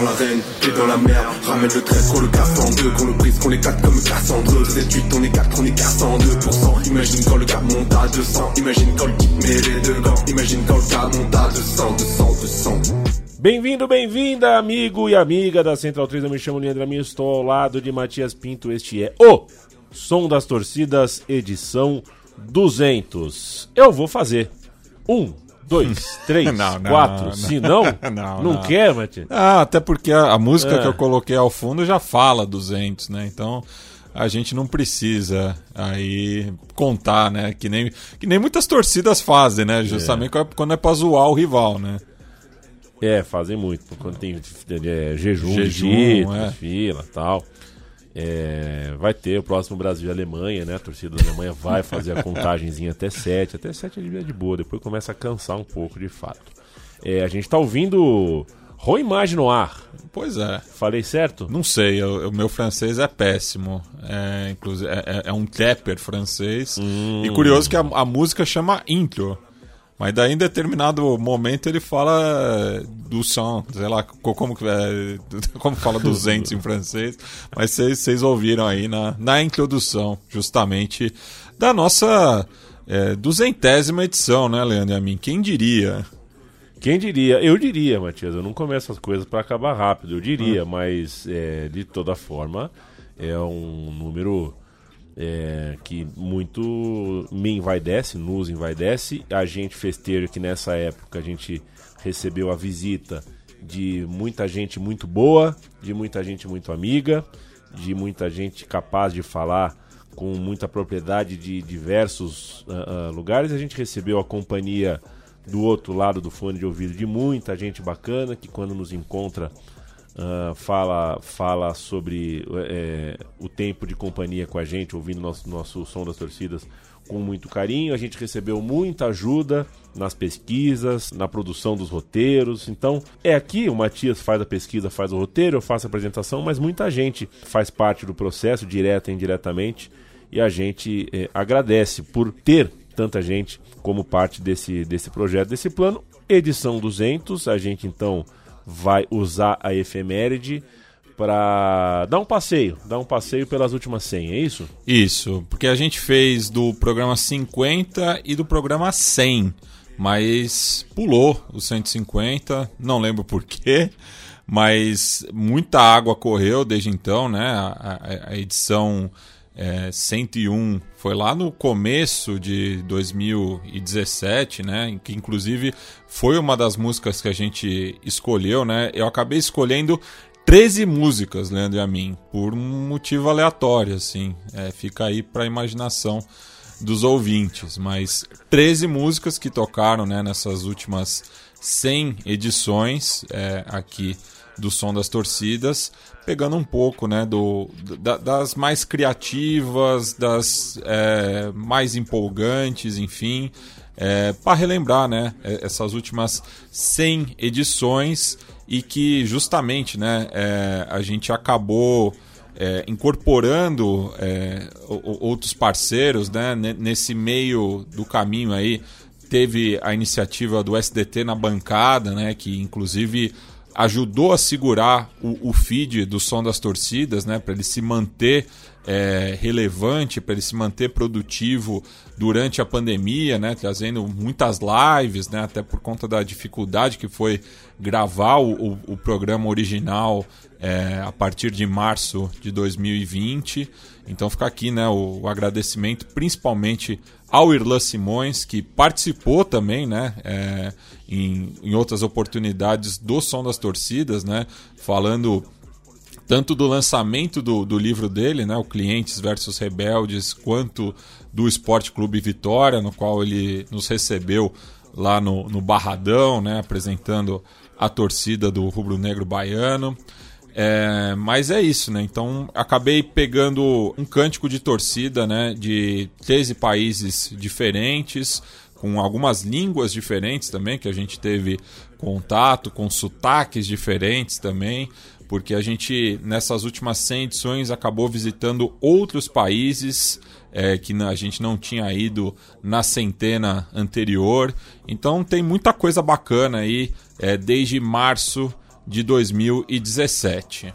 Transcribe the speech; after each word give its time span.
Dans 0.00 0.06
l'arène, 0.06 0.40
t'es 0.60 0.72
dans 0.72 0.86
la 0.86 0.94
Ramène 1.44 1.70
le 1.74 1.82
trait, 1.82 1.96
qu'on 2.12 2.20
le 2.20 2.28
casse 2.28 2.58
en 2.58 2.70
deux 2.70 2.90
Qu'on 2.90 3.06
le 3.06 3.12
brise, 3.14 3.38
qu'on 3.38 3.50
comme 3.50 4.02
Cassandre 4.02 4.52
Vous 4.52 4.78
êtes 4.78 4.92
8, 4.92 5.04
on 5.14 5.22
est 5.22 5.30
4, 5.30 5.60
on 5.60 5.64
est 5.64 5.78
402% 5.78 6.86
Imagine 6.88 7.24
quand 7.24 7.36
le 7.36 7.46
monte 7.74 7.92
à 7.92 8.08
200 8.08 8.54
Imagine 8.58 8.96
quand 8.96 9.06
le 9.06 9.12
met 9.12 9.60
les 9.60 9.80
deux 9.82 10.00
gants 10.00 10.14
Imagine 10.28 10.60
quand 10.66 10.76
le 10.76 11.18
monte 11.18 11.34
à 11.34 11.48
200, 11.48 11.96
200, 11.98 12.26
200 12.40 12.82
Bem-vindo, 13.40 13.88
bem-vinda, 13.88 14.58
amigo 14.58 15.08
e 15.08 15.16
amiga 15.16 15.62
da 15.62 15.74
Central 15.74 16.06
3. 16.06 16.24
Eu 16.24 16.30
me 16.30 16.38
chamo 16.38 16.58
Leandro 16.58 16.82
Amin, 16.82 16.98
estou 16.98 17.36
ao 17.36 17.42
lado 17.42 17.80
de 17.80 17.90
Matias 17.90 18.34
Pinto. 18.34 18.70
Este 18.70 19.02
é 19.02 19.14
o 19.18 19.46
Som 19.90 20.28
das 20.28 20.44
Torcidas, 20.44 21.22
edição 21.26 22.02
200. 22.36 23.70
Eu 23.74 23.90
vou 23.90 24.06
fazer 24.06 24.50
um, 25.08 25.32
dois, 25.70 26.18
três, 26.26 26.46
Não, 26.52 26.78
não, 26.78 26.90
quatro. 26.90 27.26
não. 27.26 27.32
Se 27.32 27.60
não, 27.60 27.82
Não, 28.02 28.10
não, 28.12 28.42
não. 28.54 28.62
quer, 28.62 28.92
Matias? 28.92 29.26
Ah, 29.30 29.62
até 29.62 29.80
porque 29.80 30.12
a, 30.12 30.32
a 30.32 30.38
música 30.38 30.74
É. 30.74 30.78
que 30.82 30.86
eu 30.86 30.92
coloquei 30.94 31.36
ao 31.36 31.48
fundo 31.48 31.86
já 31.86 31.98
fala 31.98 32.44
200, 32.44 33.08
né? 33.08 33.26
Então 33.32 33.62
a 34.12 34.26
gente 34.26 34.54
não 34.54 34.66
precisa 34.66 35.56
aí 35.74 36.52
contar, 36.74 37.30
né? 37.30 37.54
Que 37.58 37.68
nem, 37.68 37.90
que 38.18 38.26
nem 38.26 38.38
muitas 38.38 38.66
torcidas 38.66 39.20
fazem, 39.20 39.64
né? 39.64 39.84
Justamente 39.84 40.32
quando 40.56 40.72
é 40.74 40.76
pra 40.76 40.92
zoar 40.92 41.28
o 41.28 41.34
rival, 41.34 41.78
né? 41.78 41.98
É, 43.02 43.22
fazem 43.22 43.56
muito. 43.56 43.84
Quando 43.96 44.18
tem 44.18 44.34
é, 44.34 45.16
jejum, 45.16 45.54
Jejum, 45.54 45.88
digita, 45.88 46.36
é. 46.36 46.50
fila 46.50 47.02
tal. 47.14 47.42
É, 48.14 48.94
vai 48.98 49.14
ter 49.14 49.38
o 49.38 49.42
próximo 49.42 49.76
Brasil 49.76 50.08
e 50.08 50.12
Alemanha, 50.12 50.64
né? 50.64 50.74
A 50.74 50.78
torcida 50.78 51.16
da 51.16 51.22
Alemanha 51.22 51.52
vai 51.52 51.82
fazer 51.82 52.16
a 52.16 52.22
contagenzinha 52.24 52.90
até 52.90 53.08
7. 53.08 53.56
Até 53.56 53.72
7 53.72 54.00
é 54.00 54.22
de 54.22 54.32
boa, 54.32 54.56
depois 54.56 54.82
começa 54.82 55.12
a 55.12 55.14
cansar 55.14 55.56
um 55.56 55.64
pouco 55.64 55.98
de 55.98 56.08
fato. 56.08 56.40
É, 57.04 57.22
a 57.22 57.28
gente 57.28 57.48
tá 57.48 57.56
ouvindo 57.56 58.44
Roi 58.76 59.00
Imagem 59.00 59.36
no 59.36 59.48
ar. 59.50 59.80
Pois 60.12 60.36
é. 60.36 60.58
Falei 60.58 61.02
certo? 61.02 61.46
Não 61.48 61.62
sei, 61.62 62.02
o, 62.02 62.28
o 62.30 62.32
meu 62.32 62.48
francês 62.48 62.98
é 62.98 63.06
péssimo. 63.06 63.80
É, 64.02 64.50
inclusive, 64.50 64.90
é, 64.90 65.02
é- 65.06 65.22
é 65.26 65.32
um 65.32 65.46
trapper 65.46 65.98
francês. 65.98 66.78
Hum. 66.78 67.22
E 67.24 67.30
curioso 67.30 67.70
que 67.70 67.76
a, 67.76 67.80
a 67.80 68.04
música 68.04 68.44
chama 68.44 68.82
intro. 68.88 69.38
Mas 70.00 70.14
daí 70.14 70.32
em 70.32 70.36
determinado 70.38 71.18
momento 71.18 71.68
ele 71.68 71.78
fala 71.78 72.82
do 73.06 73.22
som, 73.22 73.62
sei 73.70 73.86
lá 73.86 74.02
co- 74.02 74.34
como, 74.34 74.56
que 74.56 74.64
é, 74.66 75.18
como 75.60 75.76
fala 75.76 75.98
200 76.00 76.52
em 76.52 76.60
francês. 76.60 77.18
Mas 77.54 77.72
vocês 77.72 78.22
ouviram 78.22 78.66
aí 78.66 78.88
na, 78.88 79.14
na 79.18 79.42
introdução, 79.42 80.16
justamente, 80.30 81.12
da 81.58 81.74
nossa 81.74 82.46
é, 82.86 83.14
duzentésima 83.14 84.04
edição, 84.04 84.48
né, 84.48 84.64
Leandro 84.64 84.94
e 84.94 84.96
a 84.96 85.00
mim? 85.02 85.18
Quem 85.20 85.42
diria? 85.42 86.06
Quem 86.80 86.98
diria? 86.98 87.38
Eu 87.44 87.58
diria, 87.58 88.00
Matias. 88.00 88.34
Eu 88.34 88.42
não 88.42 88.54
começo 88.54 88.90
as 88.90 88.98
coisas 88.98 89.26
para 89.26 89.40
acabar 89.40 89.74
rápido. 89.74 90.16
Eu 90.16 90.20
diria, 90.22 90.64
mas 90.64 91.26
é, 91.28 91.68
de 91.68 91.84
toda 91.84 92.14
forma 92.14 92.70
é 93.18 93.36
um 93.38 93.92
número 93.92 94.54
é, 95.16 95.76
que 95.84 96.06
muito 96.16 97.28
me 97.30 97.50
envaidece, 97.50 98.16
nos 98.16 98.48
envaidece. 98.48 99.24
A 99.30 99.44
gente 99.44 99.74
festeja 99.74 100.28
que 100.28 100.40
nessa 100.40 100.76
época 100.76 101.18
a 101.18 101.22
gente 101.22 101.62
recebeu 102.02 102.50
a 102.50 102.56
visita 102.56 103.22
de 103.62 104.06
muita 104.08 104.48
gente 104.48 104.80
muito 104.80 105.06
boa, 105.06 105.54
de 105.82 105.92
muita 105.92 106.24
gente 106.24 106.48
muito 106.48 106.72
amiga, 106.72 107.24
de 107.74 107.94
muita 107.94 108.30
gente 108.30 108.64
capaz 108.64 109.12
de 109.12 109.22
falar 109.22 109.76
com 110.16 110.34
muita 110.34 110.66
propriedade 110.66 111.36
de 111.36 111.62
diversos 111.62 112.64
ah, 112.68 113.08
ah, 113.08 113.10
lugares. 113.10 113.52
A 113.52 113.58
gente 113.58 113.76
recebeu 113.76 114.18
a 114.18 114.24
companhia 114.24 115.00
do 115.46 115.62
outro 115.62 115.92
lado 115.92 116.20
do 116.20 116.30
fone 116.30 116.58
de 116.58 116.66
ouvido 116.66 116.94
de 116.94 117.06
muita 117.06 117.56
gente 117.56 117.82
bacana 117.82 118.36
que 118.36 118.48
quando 118.48 118.74
nos 118.74 118.92
encontra 118.92 119.50
ah, 120.22 120.52
fala 120.54 121.18
fala 121.22 121.72
sobre 121.72 122.44
eh, 122.68 123.16
o 123.38 123.48
tempo 123.48 123.86
de 123.86 123.94
companhia 123.94 124.46
com 124.46 124.58
a 124.58 124.64
gente, 124.66 124.94
ouvindo 124.94 125.18
nosso, 125.18 125.48
nosso 125.48 125.86
som 125.86 126.04
das 126.04 126.16
torcidas 126.16 126.68
com 127.08 127.18
muito 127.18 127.48
carinho. 127.48 127.94
A 127.94 127.96
gente 127.96 128.18
recebeu 128.18 128.60
muita 128.60 129.06
ajuda 129.06 129.66
nas 129.96 130.12
pesquisas, 130.12 131.10
na 131.10 131.26
produção 131.26 131.74
dos 131.74 131.88
roteiros. 131.88 132.68
Então, 132.68 133.02
é 133.24 133.34
aqui 133.34 133.70
o 133.70 133.74
Matias 133.74 134.20
faz 134.20 134.42
a 134.42 134.44
pesquisa, 134.44 134.90
faz 134.90 135.10
o 135.10 135.16
roteiro, 135.16 135.56
eu 135.56 135.62
faço 135.62 135.86
a 135.86 135.88
apresentação, 135.88 136.42
mas 136.42 136.58
muita 136.58 136.90
gente 136.90 137.26
faz 137.44 137.70
parte 137.70 138.04
do 138.04 138.12
processo, 138.12 138.66
direta 138.66 139.10
e 139.10 139.14
indiretamente, 139.14 139.90
e 140.30 140.38
a 140.38 140.50
gente 140.50 141.08
eh, 141.14 141.30
agradece 141.32 142.02
por 142.02 142.30
ter 142.30 142.70
tanta 142.94 143.22
gente 143.22 143.58
como 143.82 144.04
parte 144.04 144.42
desse, 144.42 144.84
desse 144.84 145.08
projeto, 145.08 145.48
desse 145.48 145.70
plano. 145.70 146.04
Edição 146.28 146.78
200, 146.78 147.48
a 147.48 147.56
gente 147.56 147.86
então 147.86 148.24
vai 148.66 149.06
usar 149.10 149.58
a 149.62 149.74
efeméride 149.74 150.62
para 151.16 152.06
dar 152.06 152.18
um 152.18 152.24
passeio, 152.24 152.78
dar 152.86 152.98
um 152.98 153.04
passeio 153.04 153.46
pelas 153.46 153.72
últimas 153.72 154.04
100, 154.04 154.32
é 154.32 154.38
isso? 154.38 154.68
Isso, 154.86 155.44
porque 155.50 155.66
a 155.66 155.74
gente 155.74 156.00
fez 156.00 156.48
do 156.48 156.72
programa 156.74 157.14
50 157.16 158.22
e 158.24 158.34
do 158.34 158.44
programa 158.44 158.90
100, 158.90 159.52
mas 159.98 160.86
pulou 160.94 161.44
o 161.52 161.60
150, 161.60 162.70
não 162.78 162.98
lembro 162.98 163.22
porquê, 163.22 163.90
mas 164.46 165.24
muita 165.32 165.80
água 165.80 166.16
correu 166.16 166.64
desde 166.64 166.88
então, 166.88 167.28
né? 167.28 167.50
A, 167.50 167.98
a- 168.26 168.30
a 168.32 168.36
edição 168.38 169.10
é, 169.60 169.92
101 169.92 170.80
foi 170.96 171.14
lá 171.14 171.34
no 171.34 171.52
começo 171.52 172.40
de 172.40 172.82
2017, 172.84 174.62
né? 174.62 174.98
Que 175.04 175.12
inclusive 175.12 175.74
foi 176.06 176.38
uma 176.38 176.56
das 176.56 176.78
músicas 176.78 177.20
que 177.20 177.28
a 177.28 177.32
gente 177.32 177.94
escolheu, 178.02 178.64
né? 178.64 178.90
Eu 178.94 179.06
acabei 179.06 179.38
escolhendo 179.38 180.00
13 180.46 180.86
músicas, 180.86 181.50
Leandro 181.50 181.78
e 181.78 181.82
a 181.82 181.86
mim, 181.86 182.16
por 182.32 182.54
um 182.54 182.88
motivo 182.88 183.28
aleatório, 183.28 183.96
assim. 183.96 184.34
É, 184.54 184.70
fica 184.70 185.04
aí 185.04 185.22
pra 185.22 185.44
imaginação 185.44 186.24
dos 186.80 187.04
ouvintes. 187.04 187.76
Mas 187.76 188.24
13 188.48 188.86
músicas 188.86 189.36
que 189.36 189.50
tocaram 189.50 190.06
né, 190.06 190.22
nessas 190.22 190.64
últimas 190.64 191.22
100 191.60 192.16
edições 192.24 193.26
é, 193.28 193.62
aqui 193.68 194.16
do 194.56 194.70
Som 194.70 194.94
das 194.94 195.08
Torcidas, 195.08 195.92
pegando 196.30 196.54
um 196.54 196.62
pouco 196.62 197.08
né, 197.08 197.26
do, 197.26 197.68
da- 197.98 198.16
das 198.16 198.54
mais 198.54 198.84
criativas, 198.84 200.12
das 200.12 200.78
é, 200.84 201.50
mais 201.52 201.96
empolgantes, 201.96 202.98
enfim, 202.98 203.50
para 204.44 204.54
relembrar 204.54 205.08
né, 205.08 205.34
é, 205.42 205.58
essas 205.66 205.92
últimas 205.92 206.40
100 206.70 207.34
edições 207.36 208.38
e 208.68 208.80
que 208.80 209.26
justamente 209.26 209.98
né, 209.98 210.28
é, 210.30 210.86
a 210.88 211.02
gente 211.02 211.32
acabou 211.32 212.14
é, 212.56 212.84
incorporando 212.86 214.14
é, 214.20 214.68
outros 215.20 215.52
parceiros 215.52 216.30
né, 216.30 216.54
ne- 216.54 216.74
nesse 216.74 217.12
meio 217.12 217.84
do 217.92 218.04
caminho 218.04 218.52
aí. 218.52 218.80
Teve 219.28 219.80
a 219.82 219.92
iniciativa 219.92 220.62
do 220.62 220.76
SDT 220.76 221.24
na 221.24 221.34
bancada 221.34 222.12
né, 222.12 222.34
que 222.34 222.60
inclusive 222.60 223.34
ajudou 223.74 224.32
a 224.32 224.38
segurar 224.38 225.10
o, 225.22 225.50
o 225.50 225.52
feed 225.52 226.04
do 226.04 226.18
som 226.20 226.42
das 226.42 226.58
torcidas 226.58 227.24
né, 227.24 227.38
para 227.38 227.54
ele 227.54 227.62
se 227.62 227.80
manter 227.80 228.46
é, 228.86 229.36
relevante, 229.40 230.20
para 230.20 230.32
ele 230.32 230.42
se 230.42 230.56
manter 230.56 230.88
produtivo 230.90 231.82
durante 232.16 232.60
a 232.60 232.64
pandemia, 232.66 233.38
né, 233.38 233.54
trazendo 233.54 234.06
muitas 234.08 234.58
lives, 234.60 235.28
né, 235.28 235.40
até 235.40 235.62
por 235.62 235.80
conta 235.80 236.08
da 236.08 236.22
dificuldade 236.22 236.98
que 236.98 237.08
foi 237.08 237.40
gravar 237.78 238.36
o, 238.38 238.78
o- 238.86 238.96
programa 238.96 239.48
original 239.48 240.24
é, 240.58 241.02
a 241.04 241.12
partir 241.12 241.50
de 241.50 241.66
março 241.66 242.30
de 242.40 242.50
2020. 242.50 243.70
Então 244.06 244.28
fica 244.28 244.46
aqui 244.46 244.70
né, 244.70 244.88
o, 244.88 245.20
o 245.22 245.28
agradecimento 245.28 246.06
principalmente 246.06 246.98
ao 247.30 247.54
Irlan 247.54 247.78
Simões, 247.78 248.44
que 248.44 248.60
participou 248.60 249.44
também 249.44 249.86
né, 249.86 250.14
é, 250.24 250.72
em, 251.08 251.54
em 251.62 251.74
outras 251.74 252.02
oportunidades 252.02 252.98
do 252.98 253.20
Som 253.20 253.44
das 253.44 253.56
Torcidas, 253.56 254.24
né, 254.24 254.46
falando 254.76 255.44
tanto 256.26 256.54
do 256.54 256.66
lançamento 256.66 257.40
do, 257.42 257.64
do 257.64 257.78
livro 257.78 258.08
dele, 258.08 258.46
né, 258.46 258.56
o 258.56 258.64
Clientes 258.64 259.20
versus 259.20 259.58
Rebeldes, 259.58 260.32
quanto 260.32 260.94
do 261.32 261.46
Esporte 261.46 261.92
Clube 261.92 262.20
Vitória, 262.20 262.80
no 262.80 262.92
qual 262.92 263.22
ele 263.22 263.66
nos 263.70 263.86
recebeu 263.88 264.52
lá 264.96 265.20
no, 265.20 265.48
no 265.48 265.60
Barradão, 265.60 266.40
né, 266.40 266.58
apresentando 266.58 267.42
a 267.78 267.88
torcida 267.88 268.50
do 268.50 268.68
Rubro 268.68 268.98
Negro 268.98 269.24
Baiano. 269.24 269.96
É, 270.54 271.14
mas 271.16 271.50
é 271.50 271.60
isso, 271.60 271.92
né? 271.92 272.02
Então 272.02 272.48
acabei 272.54 273.02
pegando 273.02 273.94
um 273.96 274.04
cântico 274.04 274.48
de 274.48 274.58
torcida, 274.58 275.26
né? 275.26 275.54
De 275.54 276.08
13 276.24 276.54
países 276.54 277.32
diferentes, 277.36 278.42
com 278.74 279.00
algumas 279.00 279.42
línguas 279.42 279.92
diferentes 279.92 280.48
também, 280.50 280.78
que 280.78 280.88
a 280.88 280.92
gente 280.92 281.20
teve 281.20 281.58
contato, 281.98 282.70
com 282.70 282.88
sotaques 282.88 283.66
diferentes 283.66 284.38
também, 284.38 284.88
porque 285.28 285.54
a 285.54 285.60
gente, 285.60 286.18
nessas 286.24 286.64
últimas 286.64 286.98
100 286.98 287.24
edições, 287.24 287.70
acabou 287.70 288.08
visitando 288.08 288.74
outros 288.80 289.28
países 289.28 290.18
é, 290.52 290.76
que 290.76 290.92
a 291.02 291.14
gente 291.14 291.42
não 291.42 291.56
tinha 291.56 291.92
ido 291.92 292.34
na 292.62 292.82
centena 292.82 293.68
anterior. 293.72 294.52
Então 294.88 295.22
tem 295.22 295.42
muita 295.42 295.72
coisa 295.72 296.02
bacana 296.02 296.58
aí 296.58 296.92
é, 297.18 297.36
desde 297.36 297.78
março 297.78 298.52
de 298.86 299.02
2017 299.02 300.72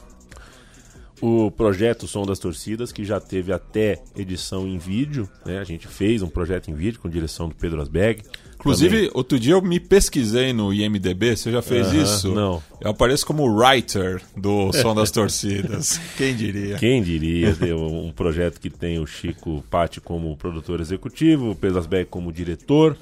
o 1.21 1.49
projeto 1.49 2.07
Som 2.07 2.25
das 2.25 2.39
Torcidas, 2.39 2.91
que 2.91 3.03
já 3.03 3.19
teve 3.19 3.51
até 3.51 4.01
edição 4.15 4.67
em 4.67 4.77
vídeo. 4.77 5.29
Né? 5.45 5.59
A 5.59 5.63
gente 5.63 5.87
fez 5.87 6.21
um 6.21 6.27
projeto 6.27 6.69
em 6.69 6.73
vídeo 6.73 6.99
com 6.99 7.09
direção 7.09 7.47
do 7.47 7.55
Pedro 7.55 7.81
Asbeg. 7.81 8.23
Inclusive, 8.55 8.95
Também. 8.95 9.11
outro 9.13 9.39
dia 9.39 9.53
eu 9.53 9.61
me 9.61 9.79
pesquisei 9.79 10.51
no 10.51 10.73
IMDB, 10.73 11.35
você 11.35 11.51
já 11.51 11.61
fez 11.61 11.87
uh 11.87 11.91
-huh, 11.91 12.03
isso? 12.03 12.33
Não. 12.33 12.61
Eu 12.81 12.91
apareço 12.91 13.25
como 13.25 13.45
writer 13.45 14.21
do 14.35 14.71
Som 14.73 14.95
das 14.95 15.11
Torcidas. 15.11 15.99
Quem 16.17 16.35
diria? 16.35 16.77
Quem 16.77 17.01
diria? 17.01 17.55
um 17.75 18.11
projeto 18.11 18.59
que 18.59 18.69
tem 18.69 18.99
o 18.99 19.05
Chico 19.05 19.63
Patti 19.69 20.01
como 20.01 20.35
produtor 20.35 20.79
executivo, 20.79 21.51
o 21.51 21.55
Pedro 21.55 21.79
Asbeg 21.79 22.09
como 22.09 22.31
diretor, 22.31 22.97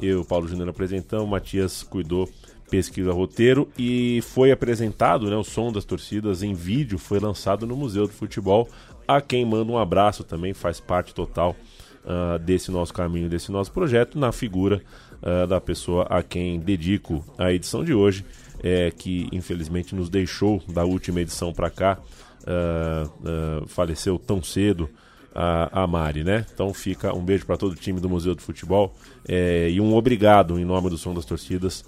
eu, 0.00 0.24
Paulo 0.24 0.48
Júnior, 0.48 0.68
apresentamos, 0.68 1.26
o 1.26 1.28
Matias 1.28 1.82
cuidou 1.82 2.28
pesquisa 2.70 3.12
roteiro 3.12 3.68
e 3.76 4.22
foi 4.22 4.52
apresentado, 4.52 5.28
né, 5.28 5.36
o 5.36 5.42
som 5.42 5.72
das 5.72 5.84
torcidas 5.84 6.42
em 6.42 6.54
vídeo, 6.54 6.98
foi 6.98 7.18
lançado 7.18 7.66
no 7.66 7.76
Museu 7.76 8.06
do 8.06 8.12
Futebol. 8.12 8.68
A 9.06 9.20
quem 9.20 9.44
manda 9.44 9.72
um 9.72 9.78
abraço 9.78 10.22
também, 10.22 10.54
faz 10.54 10.78
parte 10.78 11.12
total 11.12 11.56
uh, 12.04 12.38
desse 12.38 12.70
nosso 12.70 12.94
caminho, 12.94 13.28
desse 13.28 13.50
nosso 13.50 13.72
projeto, 13.72 14.18
na 14.18 14.30
figura 14.30 14.80
uh, 15.20 15.46
da 15.48 15.60
pessoa 15.60 16.04
a 16.04 16.22
quem 16.22 16.60
dedico 16.60 17.24
a 17.36 17.52
edição 17.52 17.84
de 17.84 17.92
hoje, 17.92 18.24
é, 18.62 18.90
que 18.90 19.28
infelizmente 19.32 19.94
nos 19.94 20.08
deixou 20.08 20.62
da 20.68 20.84
última 20.84 21.20
edição 21.20 21.52
para 21.52 21.70
cá, 21.70 21.98
uh, 22.42 23.66
faleceu 23.66 24.18
tão 24.18 24.42
cedo. 24.42 24.88
A, 25.32 25.84
a, 25.84 25.86
Mari, 25.86 26.24
né? 26.24 26.44
Então 26.52 26.74
fica 26.74 27.14
um 27.14 27.24
beijo 27.24 27.46
para 27.46 27.56
todo 27.56 27.70
o 27.70 27.76
time 27.76 28.00
do 28.00 28.08
Museu 28.08 28.34
do 28.34 28.42
Futebol 28.42 28.92
é, 29.28 29.70
e 29.70 29.80
um 29.80 29.94
obrigado 29.94 30.58
em 30.58 30.64
nome 30.64 30.90
do 30.90 30.98
Som 30.98 31.14
das 31.14 31.24
Torcidas 31.24 31.84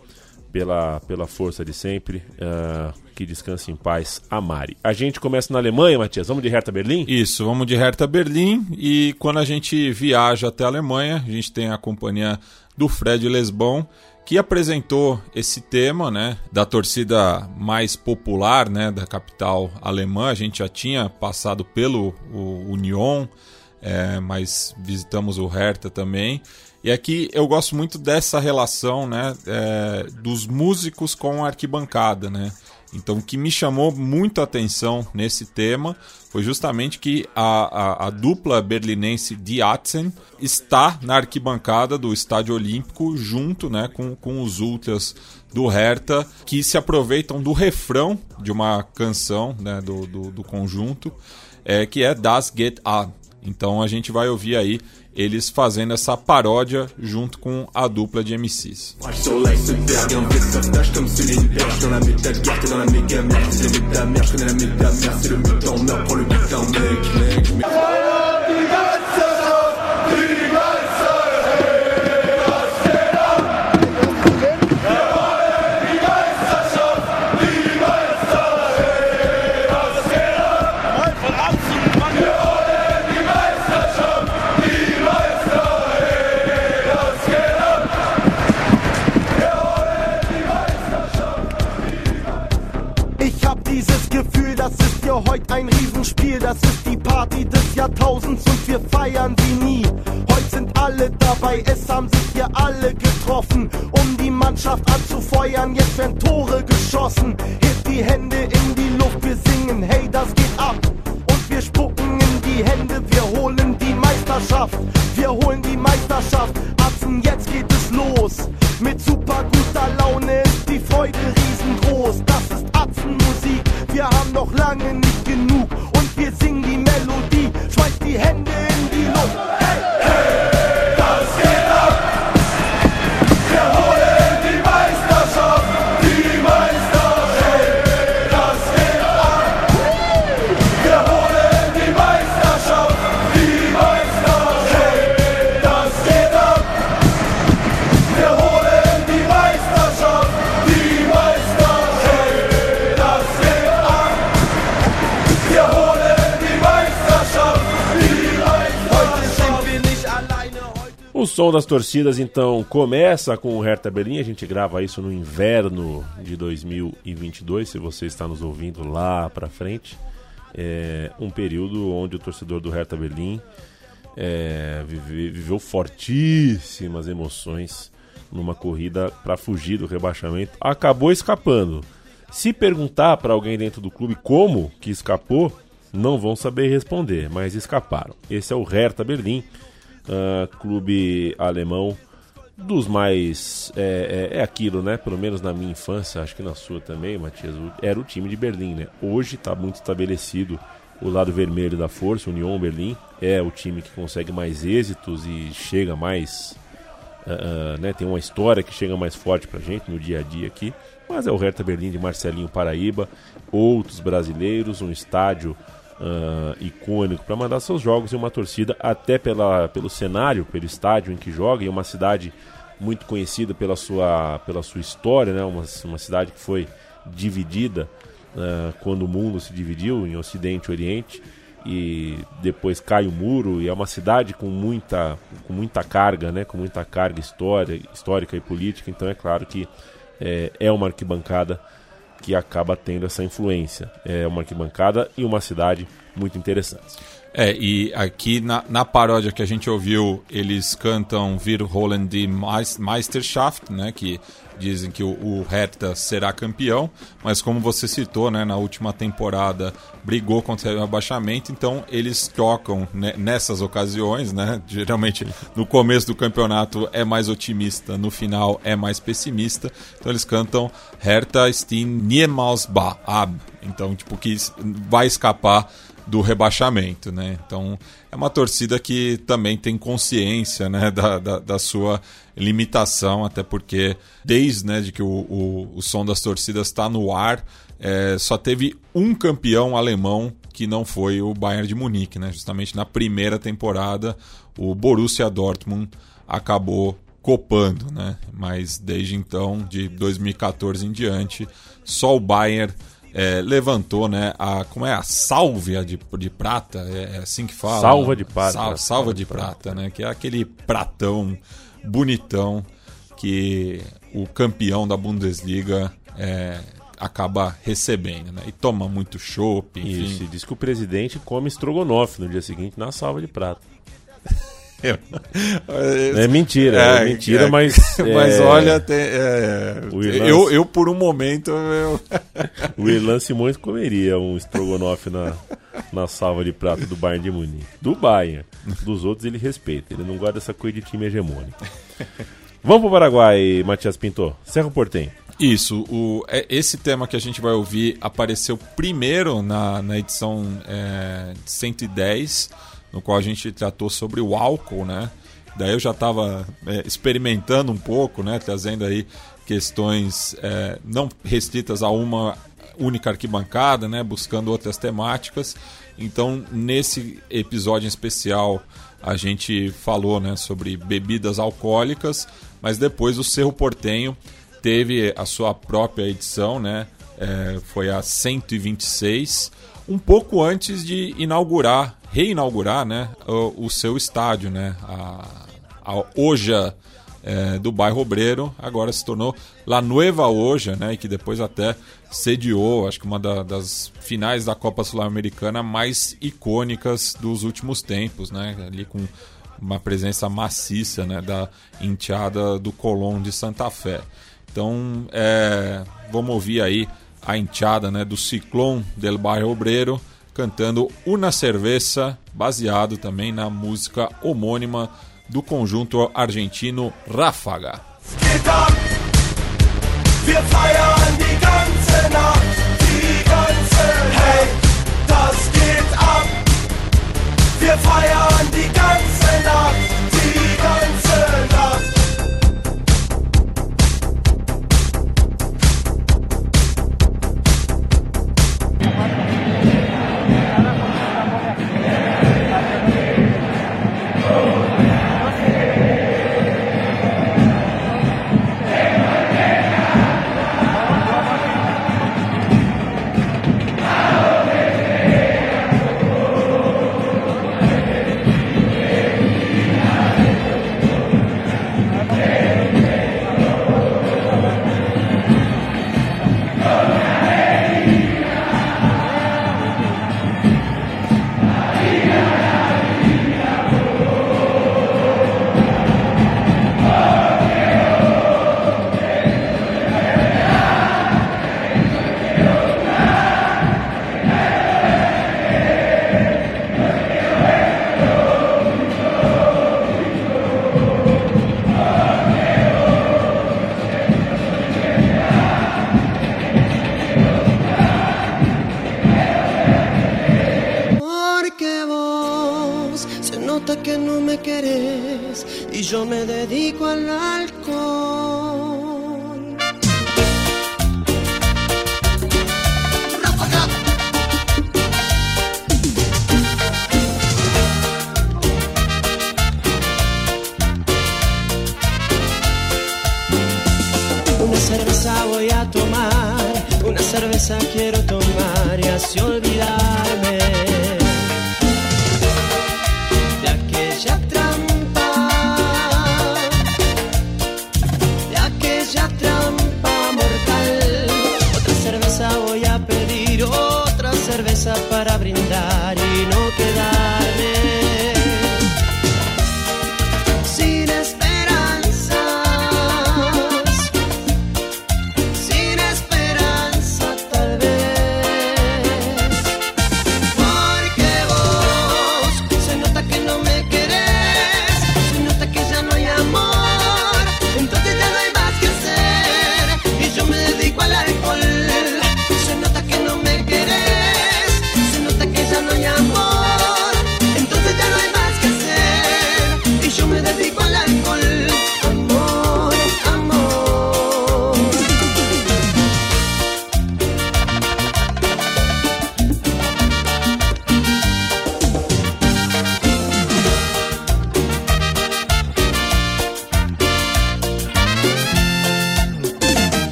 pela, 0.53 1.01
pela 1.01 1.27
força 1.27 1.65
de 1.65 1.73
sempre. 1.73 2.19
Uh, 2.19 3.03
que 3.15 3.27
descanse 3.27 3.71
em 3.71 3.77
paz, 3.77 4.23
a 4.31 4.41
Mari. 4.41 4.77
A 4.83 4.93
gente 4.93 5.21
começa 5.21 5.53
na 5.53 5.59
Alemanha, 5.59 5.99
Matias. 5.99 6.29
Vamos 6.29 6.43
de 6.43 6.49
Hertha 6.49 6.73
Berlim? 6.73 7.05
Isso, 7.07 7.45
vamos 7.45 7.67
de 7.67 7.77
Hertha 7.77 8.07
Berlim. 8.07 8.67
E 8.77 9.15
quando 9.19 9.39
a 9.39 9.45
gente 9.45 9.93
viaja 9.93 10.49
até 10.49 10.65
a 10.65 10.69
Alemanha, 10.69 11.17
a 11.17 11.31
gente 11.31 11.53
tem 11.53 11.71
a 11.71 11.77
companhia 11.77 12.39
do 12.77 12.89
Fred 12.89 13.29
Lesbon, 13.29 13.87
que 14.25 14.39
apresentou 14.39 15.21
esse 15.35 15.61
tema, 15.61 16.11
né, 16.11 16.39
da 16.51 16.65
torcida 16.65 17.49
mais 17.57 17.97
popular, 17.97 18.69
né, 18.71 18.91
da 18.91 19.07
capital 19.07 19.71
alemã. 19.81 20.31
A 20.31 20.35
gente 20.35 20.61
já 20.61 20.69
tinha 20.69 21.09
passado 21.09 21.65
pelo 21.65 22.15
Union, 22.33 23.27
é, 23.81 24.21
mas 24.21 24.75
visitamos 24.79 25.39
o 25.39 25.47
Hertha 25.47 25.91
também. 25.91 26.41
E 26.85 26.91
aqui 26.91 27.29
eu 27.33 27.47
gosto 27.47 27.77
muito 27.77 27.97
dessa 27.97 28.41
relação, 28.41 29.07
né, 29.07 29.37
é, 29.47 30.07
dos 30.21 30.47
músicos 30.47 31.15
com 31.15 31.45
a 31.45 31.49
arquibancada, 31.49 32.29
né? 32.29 32.53
Então, 32.95 33.19
o 33.19 33.23
que 33.23 33.39
me 33.39 33.51
chamou 33.51 33.91
muito 33.91 34.41
a 34.41 34.45
atenção 34.45 35.07
nesse 35.15 35.47
tema 35.47 35.97
foi 36.29 36.43
justamente 36.43 36.99
que 36.99 37.27
a, 37.35 38.05
a, 38.05 38.07
a 38.07 38.11
dupla 38.11 38.61
berlinense 38.61 39.35
de 39.35 39.63
Atzen 39.63 40.13
está 40.39 40.99
na 41.03 41.17
arquibancada 41.17 41.97
do 41.97 42.13
Estádio 42.13 42.55
Olímpico 42.55 43.17
junto 43.17 43.71
né, 43.71 43.89
com, 43.89 44.15
com 44.15 44.43
os 44.43 44.61
ultras 44.61 45.15
do 45.55 45.67
Hertha, 45.69 46.27
que 46.45 46.63
se 46.63 46.77
aproveitam 46.77 47.43
do 47.43 47.53
refrão 47.53 48.19
de 48.39 48.53
uma 48.53 48.83
canção 48.83 49.57
né, 49.59 49.81
do, 49.81 50.07
do, 50.07 50.31
do 50.31 50.45
conjunto, 50.45 51.11
é, 51.65 51.87
que 51.87 52.03
é 52.03 52.15
Das 52.15 52.51
Geht 52.51 52.81
An. 52.85 53.11
Então 53.43 53.83
a 53.83 53.89
gente 53.89 54.13
vai 54.13 54.29
ouvir 54.29 54.57
aí 54.57 54.81
eles 55.15 55.49
fazendo 55.49 55.95
essa 55.95 56.17
paródia 56.17 56.91
junto 56.99 57.39
com 57.39 57.69
a 57.75 57.87
dupla 57.87 58.25
de 58.25 58.37
MCs. 58.37 58.97
Som 161.33 161.51
das 161.51 161.65
torcidas 161.65 162.19
então 162.19 162.63
começa 162.65 163.39
com 163.39 163.57
o 163.57 163.61
Hertha 163.63 163.91
Berlim. 163.91 164.19
A 164.19 164.23
gente 164.23 164.47
grava 164.47 164.83
isso 164.83 165.01
no 165.01 165.11
inverno 165.11 166.05
de 166.23 166.37
2022. 166.37 167.71
Se 167.71 167.79
você 167.79 168.05
está 168.05 168.29
nos 168.29 168.43
ouvindo 168.43 168.87
lá 168.87 169.31
para 169.31 169.49
frente, 169.49 169.99
é 170.55 171.11
um 171.19 171.31
período 171.31 171.91
onde 171.91 172.17
o 172.17 172.19
torcedor 172.19 172.61
do 172.61 172.69
Hertha 172.69 172.97
Berlim 172.97 173.41
é, 174.15 174.85
vive, 174.87 175.31
viveu 175.31 175.59
fortíssimas 175.59 177.09
emoções 177.09 177.91
numa 178.31 178.55
corrida 178.55 179.11
para 179.25 179.39
fugir 179.39 179.79
do 179.79 179.87
rebaixamento. 179.87 180.53
Acabou 180.61 181.11
escapando. 181.11 181.81
Se 182.31 182.53
perguntar 182.53 183.17
para 183.17 183.33
alguém 183.33 183.57
dentro 183.57 183.81
do 183.81 183.91
clube 183.91 184.17
como 184.23 184.71
que 184.83 184.91
escapou, 184.91 185.51
não 185.91 186.19
vão 186.19 186.37
saber 186.37 186.69
responder, 186.69 187.31
mas 187.31 187.55
escaparam. 187.55 188.15
Esse 188.31 188.53
é 188.53 188.57
o 188.57 188.65
Hertha 188.65 189.03
Berlim 189.03 189.43
uh, 190.09 190.57
clube 190.59 191.35
alemão 191.39 191.97
dos 192.57 192.87
mais. 192.87 193.73
É, 193.77 194.31
é, 194.33 194.39
é, 194.39 194.43
aquilo, 194.43 194.83
né? 194.83 194.97
Pelo 194.97 195.19
menos 195.19 195.41
na 195.41 195.53
minha 195.53 195.71
infância, 195.71 196.23
acho 196.23 196.37
que 196.37 196.43
na 196.43 196.55
sua 196.55 196.81
também, 196.81 197.19
Matias, 197.19 197.55
era 197.81 197.99
o 197.99 198.05
time 198.05 198.29
de 198.29 198.37
Berlim, 198.37 198.75
né? 198.75 198.89
Hoje 199.01 199.37
está 199.37 199.55
muito 199.55 199.77
estabelecido 199.77 200.59
o 201.01 201.09
lado 201.09 201.33
vermelho 201.33 201.77
da 201.77 201.89
força, 201.89 202.31
Union 202.31 202.59
Berlim, 202.59 202.97
é 203.21 203.43
o 203.43 203.51
time 203.51 203.83
que 203.83 203.91
consegue 203.91 204.31
mais 204.31 204.65
êxitos 204.65 205.27
e 205.27 205.53
chega 205.53 205.97
mais 205.97 206.57
uh, 207.27 207.81
né, 207.81 207.93
tem 207.93 208.07
uma 208.07 208.19
história 208.19 208.63
que 208.63 208.73
chega 208.73 208.97
mais 208.97 209.15
forte 209.15 209.47
pra 209.47 209.61
gente 209.61 209.91
no 209.91 209.99
dia 209.99 210.21
a 210.21 210.23
dia 210.23 210.47
aqui. 210.47 210.73
Mas 211.09 211.27
é 211.27 211.33
o 211.33 211.37
Hertha 211.37 211.63
Berlim 211.63 211.91
de 211.91 211.99
Marcelinho 211.99 212.49
Paraíba, 212.49 213.09
outros 213.51 214.01
brasileiros, 214.01 214.81
um 214.81 214.91
estádio 214.91 215.57
uh, 216.03 216.57
icônico 216.61 217.25
para 217.25 217.37
mandar 217.37 217.61
seus 217.61 217.81
jogos 217.81 218.13
e 218.13 218.17
uma 218.17 218.31
torcida 218.31 218.77
até 218.81 219.17
pela, 219.17 219.69
pelo 219.69 219.89
cenário, 219.89 220.45
pelo 220.45 220.65
estádio 220.65 221.13
em 221.13 221.17
que 221.17 221.31
joga, 221.31 221.65
e 221.65 221.69
uma 221.69 221.85
cidade 221.85 222.33
muito 222.81 223.07
conhecida 223.07 223.55
pela 223.55 223.77
sua, 223.77 224.41
pela 224.41 224.63
sua 224.63 224.81
história, 224.81 225.33
né? 225.33 225.45
uma, 225.45 225.63
uma 225.85 225.99
cidade 225.99 226.33
que 226.33 226.41
foi 226.41 226.67
dividida 227.07 227.89
uh, 228.35 228.73
quando 228.81 229.05
o 229.05 229.09
mundo 229.09 229.39
se 229.39 229.53
dividiu 229.53 230.07
em 230.07 230.17
Ocidente 230.17 230.69
e 230.69 230.73
Oriente 230.73 231.23
e 231.65 232.19
depois 232.43 232.81
cai 232.81 233.07
o 233.07 233.13
muro 233.13 233.63
e 233.63 233.69
é 233.69 233.73
uma 233.73 233.87
cidade 233.87 234.35
com 234.35 234.47
muita, 234.47 235.17
com 235.47 235.53
muita 235.53 235.85
carga, 235.85 236.33
né? 236.33 236.45
com 236.45 236.59
muita 236.59 236.85
carga 236.85 237.21
história, 237.21 237.81
histórica 237.95 238.37
e 238.37 238.41
política, 238.41 238.91
então 238.91 239.09
é 239.09 239.15
claro 239.15 239.47
que 239.47 239.69
é, 240.21 240.51
é 240.59 240.73
uma 240.73 240.89
arquibancada 240.89 241.61
que 242.23 242.35
acaba 242.35 242.77
tendo 242.77 243.05
essa 243.05 243.23
influência. 243.23 243.91
É 244.05 244.27
uma 244.27 244.43
arquibancada 244.43 245.11
e 245.17 245.25
uma 245.25 245.41
cidade 245.41 245.87
muito 246.17 246.39
interessante. 246.39 246.97
É, 247.35 247.57
e 247.59 247.93
aqui 247.95 248.41
na, 248.41 248.63
na 248.69 248.85
paródia 248.85 249.33
que 249.33 249.43
a 249.43 249.47
gente 249.47 249.71
ouviu, 249.71 250.23
eles 250.31 250.75
cantam 250.75 251.39
Wir 251.43 251.63
Holland 251.63 252.09
die 252.09 252.29
Meisterschaft, 252.79 253.73
né, 253.73 253.91
que 253.91 254.21
dizem 254.59 254.91
que 254.91 255.03
o, 255.03 255.09
o 255.09 255.47
Hertha 255.49 255.95
será 255.95 256.31
campeão, 256.31 256.91
mas 257.25 257.41
como 257.41 257.59
você 257.59 257.89
citou, 257.89 258.31
né, 258.31 258.45
na 258.45 258.57
última 258.57 258.93
temporada 258.93 259.73
brigou 260.05 260.43
contra 260.43 260.77
o 260.79 260.83
abaixamento, 260.83 261.51
então 261.51 261.83
eles 261.89 262.29
trocam 262.29 262.87
né, 262.93 263.15
nessas 263.17 263.63
ocasiões, 263.63 264.31
né, 264.31 264.61
geralmente 264.67 265.27
no 265.57 265.65
começo 265.65 266.07
do 266.07 266.15
campeonato 266.15 266.87
é 266.93 267.03
mais 267.03 267.31
otimista, 267.31 267.97
no 267.97 268.11
final 268.11 268.61
é 268.63 268.77
mais 268.77 269.01
pessimista, 269.01 269.73
então 269.99 270.13
eles 270.13 270.25
cantam 270.25 270.71
Hertha 271.01 271.51
Steen 271.51 271.87
niemals 271.87 272.69
ab, 273.07 273.35
então 273.63 273.97
tipo 273.97 274.19
que 274.19 274.37
vai 274.89 275.07
escapar 275.07 275.73
do 276.07 276.21
rebaixamento, 276.21 277.13
né? 277.13 277.39
Então 277.47 277.79
é 278.11 278.17
uma 278.17 278.31
torcida 278.31 278.79
que 278.79 279.19
também 279.27 279.57
tem 279.57 279.79
consciência, 279.79 280.69
né, 280.69 280.91
da, 280.91 281.19
da, 281.19 281.39
da 281.39 281.59
sua 281.59 282.01
limitação, 282.37 283.25
até 283.25 283.43
porque 283.43 283.97
desde 284.25 284.67
né, 284.67 284.81
de 284.81 284.93
que 284.93 285.03
o, 285.03 285.07
o, 285.07 285.73
o 285.77 285.83
som 285.83 286.05
das 286.05 286.21
torcidas 286.21 286.69
está 286.69 286.89
no 286.89 287.15
ar, 287.15 287.45
é, 287.79 288.17
só 288.19 288.39
teve 288.39 288.77
um 288.95 289.15
campeão 289.15 289.77
alemão 289.77 290.33
que 290.53 290.67
não 290.67 290.85
foi 290.85 291.21
o 291.23 291.33
Bayern 291.35 291.67
de 291.67 291.75
Munique, 291.75 292.19
né? 292.19 292.31
Justamente 292.31 292.77
na 292.77 292.85
primeira 292.85 293.39
temporada, 293.39 294.17
o 294.57 294.75
Borussia 294.75 295.29
Dortmund 295.31 295.91
acabou 296.29 296.99
copando, 297.23 297.91
né? 297.91 298.19
Mas 298.33 298.79
desde 298.79 299.15
então, 299.15 299.67
de 299.69 299.89
2014 299.89 300.87
em 300.87 300.93
diante, 300.93 301.49
só 301.85 302.17
o 302.17 302.21
Bayern 302.21 302.73
é, 303.15 303.43
levantou, 303.43 304.09
né? 304.09 304.33
A, 304.39 304.65
como 304.65 304.87
é? 304.87 304.93
A 304.93 305.03
sálvia 305.03 305.85
de, 305.85 305.99
de 306.19 306.31
prata, 306.31 306.81
é, 306.91 307.17
é 307.17 307.19
assim 307.19 307.47
que 307.47 307.55
fala? 307.55 307.81
Salva 307.81 308.17
de 308.17 308.25
prata. 308.25 308.53
Sal, 308.53 308.77
salva 308.77 309.15
de 309.15 309.27
prata, 309.27 309.47
prata, 309.47 309.75
né? 309.75 309.91
Que 309.91 310.03
é 310.03 310.07
aquele 310.07 310.45
pratão 310.45 311.37
bonitão 311.85 312.65
que 313.17 313.81
o 314.15 314.27
campeão 314.27 314.87
da 314.87 314.97
Bundesliga 314.97 315.93
é, 316.17 316.61
acaba 316.99 317.57
recebendo, 317.63 318.33
né? 318.33 318.43
E 318.47 318.53
toma 318.53 318.89
muito 318.89 319.19
chopp, 319.19 319.79
enfim. 319.79 320.05
Isso, 320.05 320.23
e 320.23 320.27
diz 320.27 320.45
que 320.45 320.53
o 320.53 320.57
presidente 320.57 321.19
come 321.19 321.49
estrogonofe 321.49 322.23
no 322.23 322.29
dia 322.29 322.43
seguinte 322.43 322.79
na 322.79 322.93
salva 322.93 323.21
de 323.21 323.27
prata. 323.27 323.61
é 326.17 326.29
mentira, 326.29 326.83
é, 326.83 327.03
é 327.03 327.05
mentira, 327.05 327.45
é, 327.45 327.51
mas. 327.51 327.77
Mas 328.13 328.35
é, 328.35 328.41
olha, 328.43 328.81
tem, 328.81 328.97
é, 328.97 329.81
eu, 330.27 330.51
eu 330.51 330.65
por 330.65 330.89
um 330.89 330.95
momento. 330.95 331.51
Eu... 331.51 332.01
o 332.77 332.89
Irlan 332.89 333.21
Simões 333.21 333.57
comeria 333.57 334.19
um 334.19 334.37
estrogonofe 334.37 335.09
na, 335.09 335.35
na 335.93 336.07
salva 336.07 336.45
de 336.45 336.53
prata 336.53 336.87
do 336.87 336.97
Bayern 336.97 337.23
de 337.23 337.31
Munique. 337.31 337.65
Do 337.81 337.95
Bayern. 337.95 338.45
Dos 338.83 339.05
outros 339.05 339.25
ele 339.25 339.39
respeita, 339.39 339.95
ele 339.95 340.05
não 340.05 340.17
gosta 340.17 340.35
dessa 340.35 340.55
coisa 340.55 340.81
de 340.81 340.87
time 340.87 341.07
hegemônico. 341.07 341.65
Vamos 342.63 342.83
pro 342.83 342.91
Paraguai, 342.91 343.63
Matias 343.65 343.97
Pintor. 343.97 344.35
Cerro 344.45 344.71
Portem. 344.71 345.11
Isso, 345.39 345.83
o, 345.91 346.25
é, 346.29 346.47
esse 346.49 346.77
tema 346.77 347.09
que 347.09 347.17
a 347.17 347.21
gente 347.21 347.41
vai 347.41 347.53
ouvir 347.53 347.97
apareceu 348.01 348.57
primeiro 348.57 349.43
na, 349.43 349.83
na 349.83 349.99
edição 349.99 350.47
é, 350.69 351.35
110 351.45 352.51
no 352.93 353.01
qual 353.01 353.19
a 353.19 353.23
gente 353.23 353.51
tratou 353.53 353.89
sobre 353.89 354.21
o 354.21 354.37
álcool, 354.37 354.85
né? 354.85 355.11
Daí 355.57 355.73
eu 355.73 355.79
já 355.79 355.91
estava 355.91 356.47
é, 356.67 356.83
experimentando 356.87 357.73
um 357.73 357.77
pouco, 357.77 358.23
né? 358.23 358.39
Trazendo 358.39 358.85
aí 358.85 359.07
questões 359.47 360.35
é, 360.43 360.79
não 360.85 361.09
restritas 361.25 361.83
a 361.83 361.91
uma 361.91 362.37
única 362.79 363.11
arquibancada, 363.11 363.89
né? 363.89 364.03
Buscando 364.03 364.51
outras 364.51 364.77
temáticas. 364.77 365.57
Então, 365.99 366.43
nesse 366.51 367.23
episódio 367.29 367.87
especial, 367.87 368.63
a 369.03 369.17
gente 369.17 369.71
falou 369.71 370.21
né, 370.21 370.37
sobre 370.37 370.77
bebidas 370.77 371.39
alcoólicas, 371.39 372.27
mas 372.63 372.79
depois 372.79 373.19
o 373.19 373.25
Cerro 373.25 373.53
Portenho 373.53 374.17
teve 374.63 375.13
a 375.17 375.27
sua 375.27 375.53
própria 375.53 376.05
edição, 376.05 376.59
né? 376.59 376.87
É, 377.19 377.61
foi 377.73 377.91
a 377.91 378.01
126, 378.01 379.53
um 379.89 379.99
pouco 379.99 380.43
antes 380.43 380.85
de 380.85 381.15
inaugurar 381.19 381.99
reinaugurar 382.13 382.85
né, 382.85 383.09
o, 383.27 383.67
o 383.67 383.71
seu 383.71 383.97
estádio, 383.97 384.51
né, 384.51 384.77
a, 384.83 385.47
a 385.83 386.05
Oja 386.15 386.77
é, 387.25 387.59
do 387.59 387.73
bairro 387.73 388.01
Obreiro, 388.01 388.55
agora 388.59 388.93
se 388.93 389.05
tornou 389.05 389.35
La 389.67 389.81
Nueva 389.81 390.29
Oja, 390.29 390.77
né, 390.77 390.97
que 390.97 391.09
depois 391.09 391.41
até 391.41 391.75
sediou, 392.11 392.87
acho 392.87 393.01
que 393.01 393.07
uma 393.07 393.19
da, 393.19 393.43
das 393.43 393.91
finais 394.01 394.45
da 394.45 394.55
Copa 394.55 394.85
Sul-Americana 394.85 395.63
mais 395.63 396.17
icônicas 396.21 397.17
dos 397.19 397.45
últimos 397.45 397.81
tempos, 397.81 398.31
né, 398.31 398.55
ali 398.67 398.85
com 398.85 399.01
uma 399.59 399.81
presença 399.81 400.29
maciça 400.29 401.07
né, 401.07 401.23
da 401.23 401.49
enteada 401.81 402.59
do 402.59 402.73
Colón 402.73 403.23
de 403.23 403.33
Santa 403.33 403.71
Fé. 403.71 404.01
Então, 404.51 405.07
é, 405.13 405.83
vamos 406.11 406.31
ouvir 406.35 406.61
aí 406.61 406.87
a 407.25 407.37
enteada 407.37 407.91
né, 407.91 408.05
do 408.05 408.17
Ciclone 408.17 408.85
del 408.97 409.19
Bairro 409.19 409.51
Obreiro, 409.51 410.01
cantando 410.35 410.91
Una 411.07 411.31
Cerveza, 411.31 412.19
baseado 412.33 412.97
também 412.97 413.33
na 413.33 413.49
música 413.49 414.09
homônima 414.23 414.91
do 415.29 415.43
conjunto 415.43 416.11
argentino 416.15 416.93
Ráfaga. 417.09 417.81
Wir 427.65 427.79
feiern 427.79 428.51
die 428.51 428.69
ganze 428.73 429.45
Nacht, 429.45 429.92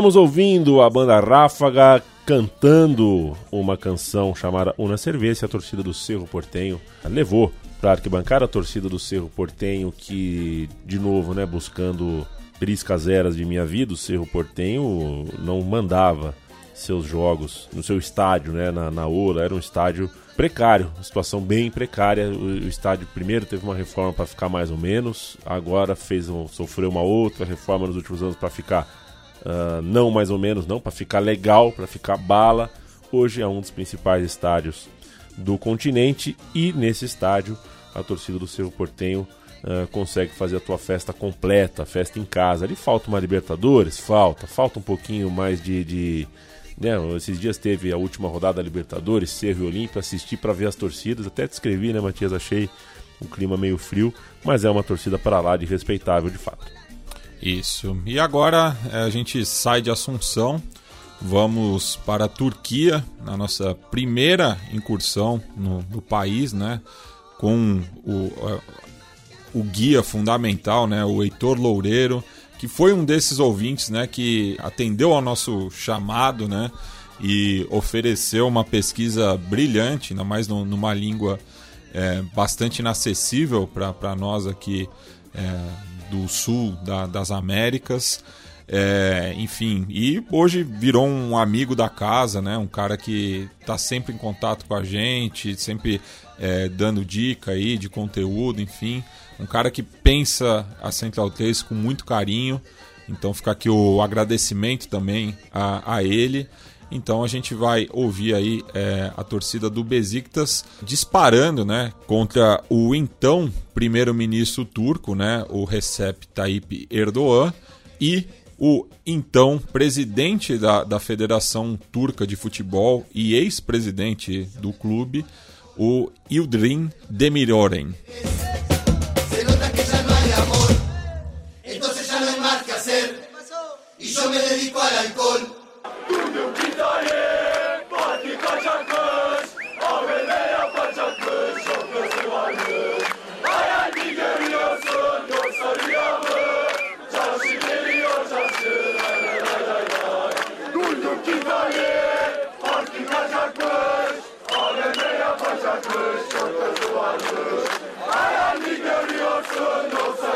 Estamos 0.00 0.16
ouvindo 0.16 0.80
a 0.80 0.88
banda 0.88 1.20
Ráfaga 1.20 2.02
cantando 2.24 3.36
uma 3.52 3.76
canção 3.76 4.34
chamada 4.34 4.74
Una 4.78 4.96
Cerveja, 4.96 5.44
a 5.44 5.48
torcida 5.48 5.82
do 5.82 5.92
Cerro 5.92 6.26
Portenho 6.26 6.80
levou 7.04 7.52
para 7.82 7.90
arquibancada 7.90 8.46
a 8.46 8.48
torcida 8.48 8.88
do 8.88 8.98
Cerro 8.98 9.28
Portenho 9.28 9.92
que, 9.94 10.70
de 10.86 10.98
novo, 10.98 11.34
né, 11.34 11.44
buscando 11.44 12.26
briscas 12.58 13.06
eras 13.06 13.36
de 13.36 13.44
minha 13.44 13.66
vida, 13.66 13.92
o 13.92 13.96
Cerro 13.96 14.26
Portenho 14.26 15.26
não 15.38 15.60
mandava 15.60 16.34
seus 16.72 17.04
jogos 17.04 17.68
no 17.70 17.82
seu 17.82 17.98
estádio, 17.98 18.54
né, 18.54 18.70
na, 18.70 18.90
na 18.90 19.06
Ola, 19.06 19.42
era 19.42 19.54
um 19.54 19.58
estádio 19.58 20.10
precário, 20.34 20.90
situação 21.02 21.42
bem 21.42 21.70
precária. 21.70 22.30
O, 22.30 22.44
o 22.44 22.68
estádio 22.68 23.06
primeiro 23.12 23.44
teve 23.44 23.62
uma 23.62 23.74
reforma 23.74 24.14
para 24.14 24.24
ficar 24.24 24.48
mais 24.48 24.70
ou 24.70 24.78
menos, 24.78 25.36
agora 25.44 25.94
fez 25.94 26.30
um, 26.30 26.48
sofreu 26.48 26.88
uma 26.88 27.02
outra 27.02 27.44
reforma 27.44 27.86
nos 27.86 27.96
últimos 27.96 28.22
anos 28.22 28.36
para 28.36 28.48
ficar 28.48 28.88
Uh, 29.40 29.80
não 29.82 30.10
mais 30.10 30.30
ou 30.30 30.38
menos, 30.38 30.66
não, 30.66 30.80
para 30.80 30.92
ficar 30.92 31.18
legal, 31.18 31.72
para 31.72 31.86
ficar 31.86 32.16
bala. 32.16 32.70
Hoje 33.10 33.42
é 33.42 33.46
um 33.46 33.60
dos 33.60 33.70
principais 33.70 34.24
estádios 34.24 34.88
do 35.36 35.56
continente 35.56 36.36
e 36.54 36.72
nesse 36.72 37.04
estádio 37.04 37.56
a 37.94 38.02
torcida 38.02 38.38
do 38.38 38.46
Cerro 38.46 38.70
Portenho 38.70 39.26
uh, 39.64 39.86
consegue 39.88 40.32
fazer 40.34 40.56
a 40.56 40.60
tua 40.60 40.78
festa 40.78 41.12
completa, 41.12 41.84
festa 41.86 42.18
em 42.18 42.24
casa. 42.24 42.64
Ali 42.64 42.76
falta 42.76 43.08
uma 43.08 43.18
Libertadores, 43.18 43.98
falta, 43.98 44.46
falta 44.46 44.78
um 44.78 44.82
pouquinho 44.82 45.30
mais 45.30 45.62
de, 45.62 45.84
de 45.84 46.28
né, 46.78 46.92
esses 47.16 47.38
dias 47.38 47.58
teve 47.58 47.92
a 47.92 47.96
última 47.96 48.28
rodada 48.28 48.56
da 48.56 48.62
Libertadores, 48.62 49.30
Cerro 49.30 49.64
e 49.64 49.66
Olímpia, 49.66 50.00
assisti 50.00 50.36
para 50.36 50.52
ver 50.52 50.66
as 50.66 50.74
torcidas, 50.74 51.26
até 51.26 51.46
te 51.46 51.52
escrevi, 51.52 51.92
né, 51.92 52.00
Matias, 52.00 52.32
achei 52.32 52.70
o 53.20 53.26
clima 53.26 53.56
meio 53.56 53.76
frio, 53.76 54.14
mas 54.42 54.64
é 54.64 54.70
uma 54.70 54.82
torcida 54.82 55.18
para 55.18 55.40
lá 55.40 55.56
de 55.56 55.66
respeitável 55.66 56.30
de 56.30 56.38
fato. 56.38 56.79
Isso. 57.42 57.96
E 58.04 58.18
agora 58.18 58.76
eh, 58.92 58.98
a 58.98 59.10
gente 59.10 59.44
sai 59.46 59.80
de 59.80 59.90
Assunção, 59.90 60.62
vamos 61.20 61.96
para 61.96 62.26
a 62.26 62.28
Turquia, 62.28 63.04
na 63.24 63.36
nossa 63.36 63.74
primeira 63.90 64.58
incursão 64.72 65.42
no, 65.56 65.82
no 65.90 66.02
país, 66.02 66.52
né? 66.52 66.80
Com 67.38 67.82
o, 68.04 68.30
eh, 68.50 68.60
o 69.54 69.62
guia 69.62 70.02
fundamental, 70.02 70.86
né? 70.86 71.02
O 71.02 71.22
Heitor 71.22 71.58
Loureiro, 71.58 72.22
que 72.58 72.68
foi 72.68 72.92
um 72.92 73.06
desses 73.06 73.38
ouvintes, 73.38 73.88
né? 73.88 74.06
Que 74.06 74.56
atendeu 74.58 75.14
ao 75.14 75.22
nosso 75.22 75.70
chamado, 75.70 76.46
né? 76.46 76.70
E 77.22 77.66
ofereceu 77.70 78.46
uma 78.46 78.64
pesquisa 78.64 79.36
brilhante, 79.36 80.12
ainda 80.12 80.24
mais 80.24 80.46
numa 80.46 80.92
língua 80.92 81.38
eh, 81.94 82.22
bastante 82.34 82.80
inacessível 82.80 83.66
para 83.66 84.14
nós 84.14 84.46
aqui 84.46 84.86
do 86.10 86.28
sul 86.28 86.72
da, 86.84 87.06
das 87.06 87.30
Américas. 87.30 88.22
É, 88.72 89.34
enfim, 89.36 89.84
e 89.88 90.22
hoje 90.30 90.62
virou 90.62 91.04
um 91.04 91.36
amigo 91.36 91.74
da 91.74 91.88
casa, 91.88 92.40
né? 92.40 92.56
Um 92.56 92.68
cara 92.68 92.96
que 92.96 93.48
está 93.60 93.76
sempre 93.76 94.14
em 94.14 94.16
contato 94.16 94.64
com 94.64 94.74
a 94.74 94.84
gente, 94.84 95.56
sempre 95.56 96.00
é, 96.38 96.68
dando 96.68 97.04
dica 97.04 97.50
aí 97.50 97.76
de 97.76 97.88
conteúdo, 97.88 98.62
enfim. 98.62 99.02
Um 99.40 99.46
cara 99.46 99.70
que 99.70 99.82
pensa 99.82 100.64
a 100.80 100.92
Central 100.92 101.30
3 101.30 101.62
com 101.62 101.74
muito 101.74 102.04
carinho. 102.04 102.60
Então 103.08 103.34
fica 103.34 103.50
aqui 103.50 103.68
o 103.68 104.00
agradecimento 104.00 104.86
também 104.86 105.36
a, 105.52 105.96
a 105.96 106.04
ele. 106.04 106.48
Então 106.90 107.22
a 107.22 107.28
gente 107.28 107.54
vai 107.54 107.88
ouvir 107.92 108.34
aí 108.34 108.62
é, 108.74 109.12
a 109.16 109.22
torcida 109.22 109.70
do 109.70 109.84
Besiktas 109.84 110.64
disparando, 110.82 111.64
né, 111.64 111.92
contra 112.06 112.62
o 112.68 112.94
então 112.94 113.52
primeiro-ministro 113.72 114.64
turco, 114.64 115.14
né, 115.14 115.44
o 115.48 115.64
Recep 115.64 116.26
Tayyip 116.28 116.88
Erdogan 116.90 117.52
e 118.00 118.26
o 118.58 118.86
então 119.06 119.58
presidente 119.72 120.58
da, 120.58 120.84
da 120.84 121.00
Federação 121.00 121.78
Turca 121.90 122.26
de 122.26 122.36
Futebol 122.36 123.06
e 123.14 123.34
ex-presidente 123.34 124.48
do 124.58 124.72
clube, 124.72 125.24
o 125.76 126.10
Yildirim 126.30 126.90
Demirören. 127.08 127.94
Se 129.30 129.40
görüyorsun, 157.18 157.64
hayal 158.08 158.56
mi 158.56 158.76
görüyorsun, 158.76 159.90
yoksa 159.92 160.32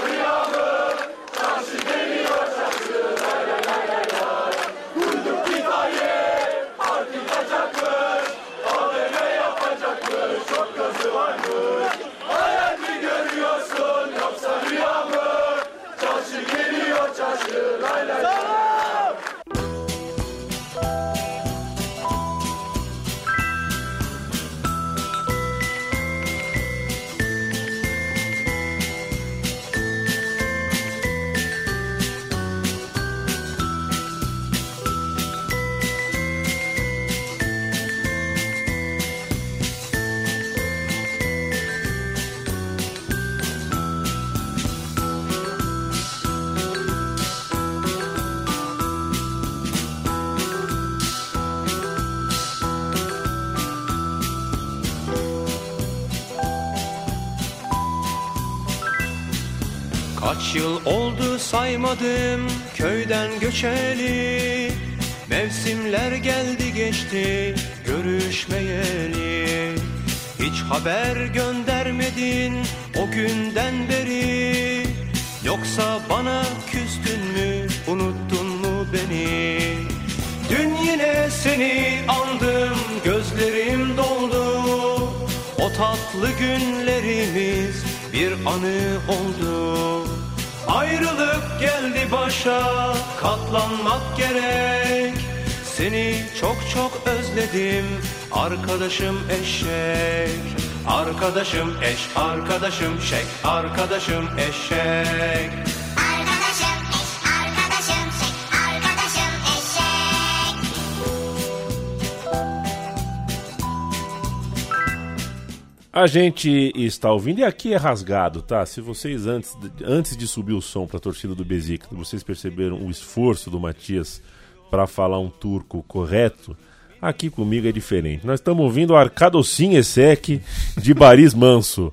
Yıl 60.55 60.87
oldu 60.87 61.39
saymadım 61.39 62.47
köyden 62.75 63.41
göçeli. 63.41 64.73
Mevsimler 65.31 66.13
geldi 66.13 66.75
geçti 66.75 67.55
görüşmeyeli. 67.87 69.75
Hiç 70.41 70.61
haber 70.61 71.27
göndermedin 71.27 72.55
o 72.97 73.11
günden 73.11 73.75
beri. 73.89 74.87
Yoksa 75.45 76.01
bana 76.11 76.43
küstün 76.71 77.21
mü 77.21 77.67
unuttun 77.89 78.47
mu 78.47 78.87
beni? 78.93 79.59
Dün 80.51 80.75
yine 80.87 81.31
seni 81.31 82.01
andım 82.09 82.79
gözlerim 83.05 83.97
doldu. 83.97 84.45
O 85.59 85.73
tatlı 85.73 86.31
günlerimiz 86.39 87.85
bir 88.13 88.33
anı 88.33 88.99
oldu 89.09 90.04
Ayrılık 90.85 91.61
geldi 91.61 92.13
başa 92.13 92.63
katlanmak 93.21 94.17
gerek. 94.17 95.15
Seni 95.65 96.23
çok 96.41 96.57
çok 96.75 97.03
özledim 97.07 97.85
arkadaşım 98.33 99.17
eşek. 99.31 100.41
Arkadaşım 100.89 101.75
eş, 101.83 102.09
arkadaşım 102.17 103.01
şek, 103.01 103.27
arkadaşım 103.45 104.29
eşek 104.39 105.84
A 115.97 116.09
gente 116.09 116.73
está 116.75 117.13
ouvindo, 117.13 117.39
e 117.39 117.45
aqui 117.45 117.73
é 117.73 117.77
rasgado, 117.77 118.43
tá? 118.43 118.67
Se 118.67 118.81
vocês, 118.81 119.29
antes, 119.29 119.57
antes 119.85 120.17
de 120.17 120.27
subir 120.27 120.53
o 120.53 120.61
som 120.61 120.87
para 120.89 120.97
a 120.97 121.01
torcida 121.01 121.37
do 121.37 121.45
Besiktas, 121.45 121.97
vocês 121.97 122.21
perceberam 122.25 122.85
o 122.85 122.91
esforço 122.91 123.49
do 123.49 123.61
Matias 123.61 124.21
para 124.73 124.89
falar 124.89 125.21
um 125.21 125.31
turco 125.31 125.85
correto, 125.87 126.57
aqui 127.01 127.31
comigo 127.31 127.69
é 127.69 127.71
diferente. 127.73 128.27
Nós 128.27 128.41
estamos 128.41 128.65
ouvindo 128.65 128.91
o 128.91 128.97
Arcadocin 128.97 129.75
Esek 129.77 130.41
de 130.77 130.93
Baris 130.95 131.33
Manso. 131.33 131.93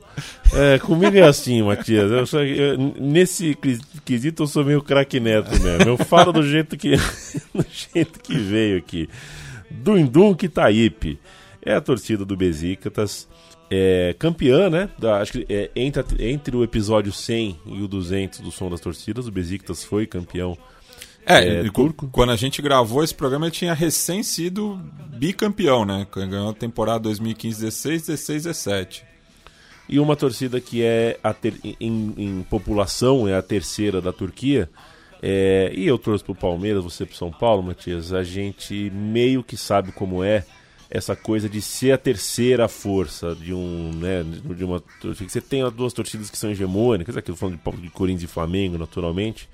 É, 0.52 0.80
comigo 0.80 1.16
é 1.16 1.22
assim, 1.22 1.62
Matias. 1.62 2.12
Eu 2.12 2.26
sou- 2.26 2.44
eu- 2.44 2.78
nesse 3.00 3.56
quesito 4.04 4.42
eu 4.42 4.48
sou 4.48 4.66
meio 4.66 4.82
craque 4.82 5.20
neto 5.20 5.52
mesmo. 5.62 5.84
Eu 5.92 5.98
falo 6.00 6.32
do 6.34 6.42
jeito 6.42 6.76
que, 6.76 6.96
do 7.54 7.64
jeito 7.94 8.20
que 8.20 8.34
veio 8.36 8.80
aqui. 8.80 9.08
Dundum 9.70 10.34
Kitaípe. 10.34 11.20
É 11.64 11.76
a 11.76 11.82
torcida 11.82 12.26
do 12.26 12.36
Besiktas. 12.36 13.28
É, 13.74 14.14
campeã, 14.20 14.70
né? 14.70 14.90
Da- 15.00 15.22
acho 15.22 15.32
que 15.32 15.46
é, 15.50 15.72
entre, 15.76 16.04
entre 16.30 16.56
o 16.58 16.64
episódio 16.64 17.12
100 17.14 17.58
e 17.68 17.82
o 17.82 17.88
200 17.88 18.42
do 18.42 18.52
Som 18.52 18.70
das 18.70 18.82
Torcidas, 18.82 19.28
o 19.28 19.32
Besiktas 19.32 19.82
foi 19.84 20.06
campeão. 20.06 20.58
É, 21.26 21.60
É, 21.60 21.70
turco? 21.72 22.10
quando 22.12 22.32
a 22.32 22.36
gente 22.36 22.62
gravou 22.62 23.02
esse 23.04 23.14
programa, 23.16 23.46
ele 23.46 23.52
tinha 23.56 23.74
recém 23.74 24.24
sido 24.24 24.78
bicampeão, 25.16 25.86
né? 25.86 26.06
Ganhou 26.14 26.50
a 26.50 26.54
temporada 26.54 27.08
2015-16, 27.10 28.02
16-17. 28.08 29.04
E 29.88 30.00
uma 30.00 30.16
torcida 30.16 30.60
que 30.60 30.82
é 30.84 31.18
ter- 31.40 31.54
em, 31.80 32.14
em 32.18 32.44
população 32.50 33.28
é 33.28 33.36
a 33.36 33.42
terceira 33.42 34.02
da 34.02 34.12
Turquia. 34.12 34.70
É, 35.22 35.72
e 35.76 35.86
eu 35.86 35.98
torço 36.00 36.26
pro 36.26 36.34
Palmeiras, 36.36 36.84
você 36.84 37.06
pro 37.06 37.16
São 37.16 37.32
Paulo, 37.32 37.62
Matias. 37.62 38.12
A 38.12 38.24
gente 38.24 38.90
meio 38.90 39.44
que 39.44 39.56
sabe 39.56 39.92
como 39.92 40.24
é 40.24 40.44
essa 40.92 41.16
coisa 41.16 41.48
de 41.48 41.62
ser 41.62 41.94
a 41.94 41.98
terceira 41.98 42.68
força 42.68 43.34
de 43.34 43.54
um, 43.54 43.92
né, 43.96 44.24
de 44.24 44.64
uma. 44.66 44.84
Você 45.02 45.40
tem 45.40 45.64
as 45.64 45.72
duas 45.72 45.94
torcidas 45.94 46.30
que 46.30 46.38
são 46.38 46.52
hegemônicas, 46.52 47.16
aqui 47.16 47.32
eu 47.32 47.36
falando 47.36 47.58
de, 47.58 47.82
de 47.82 47.90
Corinthians 47.90 48.30
e 48.30 48.34
Flamengo, 48.34 48.78
naturalmente. 48.78 49.50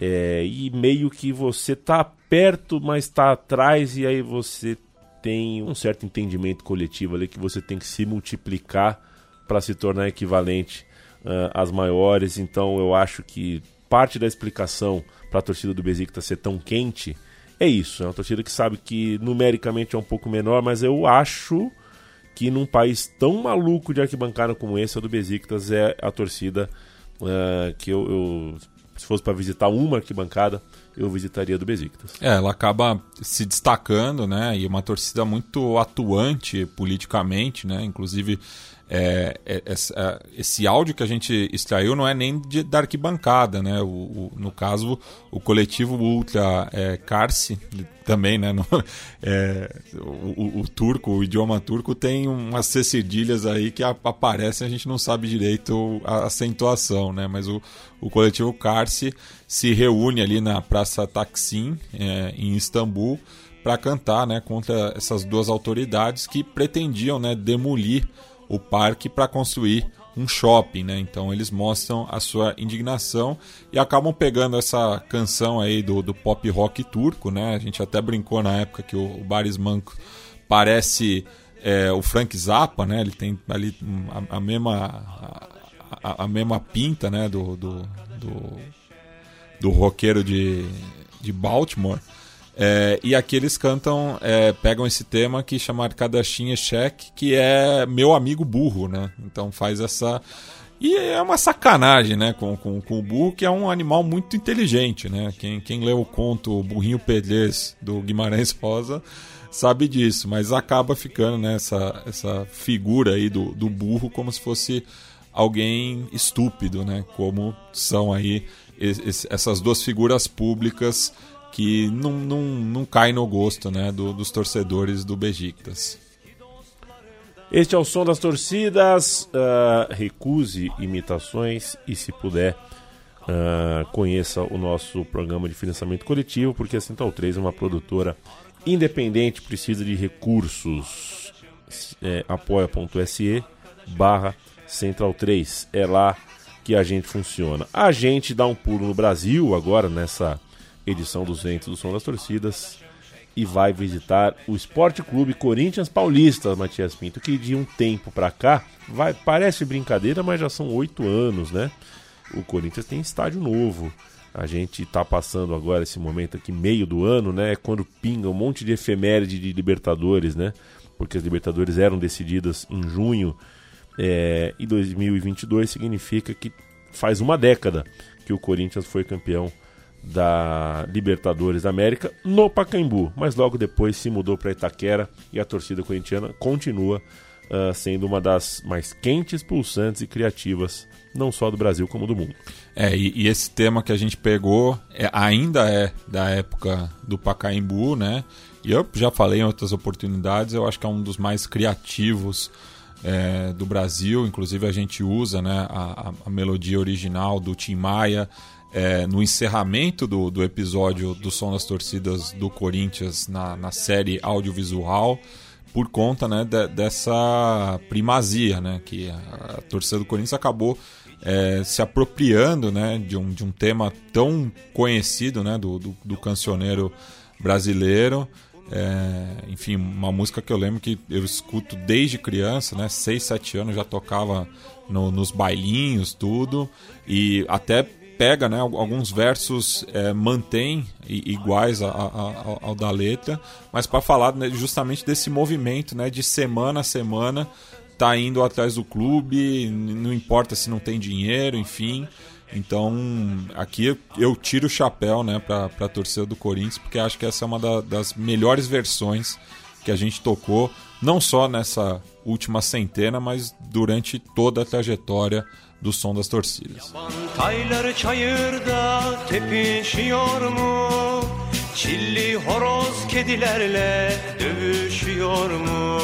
É, 0.00 0.44
e 0.46 0.70
meio 0.70 1.10
que 1.10 1.32
você 1.32 1.74
tá 1.74 2.04
perto, 2.04 2.80
mas 2.80 3.08
tá 3.08 3.32
atrás, 3.32 3.98
e 3.98 4.06
aí 4.06 4.22
você 4.22 4.78
tem 5.20 5.62
um 5.62 5.74
certo 5.74 6.06
entendimento 6.06 6.62
coletivo 6.62 7.16
ali 7.16 7.28
que 7.28 7.38
você 7.38 7.60
tem 7.60 7.78
que 7.78 7.86
se 7.86 8.06
multiplicar 8.06 9.00
para 9.46 9.60
se 9.60 9.74
tornar 9.74 10.08
equivalente 10.08 10.86
ah, 11.24 11.62
às 11.62 11.70
maiores. 11.70 12.38
Então 12.38 12.78
eu 12.78 12.94
acho 12.94 13.22
que 13.22 13.62
parte 13.88 14.18
da 14.18 14.26
explicação 14.26 15.04
para 15.30 15.40
a 15.40 15.42
torcida 15.42 15.74
do 15.74 15.82
Besiktas 15.82 16.24
ser 16.24 16.36
tão 16.36 16.58
quente 16.58 17.16
é 17.64 17.68
isso. 17.68 18.02
É 18.02 18.06
uma 18.06 18.12
torcida 18.12 18.42
que 18.42 18.50
sabe 18.50 18.76
que 18.76 19.18
numericamente 19.22 19.94
é 19.94 19.98
um 19.98 20.02
pouco 20.02 20.28
menor, 20.28 20.62
mas 20.62 20.82
eu 20.82 21.06
acho 21.06 21.70
que 22.34 22.50
num 22.50 22.64
país 22.66 23.12
tão 23.18 23.42
maluco 23.42 23.92
de 23.92 24.00
arquibancada 24.00 24.54
como 24.54 24.78
esse, 24.78 24.96
a 24.96 25.00
do 25.00 25.08
Besiktas 25.08 25.70
é 25.70 25.96
a 26.00 26.10
torcida 26.10 26.68
ah, 27.20 27.72
que 27.78 27.90
eu, 27.90 28.10
eu- 28.10 28.56
se 28.96 29.06
fosse 29.06 29.22
para 29.22 29.32
visitar 29.32 29.68
uma 29.68 29.96
arquibancada, 29.96 30.62
eu 30.96 31.08
visitaria 31.10 31.56
do 31.58 31.64
Besiktas. 31.64 32.12
É, 32.20 32.28
ela 32.36 32.50
acaba 32.50 33.00
se 33.20 33.44
destacando, 33.46 34.26
né? 34.26 34.56
E 34.58 34.66
uma 34.66 34.82
torcida 34.82 35.24
muito 35.24 35.78
atuante 35.78 36.66
politicamente, 36.66 37.66
né? 37.66 37.82
Inclusive, 37.84 38.38
é, 38.94 39.40
é, 39.46 39.62
esse 40.36 40.66
áudio 40.66 40.94
que 40.94 41.02
a 41.02 41.06
gente 41.06 41.48
extraiu 41.50 41.96
não 41.96 42.06
é 42.06 42.12
nem 42.12 42.38
de, 42.38 42.62
da 42.62 42.80
arquibancada, 42.80 43.62
né? 43.62 43.80
O, 43.80 43.86
o- 43.86 44.32
no 44.36 44.50
caso, 44.52 44.98
o 45.30 45.40
coletivo 45.40 45.94
Ultra 45.96 46.68
é, 46.72 46.98
Karsi, 46.98 47.58
também, 48.04 48.36
né? 48.36 48.52
No- 48.52 48.66
é, 49.22 49.74
o, 49.94 50.60
o- 50.60 50.68
turco, 50.68 51.10
o 51.10 51.24
idioma 51.24 51.58
turco 51.58 51.94
tem 51.94 52.28
umas 52.28 52.66
C 52.66 52.84
cedilhas 52.84 53.46
aí 53.46 53.70
que 53.70 53.82
aparecem, 53.82 54.66
a 54.66 54.70
gente 54.70 54.86
não 54.86 54.98
sabe 54.98 55.26
direito 55.26 55.98
a 56.04 56.24
acentuação, 56.26 57.14
né? 57.14 57.26
Mas 57.26 57.48
o, 57.48 57.62
o 57.98 58.10
coletivo 58.10 58.52
Karsi 58.52 59.14
se 59.48 59.72
reúne 59.72 60.20
ali 60.20 60.38
na 60.38 60.60
Praça 60.60 61.06
Taksim, 61.06 61.78
é, 61.94 62.34
em 62.36 62.54
Istambul, 62.56 63.18
para 63.62 63.78
cantar 63.78 64.26
né, 64.26 64.38
contra 64.44 64.92
essas 64.96 65.24
duas 65.24 65.48
autoridades 65.48 66.26
que 66.26 66.42
pretendiam 66.44 67.18
né, 67.18 67.34
demolir 67.34 68.06
o 68.54 68.58
parque 68.60 69.08
para 69.08 69.26
construir 69.26 69.86
um 70.16 70.28
shopping, 70.28 70.84
né? 70.84 70.98
Então 70.98 71.32
eles 71.32 71.50
mostram 71.50 72.06
a 72.10 72.20
sua 72.20 72.54
indignação 72.58 73.38
e 73.72 73.78
acabam 73.78 74.12
pegando 74.12 74.58
essa 74.58 75.02
canção 75.08 75.58
aí 75.60 75.82
do, 75.82 76.02
do 76.02 76.12
pop 76.14 76.48
rock 76.50 76.84
turco, 76.84 77.30
né? 77.30 77.54
A 77.54 77.58
gente 77.58 77.82
até 77.82 78.00
brincou 78.00 78.42
na 78.42 78.52
época 78.58 78.82
que 78.82 78.94
o, 78.94 79.20
o 79.20 79.24
Baris 79.24 79.56
Manco 79.56 79.96
parece 80.46 81.24
é, 81.62 81.90
o 81.90 82.02
Frank 82.02 82.36
Zappa, 82.36 82.84
né? 82.84 83.00
Ele 83.00 83.10
tem 83.12 83.38
ali 83.48 83.74
a, 84.30 84.36
a 84.36 84.40
mesma 84.40 85.02
a- 86.02 86.24
a 86.24 86.28
mesma 86.28 86.60
pinta, 86.60 87.10
né? 87.10 87.28
Do, 87.28 87.56
do, 87.56 87.82
do, 88.18 88.60
do 89.60 89.70
roqueiro 89.70 90.22
de, 90.22 90.66
de 91.20 91.32
Baltimore. 91.32 91.98
É, 92.56 93.00
e 93.02 93.14
aqui 93.14 93.36
eles 93.36 93.56
cantam, 93.56 94.18
é, 94.20 94.52
pegam 94.52 94.86
esse 94.86 95.04
tema 95.04 95.42
que 95.42 95.58
chama 95.58 95.84
Arkadashin 95.84 96.50
Eshek, 96.52 97.06
que 97.16 97.34
é 97.34 97.86
meu 97.86 98.12
amigo 98.12 98.44
burro, 98.44 98.88
né? 98.88 99.10
Então 99.24 99.50
faz 99.50 99.80
essa. 99.80 100.20
E 100.80 100.96
é 100.96 101.22
uma 101.22 101.38
sacanagem, 101.38 102.16
né, 102.16 102.32
com, 102.32 102.56
com, 102.56 102.80
com 102.80 102.98
o 102.98 103.02
burro, 103.02 103.32
que 103.32 103.44
é 103.44 103.50
um 103.50 103.70
animal 103.70 104.02
muito 104.02 104.36
inteligente, 104.36 105.08
né? 105.08 105.32
Quem, 105.38 105.60
quem 105.60 105.80
leu 105.84 106.00
o 106.00 106.04
conto 106.04 106.62
Burrinho 106.64 106.98
Pedrez 106.98 107.76
do 107.80 108.00
Guimarães 108.00 108.50
Rosa 108.50 109.00
sabe 109.50 109.86
disso, 109.86 110.28
mas 110.28 110.50
acaba 110.52 110.96
ficando 110.96 111.38
né, 111.38 111.54
essa, 111.54 112.02
essa 112.06 112.46
figura 112.50 113.14
aí 113.14 113.28
do, 113.30 113.52
do 113.54 113.68
burro 113.70 114.10
como 114.10 114.32
se 114.32 114.40
fosse 114.40 114.82
alguém 115.32 116.06
estúpido, 116.12 116.84
né? 116.84 117.04
Como 117.16 117.54
são 117.72 118.12
aí 118.12 118.44
es- 118.78 118.98
es- 118.98 119.26
essas 119.30 119.60
duas 119.60 119.82
figuras 119.82 120.26
públicas 120.26 121.12
que 121.52 121.88
não, 121.90 122.12
não, 122.12 122.40
não 122.42 122.84
caem 122.84 123.12
no 123.12 123.26
gosto 123.26 123.70
né, 123.70 123.92
do- 123.92 124.12
dos 124.12 124.30
torcedores 124.30 125.04
do 125.04 125.16
Besiktas. 125.16 125.98
Este 127.50 127.74
é 127.74 127.78
o 127.78 127.84
som 127.84 128.04
das 128.04 128.18
torcidas. 128.18 129.28
ah, 129.34 129.86
recuse 129.90 130.70
imitações 130.78 131.76
e, 131.86 131.94
se 131.94 132.10
puder, 132.10 132.56
ah, 133.28 133.84
conheça 133.92 134.42
o 134.42 134.56
nosso 134.56 135.04
programa 135.04 135.48
de 135.48 135.54
financiamento 135.54 136.04
coletivo, 136.04 136.54
porque 136.54 136.76
a 136.76 136.80
Central 136.80 137.12
3 137.12 137.36
é 137.36 137.40
uma 137.40 137.52
produtora 137.52 138.16
independente, 138.64 139.42
precisa 139.42 139.84
de 139.84 139.94
recursos. 139.94 141.30
É, 142.02 142.22
apoia.se 142.28 143.42
barra 143.88 144.34
Central 144.66 145.14
3. 145.14 145.68
É 145.72 145.86
lá 145.86 146.16
que 146.64 146.74
a 146.74 146.82
gente 146.82 147.06
funciona. 147.08 147.66
A 147.72 147.90
gente 147.92 148.34
dá 148.34 148.46
um 148.46 148.54
pulo 148.54 148.86
no 148.88 148.94
Brasil 148.94 149.54
agora, 149.54 149.88
nessa 149.88 150.38
edição 150.86 151.24
200 151.24 151.68
do 151.68 151.76
Som 151.76 151.92
das 151.92 152.02
Torcidas 152.02 152.78
e 153.34 153.44
vai 153.44 153.72
visitar 153.72 154.34
o 154.46 154.54
Esporte 154.54 155.02
Clube 155.02 155.34
Corinthians 155.34 155.88
Paulista, 155.88 156.54
Matias 156.54 156.94
Pinto, 156.94 157.20
que 157.20 157.38
de 157.38 157.54
um 157.54 157.64
tempo 157.64 158.10
pra 158.12 158.30
cá, 158.30 158.64
vai, 158.88 159.14
parece 159.14 159.64
brincadeira, 159.64 160.22
mas 160.22 160.40
já 160.40 160.50
são 160.50 160.68
oito 160.68 161.02
anos, 161.06 161.50
né? 161.50 161.70
O 162.34 162.42
Corinthians 162.42 162.86
tem 162.86 163.00
estádio 163.00 163.40
novo. 163.40 163.92
A 164.34 164.46
gente 164.46 164.84
tá 164.86 165.04
passando 165.04 165.54
agora 165.54 165.82
esse 165.82 165.98
momento 165.98 166.36
aqui, 166.36 166.52
meio 166.52 166.86
do 166.86 167.04
ano, 167.04 167.32
né? 167.32 167.54
Quando 167.56 167.84
pinga 167.84 168.28
um 168.28 168.34
monte 168.34 168.64
de 168.64 168.72
efeméride 168.72 169.38
de 169.38 169.52
Libertadores, 169.52 170.34
né? 170.34 170.52
Porque 170.96 171.18
as 171.18 171.24
Libertadores 171.24 171.78
eram 171.78 171.98
decididas 171.98 172.66
em 172.70 172.82
junho. 172.88 173.36
É, 173.98 174.54
e 174.58 174.66
2022 174.66 175.68
significa 175.70 176.32
que 176.32 176.50
faz 176.92 177.20
uma 177.20 177.36
década 177.36 177.84
que 178.24 178.32
o 178.32 178.38
Corinthians 178.38 178.86
foi 178.86 179.04
campeão 179.04 179.52
da 180.02 180.86
Libertadores 180.92 181.62
da 181.62 181.70
América 181.70 182.10
no 182.24 182.50
Pacaembu, 182.50 183.12
mas 183.16 183.36
logo 183.36 183.56
depois 183.56 183.96
se 183.96 184.10
mudou 184.10 184.36
para 184.36 184.50
Itaquera 184.52 185.08
e 185.32 185.38
a 185.38 185.44
torcida 185.44 185.82
corintiana 185.82 186.32
continua 186.38 187.00
ah, 187.50 187.72
sendo 187.74 188.06
uma 188.06 188.20
das 188.20 188.62
mais 188.64 188.92
quentes, 188.92 189.42
pulsantes 189.42 190.00
e 190.02 190.06
criativas, 190.06 190.88
não 191.14 191.30
só 191.30 191.50
do 191.50 191.56
Brasil 191.56 191.86
como 191.86 192.06
do 192.06 192.16
mundo. 192.16 192.34
É, 192.74 192.96
e, 192.96 193.12
e 193.14 193.28
esse 193.28 193.50
tema 193.50 193.82
que 193.82 193.92
a 193.92 193.96
gente 193.96 194.16
pegou 194.16 194.78
é- 194.94 195.10
ainda 195.12 195.70
é 195.70 195.92
da 196.08 196.30
época 196.30 196.90
do 197.06 197.18
Pacaembu, 197.18 197.94
né? 197.94 198.24
E 198.64 198.72
eu 198.72 198.86
já 198.94 199.10
falei 199.10 199.40
em 199.40 199.44
outras 199.44 199.72
oportunidades, 199.72 200.54
eu 200.54 200.66
acho 200.66 200.78
que 200.80 200.86
é 200.86 200.88
um 200.88 201.02
dos 201.02 201.16
mais 201.18 201.46
criativos 201.46 202.50
é, 203.04 203.52
do 203.52 203.66
Brasil. 203.66 204.24
Inclusive 204.26 204.64
a 204.66 204.72
gente 204.72 205.02
usa 205.02 205.42
né, 205.42 205.66
a- 205.68 206.12
a 206.24 206.30
melodia 206.30 206.78
original 206.78 207.38
do 207.40 207.54
Tim 207.54 207.74
Maia 207.74 208.28
é, 208.72 209.06
no 209.06 209.22
encerramento 209.22 210.06
do, 210.06 210.30
do 210.30 210.42
episódio 210.42 211.14
do 211.14 211.30
Som 211.30 211.52
das 211.52 211.64
Torcidas 211.64 212.32
do 212.32 212.48
Corinthians 212.48 213.28
na, 213.28 213.56
na 213.56 213.70
série 213.70 214.18
audiovisual 214.22 215.18
por 215.72 215.88
conta 215.88 216.26
né, 216.28 216.44
de- 216.44 216.68
dessa 216.68 217.80
primazia, 217.88 218.60
né, 218.60 218.80
que 218.84 219.08
a, 219.10 219.16
a 219.58 219.62
torcida 219.62 219.98
do 219.98 220.04
Corinthians 220.04 220.32
acabou 220.34 220.78
é, 221.22 221.62
se 221.64 221.80
apropriando 221.82 222.70
né, 222.72 222.98
de, 222.98 223.16
um, 223.16 223.30
de 223.30 223.44
um 223.44 223.50
tema 223.50 223.92
tão 224.12 224.50
conhecido 224.74 225.42
né, 225.44 225.56
do, 225.58 225.78
do, 225.78 225.96
do 226.04 226.16
cancioneiro 226.16 226.92
brasileiro. 227.40 228.26
É, 228.70 229.50
enfim, 229.50 229.76
uma 229.76 230.10
música 230.10 230.40
que 230.40 230.52
eu 230.52 230.56
lembro 230.56 230.80
que 230.80 230.98
eu 231.10 231.24
escuto 231.24 231.76
desde 231.76 232.16
criança, 232.16 232.74
né, 232.76 232.88
6, 232.88 233.22
7 233.22 233.58
anos 233.58 233.74
já 233.76 233.84
tocava 233.84 234.48
no- 234.88 235.10
nos 235.10 235.30
bailinhos, 235.30 236.14
tudo, 236.14 236.68
e 237.06 237.44
até 237.48 237.86
pega 238.18 238.48
né, 238.48 238.60
al- 238.60 238.76
alguns 238.76 239.10
versos 239.10 239.84
é, 239.92 240.12
mantém 240.12 240.86
iguais 241.08 241.82
a- 241.82 241.88
a- 241.88 242.06
a- 242.06 242.58
ao, 242.62 242.74
da 242.74 242.90
letra, 242.90 243.40
mas 243.72 243.86
para 243.86 244.00
falar 244.00 244.34
né, 244.34 244.48
justamente 244.50 245.04
desse 245.04 245.28
movimento 245.30 245.96
né, 245.96 246.08
de 246.10 246.22
semana 246.22 246.80
a 246.80 246.84
semana 246.84 247.48
tá 247.98 248.16
indo 248.16 248.42
atrás 248.42 248.74
do 248.74 248.84
clube, 248.84 249.68
não 249.70 250.12
importa 250.12 250.54
se 250.56 250.68
não 250.70 250.78
tem 250.78 250.98
dinheiro, 250.98 251.56
enfim. 251.56 252.06
Então 252.52 252.92
aqui 253.54 253.86
eu, 253.86 253.98
eu 254.18 254.36
tiro 254.36 254.66
o 254.66 254.70
chapéu 254.70 255.22
né, 255.22 255.38
para 255.38 255.66
a 255.66 255.88
torcida 255.88 256.26
do 256.26 256.36
Corinthians, 256.36 256.78
porque 256.78 256.98
acho 256.98 257.18
que 257.18 257.24
essa 257.26 257.44
é 257.44 257.46
uma 257.46 257.58
da- 257.58 257.80
das 257.80 258.14
melhores 258.14 258.66
versões 258.66 259.38
que 259.84 259.90
a 259.90 259.96
gente 259.96 260.20
tocou, 260.20 260.70
não 261.00 261.20
só 261.20 261.48
nessa 261.48 262.00
última 262.24 262.60
centena, 262.62 263.18
mas 263.18 263.54
durante 263.70 264.18
toda 264.18 264.62
a 264.62 264.64
trajetória 264.64 265.44
do 265.82 265.92
som 265.92 266.14
das 266.16 266.28
torcidas. 266.28 266.92
Taylar 267.36 267.96
çayırda 267.96 269.02
tepişiyor 269.28 270.40
mu? 270.40 270.88
Çilli 271.74 272.36
horoz 272.36 273.06
kedilerle 273.08 274.12
dövüşüyor 274.40 275.50
mu? 275.50 275.98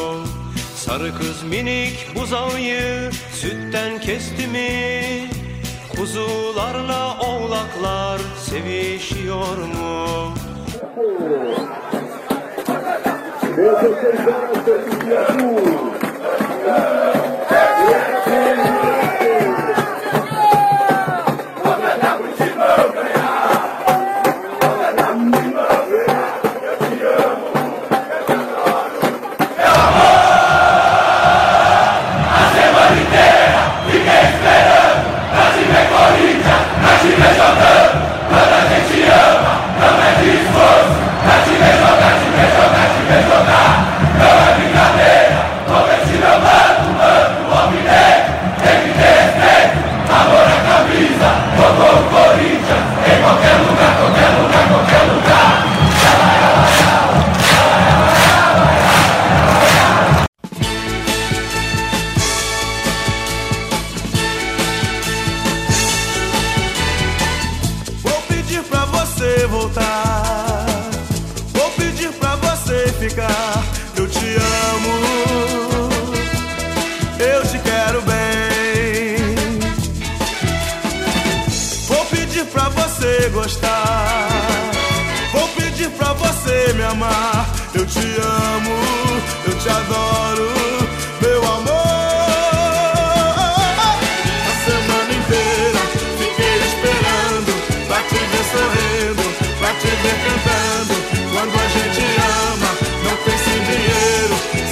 Sarı 0.76 1.18
kız 1.18 1.42
minik 1.42 2.14
buzağıyı 2.14 3.10
sütten 3.32 4.00
kesti 4.00 4.46
mi? 4.46 5.30
Kuzularla 5.96 7.18
oğlaklar 7.20 8.20
sevişiyor 8.50 9.58
mu? 9.58 10.08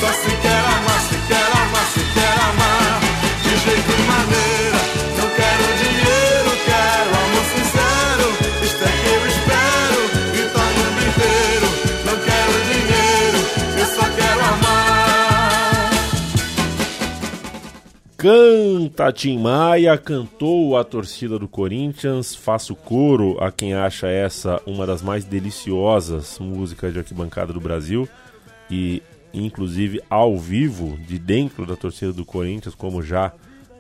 Só 0.07 0.12
se 0.12 0.31
quer 0.37 0.64
amar, 0.64 1.01
se 1.01 1.16
quer 1.27 1.51
amar, 1.62 1.87
se 1.92 2.01
quer 2.14 2.37
amar. 2.51 3.01
De 3.42 3.57
jeito 3.64 3.90
e 3.90 4.03
maneira, 4.07 4.81
não 5.19 5.29
quero 5.35 5.64
dinheiro, 5.83 6.51
quero 6.64 7.11
amor 7.25 7.45
sincero. 7.55 8.27
Isto 8.62 8.83
é 8.85 8.92
que 9.03 9.09
eu 9.14 9.23
espero 9.27 10.01
e 10.35 10.42
tá 10.53 10.64
mundo 10.77 11.01
inteiro. 11.11 11.66
Não 12.07 12.16
quero 12.25 12.53
dinheiro, 12.71 13.38
eu 13.79 13.87
só 13.87 14.07
quero 14.14 14.40
amar. 14.55 15.90
Canta 18.16 19.12
Tim 19.12 19.38
Maia, 19.38 19.99
cantou 19.99 20.77
a 20.77 20.85
torcida 20.85 21.38
do 21.38 21.49
Corinthians, 21.49 22.35
faço 22.35 22.77
coro 22.77 23.37
a 23.40 23.51
quem 23.51 23.75
acha 23.75 24.07
essa 24.07 24.62
uma 24.66 24.87
das 24.87 25.03
mais 25.03 25.25
deliciosas 25.25 26.38
músicas 26.38 26.92
de 26.92 27.01
arquibancada 27.01 27.53
do 27.53 27.61
Brasil 27.61 28.09
e 28.71 29.03
inclusive 29.40 30.01
ao 30.09 30.38
vivo 30.38 30.96
de 31.07 31.18
dentro 31.18 31.66
da 31.66 31.77
torcida 31.77 32.12
do 32.12 32.25
Corinthians, 32.25 32.75
como 32.75 33.03
já 33.03 33.33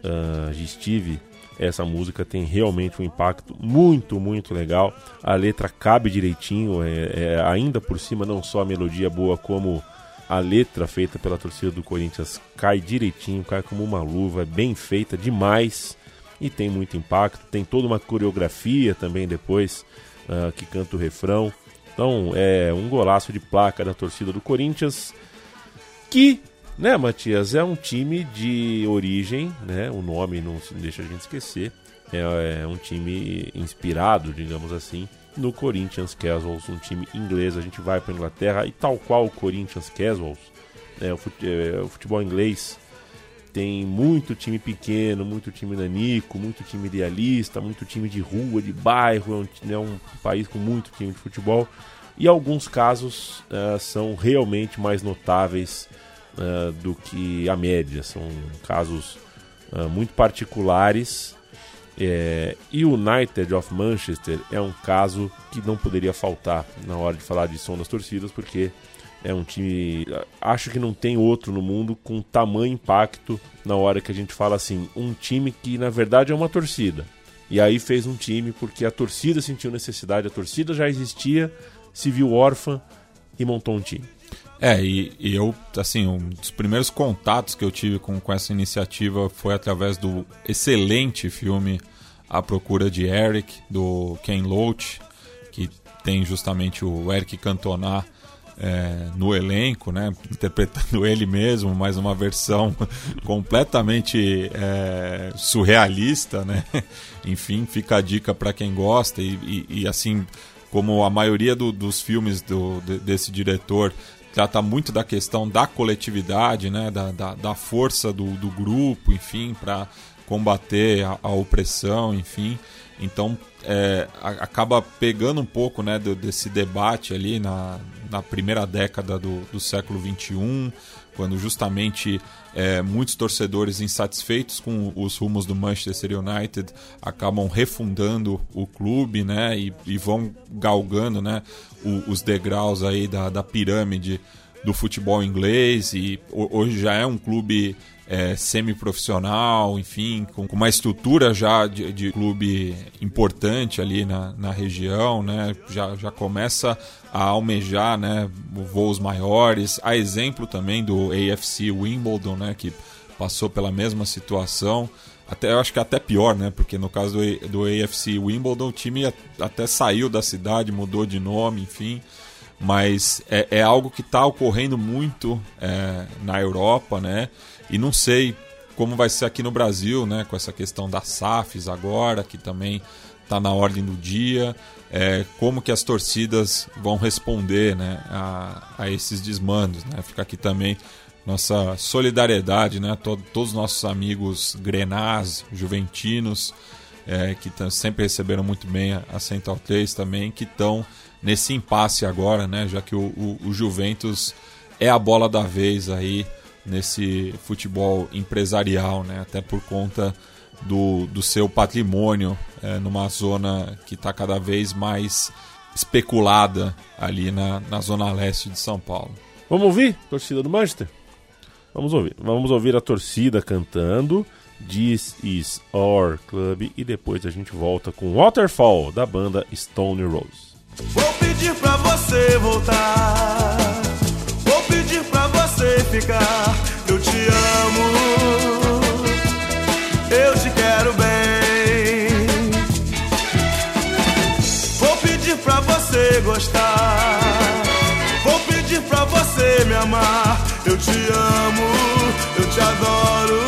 ah, 0.04 0.50
estive, 0.52 1.20
essa 1.58 1.84
música 1.84 2.24
tem 2.24 2.44
realmente 2.44 3.00
um 3.00 3.04
impacto 3.04 3.56
muito, 3.58 4.20
muito 4.20 4.52
legal. 4.52 4.94
A 5.22 5.34
letra 5.34 5.68
cabe 5.68 6.10
direitinho, 6.10 6.82
é, 6.82 7.10
é, 7.14 7.42
ainda 7.44 7.80
por 7.80 7.98
cima 7.98 8.26
não 8.26 8.42
só 8.42 8.60
a 8.60 8.64
melodia 8.64 9.08
boa 9.08 9.36
como 9.36 9.82
a 10.28 10.38
letra 10.38 10.86
feita 10.86 11.18
pela 11.18 11.38
torcida 11.38 11.72
do 11.72 11.82
Corinthians 11.82 12.40
cai 12.56 12.80
direitinho, 12.80 13.44
cai 13.44 13.62
como 13.62 13.82
uma 13.82 14.02
luva, 14.02 14.42
é 14.42 14.44
bem 14.44 14.74
feita 14.74 15.16
demais 15.16 15.96
e 16.40 16.50
tem 16.50 16.68
muito 16.68 16.96
impacto. 16.96 17.46
Tem 17.50 17.64
toda 17.64 17.86
uma 17.86 17.98
coreografia 17.98 18.94
também 18.94 19.26
depois 19.26 19.84
ah, 20.28 20.52
que 20.54 20.66
canta 20.66 20.94
o 20.94 20.98
refrão. 20.98 21.52
Então 21.94 22.32
é 22.34 22.70
um 22.74 22.88
golaço 22.88 23.32
de 23.32 23.40
placa 23.40 23.82
da 23.82 23.94
torcida 23.94 24.30
do 24.30 24.40
Corinthians 24.40 25.14
que, 26.10 26.40
né, 26.78 26.96
Matias, 26.96 27.54
é 27.54 27.62
um 27.62 27.74
time 27.76 28.24
de 28.24 28.84
origem, 28.88 29.52
né? 29.66 29.90
O 29.90 30.02
nome 30.02 30.40
não 30.40 30.60
deixa 30.76 31.02
a 31.02 31.04
gente 31.06 31.20
esquecer. 31.20 31.72
É, 32.12 32.60
é 32.62 32.66
um 32.66 32.76
time 32.76 33.50
inspirado, 33.54 34.32
digamos 34.32 34.72
assim, 34.72 35.08
no 35.36 35.52
Corinthians 35.52 36.14
Casuals, 36.14 36.68
um 36.68 36.78
time 36.78 37.06
inglês. 37.14 37.56
A 37.56 37.60
gente 37.60 37.80
vai 37.80 38.00
para 38.00 38.14
Inglaterra 38.14 38.66
e 38.66 38.72
tal 38.72 38.96
qual 38.98 39.24
o 39.26 39.30
Corinthians 39.30 39.90
Casuals, 39.90 40.38
né, 41.00 41.12
o, 41.12 41.16
fute- 41.16 41.46
é, 41.46 41.80
o 41.80 41.88
futebol 41.88 42.22
inglês 42.22 42.78
tem 43.52 43.86
muito 43.86 44.34
time 44.34 44.58
pequeno, 44.58 45.24
muito 45.24 45.50
time 45.50 45.74
nanico, 45.74 46.38
muito 46.38 46.62
time 46.62 46.88
idealista, 46.88 47.58
muito 47.58 47.86
time 47.86 48.06
de 48.06 48.20
rua, 48.20 48.60
de 48.60 48.70
bairro, 48.70 49.48
é 49.64 49.66
um, 49.66 49.72
é 49.72 49.78
um 49.78 49.98
país 50.22 50.46
com 50.46 50.58
muito 50.58 50.90
time 50.90 51.10
de 51.10 51.18
futebol. 51.18 51.66
E 52.18 52.26
alguns 52.26 52.66
casos 52.66 53.42
eh, 53.50 53.78
são 53.78 54.14
realmente 54.14 54.80
mais 54.80 55.02
notáveis 55.02 55.88
eh, 56.38 56.72
do 56.82 56.94
que 56.94 57.48
a 57.48 57.56
média. 57.56 58.02
São 58.02 58.22
casos 58.66 59.18
eh, 59.72 59.86
muito 59.86 60.12
particulares 60.14 61.36
É, 61.98 62.54
e 62.70 62.84
o 62.84 62.92
United 62.92 63.54
of 63.54 63.72
Manchester 63.72 64.38
é 64.52 64.60
um 64.60 64.72
caso 64.84 65.30
que 65.50 65.66
não 65.66 65.78
poderia 65.78 66.12
faltar 66.12 66.66
na 66.86 66.94
hora 66.94 67.16
de 67.16 67.22
falar 67.22 67.46
de 67.46 67.56
som 67.56 67.76
das 67.76 67.88
torcidas, 67.88 68.30
porque 68.30 68.70
é 69.24 69.32
um 69.32 69.42
time. 69.42 70.06
Acho 70.40 70.70
que 70.70 70.78
não 70.78 70.92
tem 70.92 71.16
outro 71.16 71.50
no 71.52 71.62
mundo 71.62 71.96
com 71.96 72.20
tamanho 72.20 72.74
impacto 72.74 73.40
na 73.64 73.76
hora 73.76 74.00
que 74.00 74.12
a 74.12 74.14
gente 74.14 74.34
fala 74.34 74.56
assim. 74.56 74.90
Um 74.94 75.14
time 75.14 75.50
que 75.50 75.78
na 75.78 75.88
verdade 75.88 76.32
é 76.32 76.34
uma 76.34 76.48
torcida. 76.50 77.06
E 77.48 77.60
aí 77.60 77.78
fez 77.78 78.06
um 78.06 78.14
time 78.14 78.52
porque 78.52 78.84
a 78.84 78.90
torcida 78.90 79.40
sentiu 79.40 79.70
necessidade, 79.70 80.26
a 80.26 80.30
torcida 80.30 80.74
já 80.74 80.88
existia, 80.88 81.50
se 81.96 82.10
viu 82.10 82.34
órfã 82.34 82.78
e 83.38 83.44
montou 83.46 83.74
um 83.74 83.80
time. 83.80 84.04
É, 84.60 84.84
e, 84.84 85.16
eu, 85.18 85.54
assim, 85.74 86.06
um 86.06 86.18
dos 86.28 86.50
primeiros 86.50 86.90
contatos 86.90 87.54
que 87.54 87.64
eu 87.64 87.70
tive 87.70 87.98
com, 87.98 88.20
com 88.20 88.32
essa 88.34 88.52
iniciativa 88.52 89.30
foi 89.30 89.54
através 89.54 89.96
do 89.96 90.26
excelente 90.46 91.30
filme 91.30 91.80
A 92.28 92.42
Procura 92.42 92.90
de 92.90 93.06
Eric, 93.06 93.62
do 93.70 94.18
Ken 94.22 94.42
Loach, 94.42 95.00
que 95.50 95.70
tem 96.04 96.22
justamente 96.22 96.84
o 96.84 97.10
Eric 97.10 97.34
Cantona 97.38 98.04
é, 98.58 99.08
no 99.16 99.34
elenco, 99.34 99.90
né, 99.90 100.12
interpretando 100.30 101.06
ele 101.06 101.24
mesmo, 101.24 101.74
mas 101.74 101.96
uma 101.96 102.14
versão 102.14 102.76
completamente 103.24 104.50
é, 104.52 105.32
surrealista, 105.34 106.44
né? 106.44 106.62
Enfim, 107.24 107.64
fica 107.64 107.96
a 107.96 108.00
dica 108.02 108.34
para 108.34 108.52
quem 108.52 108.74
gosta 108.74 109.22
e, 109.22 109.38
e, 109.42 109.66
e, 109.80 109.88
assim 109.88 110.26
como 110.76 111.04
a 111.04 111.08
maioria 111.08 111.56
do, 111.56 111.72
dos 111.72 112.02
filmes 112.02 112.42
do, 112.42 112.82
de, 112.82 112.98
desse 112.98 113.32
diretor 113.32 113.94
trata 114.34 114.60
muito 114.60 114.92
da 114.92 115.02
questão 115.02 115.48
da 115.48 115.66
coletividade, 115.66 116.68
né, 116.68 116.90
da, 116.90 117.10
da, 117.12 117.34
da 117.34 117.54
força 117.54 118.12
do, 118.12 118.32
do 118.32 118.48
grupo, 118.50 119.10
enfim, 119.10 119.56
para 119.58 119.88
combater 120.26 121.04
a, 121.04 121.18
a 121.22 121.30
opressão, 121.30 122.14
enfim. 122.14 122.58
Então 123.00 123.36
é, 123.62 124.08
acaba 124.22 124.80
pegando 124.80 125.40
um 125.40 125.46
pouco 125.46 125.82
né, 125.82 125.98
do, 125.98 126.14
desse 126.14 126.48
debate 126.48 127.12
ali 127.12 127.38
na, 127.38 127.78
na 128.10 128.22
primeira 128.22 128.66
década 128.66 129.18
do, 129.18 129.40
do 129.52 129.60
século 129.60 130.00
XXI, 130.00 130.72
quando 131.14 131.38
justamente 131.38 132.20
é, 132.54 132.80
muitos 132.80 133.14
torcedores 133.14 133.80
insatisfeitos 133.80 134.60
com 134.60 134.92
os 134.96 135.18
rumos 135.18 135.44
do 135.44 135.54
Manchester 135.54 136.18
United 136.18 136.72
acabam 137.02 137.48
refundando 137.48 138.40
o 138.54 138.66
clube 138.66 139.24
né, 139.24 139.58
e, 139.58 139.74
e 139.86 139.98
vão 139.98 140.34
galgando 140.50 141.20
né, 141.20 141.42
o, 141.84 142.10
os 142.10 142.22
degraus 142.22 142.82
aí 142.82 143.06
da, 143.06 143.28
da 143.28 143.42
pirâmide 143.42 144.20
do 144.66 144.74
futebol 144.74 145.22
inglês 145.22 145.94
e 145.94 146.18
hoje 146.32 146.80
já 146.80 146.92
é 146.92 147.06
um 147.06 147.16
clube 147.16 147.76
é, 148.08 148.34
semi-profissional, 148.34 149.78
enfim, 149.78 150.26
com, 150.34 150.44
uma 150.50 150.68
estrutura 150.68 151.32
já 151.32 151.68
de, 151.68 151.92
de, 151.92 152.10
clube 152.10 152.76
importante 153.00 153.80
ali 153.80 154.04
na, 154.04 154.32
na 154.36 154.50
região, 154.50 155.22
né? 155.22 155.54
Já, 155.68 155.94
já 155.94 156.10
começa 156.10 156.76
a 157.12 157.22
almejar 157.22 157.96
né, 157.96 158.28
voos 158.52 158.98
maiores. 158.98 159.78
A 159.84 159.96
exemplo 159.96 160.48
também 160.48 160.84
do 160.84 161.10
AFC 161.12 161.70
Wimbledon, 161.70 162.36
né? 162.36 162.54
Que 162.56 162.72
passou 163.16 163.48
pela 163.48 163.70
mesma 163.70 164.04
situação. 164.04 164.90
Até, 165.28 165.52
eu 165.52 165.60
acho 165.60 165.72
que 165.72 165.78
até 165.78 166.00
pior, 166.00 166.34
né? 166.36 166.52
Porque 166.54 166.76
no 166.76 166.88
caso 166.88 167.18
do, 167.18 167.48
do 167.48 167.64
AFC 167.64 168.18
Wimbledon, 168.18 168.68
o 168.68 168.72
time 168.72 169.12
até 169.40 169.66
saiu 169.66 170.08
da 170.08 170.22
cidade, 170.22 170.72
mudou 170.72 171.06
de 171.06 171.20
nome, 171.20 171.62
enfim 171.62 172.00
mas 172.58 173.22
é, 173.30 173.46
é 173.50 173.62
algo 173.62 173.90
que 173.90 174.00
está 174.00 174.24
ocorrendo 174.24 174.78
muito 174.78 175.40
é, 175.60 176.06
na 176.22 176.40
Europa, 176.40 177.00
né? 177.00 177.28
E 177.68 177.78
não 177.78 177.92
sei 177.92 178.34
como 178.76 178.94
vai 178.94 179.08
ser 179.08 179.24
aqui 179.24 179.42
no 179.42 179.50
Brasil, 179.50 180.06
né? 180.06 180.26
Com 180.28 180.36
essa 180.36 180.52
questão 180.52 180.88
das 180.88 181.08
SAFs 181.08 181.68
agora, 181.68 182.22
que 182.22 182.38
também 182.38 182.80
está 183.22 183.40
na 183.40 183.52
ordem 183.52 183.84
do 183.84 183.94
dia. 183.94 184.54
É, 184.90 185.24
como 185.38 185.60
que 185.60 185.72
as 185.72 185.82
torcidas 185.82 186.68
vão 186.76 186.96
responder 186.96 187.74
né, 187.74 188.00
a, 188.08 188.62
a 188.78 188.90
esses 188.90 189.20
desmandos. 189.20 189.84
Né? 189.84 190.00
Fica 190.00 190.22
aqui 190.22 190.36
também 190.36 190.78
nossa 191.26 191.76
solidariedade, 191.76 192.78
né? 192.78 192.96
Todo, 193.02 193.20
todos 193.32 193.50
os 193.50 193.54
nossos 193.54 193.84
amigos 193.84 194.56
grenás, 194.60 195.44
juventinos, 195.52 196.54
é, 197.04 197.34
que 197.34 197.50
sempre 197.70 198.04
receberam 198.04 198.44
muito 198.44 198.66
bem 198.68 198.92
a, 198.92 199.02
a 199.12 199.18
Central 199.18 199.58
3 199.64 199.92
também, 199.92 200.30
que 200.30 200.44
estão 200.44 200.86
nesse 201.26 201.52
impasse 201.52 202.06
agora, 202.06 202.46
né? 202.46 202.68
Já 202.68 202.80
que 202.80 202.94
o, 202.94 203.06
o, 203.06 203.38
o 203.46 203.52
Juventus 203.52 204.32
é 204.78 204.88
a 204.88 204.96
bola 204.96 205.28
da 205.28 205.42
vez 205.42 205.90
aí 205.90 206.24
nesse 206.64 207.34
futebol 207.42 208.08
empresarial, 208.12 209.02
né? 209.02 209.18
Até 209.20 209.40
por 209.40 209.60
conta 209.62 210.14
do, 210.62 211.08
do 211.08 211.22
seu 211.22 211.48
patrimônio 211.48 212.38
é, 212.62 212.78
numa 212.78 213.08
zona 213.08 213.76
que 213.86 213.94
está 213.94 214.12
cada 214.12 214.38
vez 214.38 214.72
mais 214.72 215.32
especulada 215.74 216.74
ali 216.96 217.32
na, 217.32 217.58
na 217.58 217.80
zona 217.80 218.12
leste 218.12 218.48
de 218.48 218.58
São 218.58 218.78
Paulo. 218.78 219.12
Vamos 219.50 219.66
ouvir, 219.66 219.96
torcida 220.08 220.44
do 220.44 220.48
Manchester? 220.48 220.88
Vamos 221.74 221.92
ouvir. 221.92 222.14
Vamos 222.18 222.52
ouvir 222.52 222.76
a 222.76 222.80
torcida 222.80 223.42
cantando 223.42 224.24
This 224.68 225.16
Is 225.24 225.60
Our 225.72 226.20
Club 226.28 226.70
e 226.76 226.84
depois 226.84 227.26
a 227.26 227.30
gente 227.30 227.52
volta 227.52 227.90
com 227.90 228.14
Waterfall 228.14 228.92
da 228.92 229.04
banda 229.04 229.44
Stone 229.52 230.04
Rose. 230.04 230.45
Vou 230.92 231.12
pedir 231.14 231.54
pra 231.54 231.76
você 231.76 232.38
voltar. 232.38 233.56
Vou 234.44 234.62
pedir 234.62 235.02
pra 235.04 235.26
você 235.28 235.84
ficar. 235.90 236.54
Eu 236.86 237.00
te 237.00 237.28
amo. 237.64 238.80
Eu 240.10 240.34
te 240.38 240.50
quero 240.50 240.92
bem. 240.94 242.26
Vou 244.78 244.96
pedir 244.98 245.36
pra 245.38 245.60
você 245.60 246.20
gostar. 246.20 247.20
Vou 248.24 248.38
pedir 248.40 248.82
pra 248.82 249.04
você 249.04 249.64
me 249.64 249.74
amar. 249.74 250.40
Eu 250.66 250.76
te 250.76 250.90
amo. 250.90 251.66
Eu 252.38 252.50
te 252.50 252.60
adoro. 252.60 253.45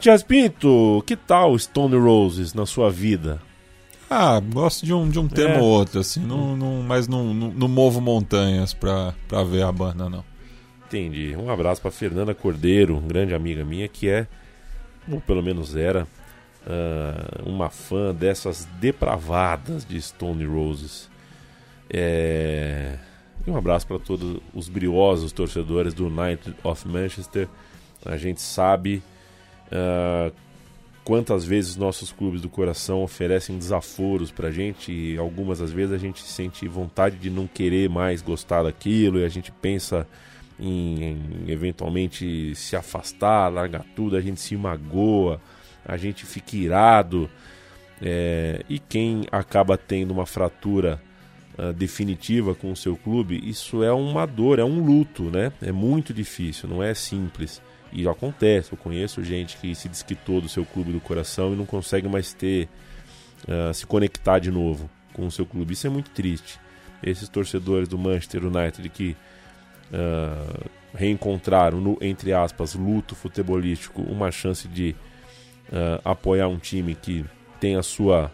Matias 0.00 0.22
Pinto, 0.22 1.04
que 1.06 1.14
tal 1.14 1.58
Stone 1.58 1.94
Roses 1.94 2.54
na 2.54 2.64
sua 2.64 2.90
vida? 2.90 3.38
Ah, 4.08 4.40
gosto 4.40 4.86
de 4.86 4.94
um, 4.94 5.06
de 5.06 5.18
um 5.18 5.28
tema 5.28 5.56
É. 5.56 5.60
ou 5.60 5.66
outro, 5.66 6.00
assim, 6.00 6.20
não, 6.20 6.56
não, 6.56 6.82
mas 6.82 7.06
não, 7.06 7.34
não, 7.34 7.50
não 7.50 7.68
movo 7.68 8.00
montanhas 8.00 8.72
pra, 8.72 9.12
pra 9.28 9.44
ver 9.44 9.62
a 9.62 9.70
banda, 9.70 10.08
não. 10.08 10.24
Entendi. 10.86 11.36
Um 11.36 11.50
abraço 11.50 11.82
para 11.82 11.90
Fernanda 11.90 12.34
Cordeiro, 12.34 12.98
grande 12.98 13.34
amiga 13.34 13.62
minha, 13.62 13.86
que 13.88 14.08
é, 14.08 14.26
ou 15.06 15.20
pelo 15.20 15.42
menos 15.42 15.76
era, 15.76 16.08
ah, 16.66 17.42
uma 17.44 17.68
fã 17.68 18.14
dessas 18.14 18.66
depravadas 18.80 19.84
de 19.84 20.00
Stone 20.00 20.46
Roses. 20.46 21.10
É... 21.90 22.96
E 23.46 23.50
um 23.50 23.56
abraço 23.56 23.86
para 23.86 23.98
todos 23.98 24.40
os 24.54 24.66
briosos 24.70 25.30
torcedores 25.30 25.92
do 25.92 26.06
United 26.06 26.56
of 26.64 26.88
Manchester. 26.88 27.46
A 28.02 28.16
gente 28.16 28.40
sabe 28.40 29.02
ah, 29.70 30.30
quantas 31.04 31.44
vezes 31.44 31.76
nossos 31.76 32.12
clubes 32.12 32.40
do 32.40 32.48
coração 32.48 33.02
oferecem 33.02 33.56
desaforos 33.58 34.30
pra 34.30 34.50
gente 34.50 34.92
e 34.92 35.18
algumas 35.18 35.58
das 35.58 35.72
vezes 35.72 35.92
a 35.92 35.98
gente 35.98 36.22
sente 36.22 36.66
vontade 36.68 37.16
de 37.16 37.30
não 37.30 37.46
querer 37.46 37.88
mais 37.88 38.22
gostar 38.22 38.62
daquilo 38.62 39.18
e 39.18 39.24
a 39.24 39.28
gente 39.28 39.50
pensa 39.50 40.06
em, 40.58 41.02
em 41.02 41.44
eventualmente 41.48 42.54
se 42.54 42.76
afastar, 42.76 43.48
largar 43.48 43.84
tudo, 43.96 44.16
a 44.16 44.20
gente 44.20 44.40
se 44.40 44.56
magoa, 44.56 45.40
a 45.84 45.96
gente 45.96 46.26
fica 46.26 46.56
irado 46.56 47.30
é, 48.00 48.62
e 48.68 48.78
quem 48.78 49.26
acaba 49.30 49.76
tendo 49.76 50.10
uma 50.10 50.26
fratura 50.26 51.00
ah, 51.58 51.72
definitiva 51.72 52.54
com 52.54 52.72
o 52.72 52.76
seu 52.76 52.96
clube, 52.96 53.38
isso 53.44 53.82
é 53.82 53.92
uma 53.92 54.24
dor, 54.24 54.58
é 54.58 54.64
um 54.64 54.82
luto, 54.82 55.24
né? 55.24 55.52
É 55.60 55.70
muito 55.70 56.14
difícil, 56.14 56.68
não 56.68 56.82
é 56.82 56.94
simples. 56.94 57.60
E 57.92 58.06
acontece, 58.08 58.72
eu 58.72 58.78
conheço 58.78 59.22
gente 59.22 59.56
que 59.56 59.74
se 59.74 59.88
desquitou 59.88 60.40
do 60.40 60.48
seu 60.48 60.64
clube 60.64 60.92
do 60.92 61.00
coração 61.00 61.52
e 61.52 61.56
não 61.56 61.66
consegue 61.66 62.08
mais 62.08 62.32
ter, 62.32 62.68
ah, 63.48 63.72
se 63.72 63.86
conectar 63.86 64.38
de 64.38 64.50
novo 64.50 64.88
com 65.12 65.26
o 65.26 65.30
seu 65.30 65.44
clube. 65.44 65.72
Isso 65.72 65.86
é 65.86 65.90
muito 65.90 66.10
triste. 66.10 66.58
Esses 67.02 67.28
torcedores 67.28 67.88
do 67.88 67.98
Manchester 67.98 68.44
United 68.44 68.88
que 68.90 69.16
ah, 69.92 70.68
reencontraram, 70.94 71.80
no, 71.80 71.98
entre 72.00 72.32
aspas, 72.32 72.74
luto 72.74 73.14
futebolístico, 73.14 74.02
uma 74.02 74.30
chance 74.30 74.68
de 74.68 74.94
ah, 75.72 76.00
apoiar 76.04 76.48
um 76.48 76.58
time 76.58 76.94
que 76.94 77.24
tem 77.58 77.76
a 77.76 77.82
sua 77.82 78.32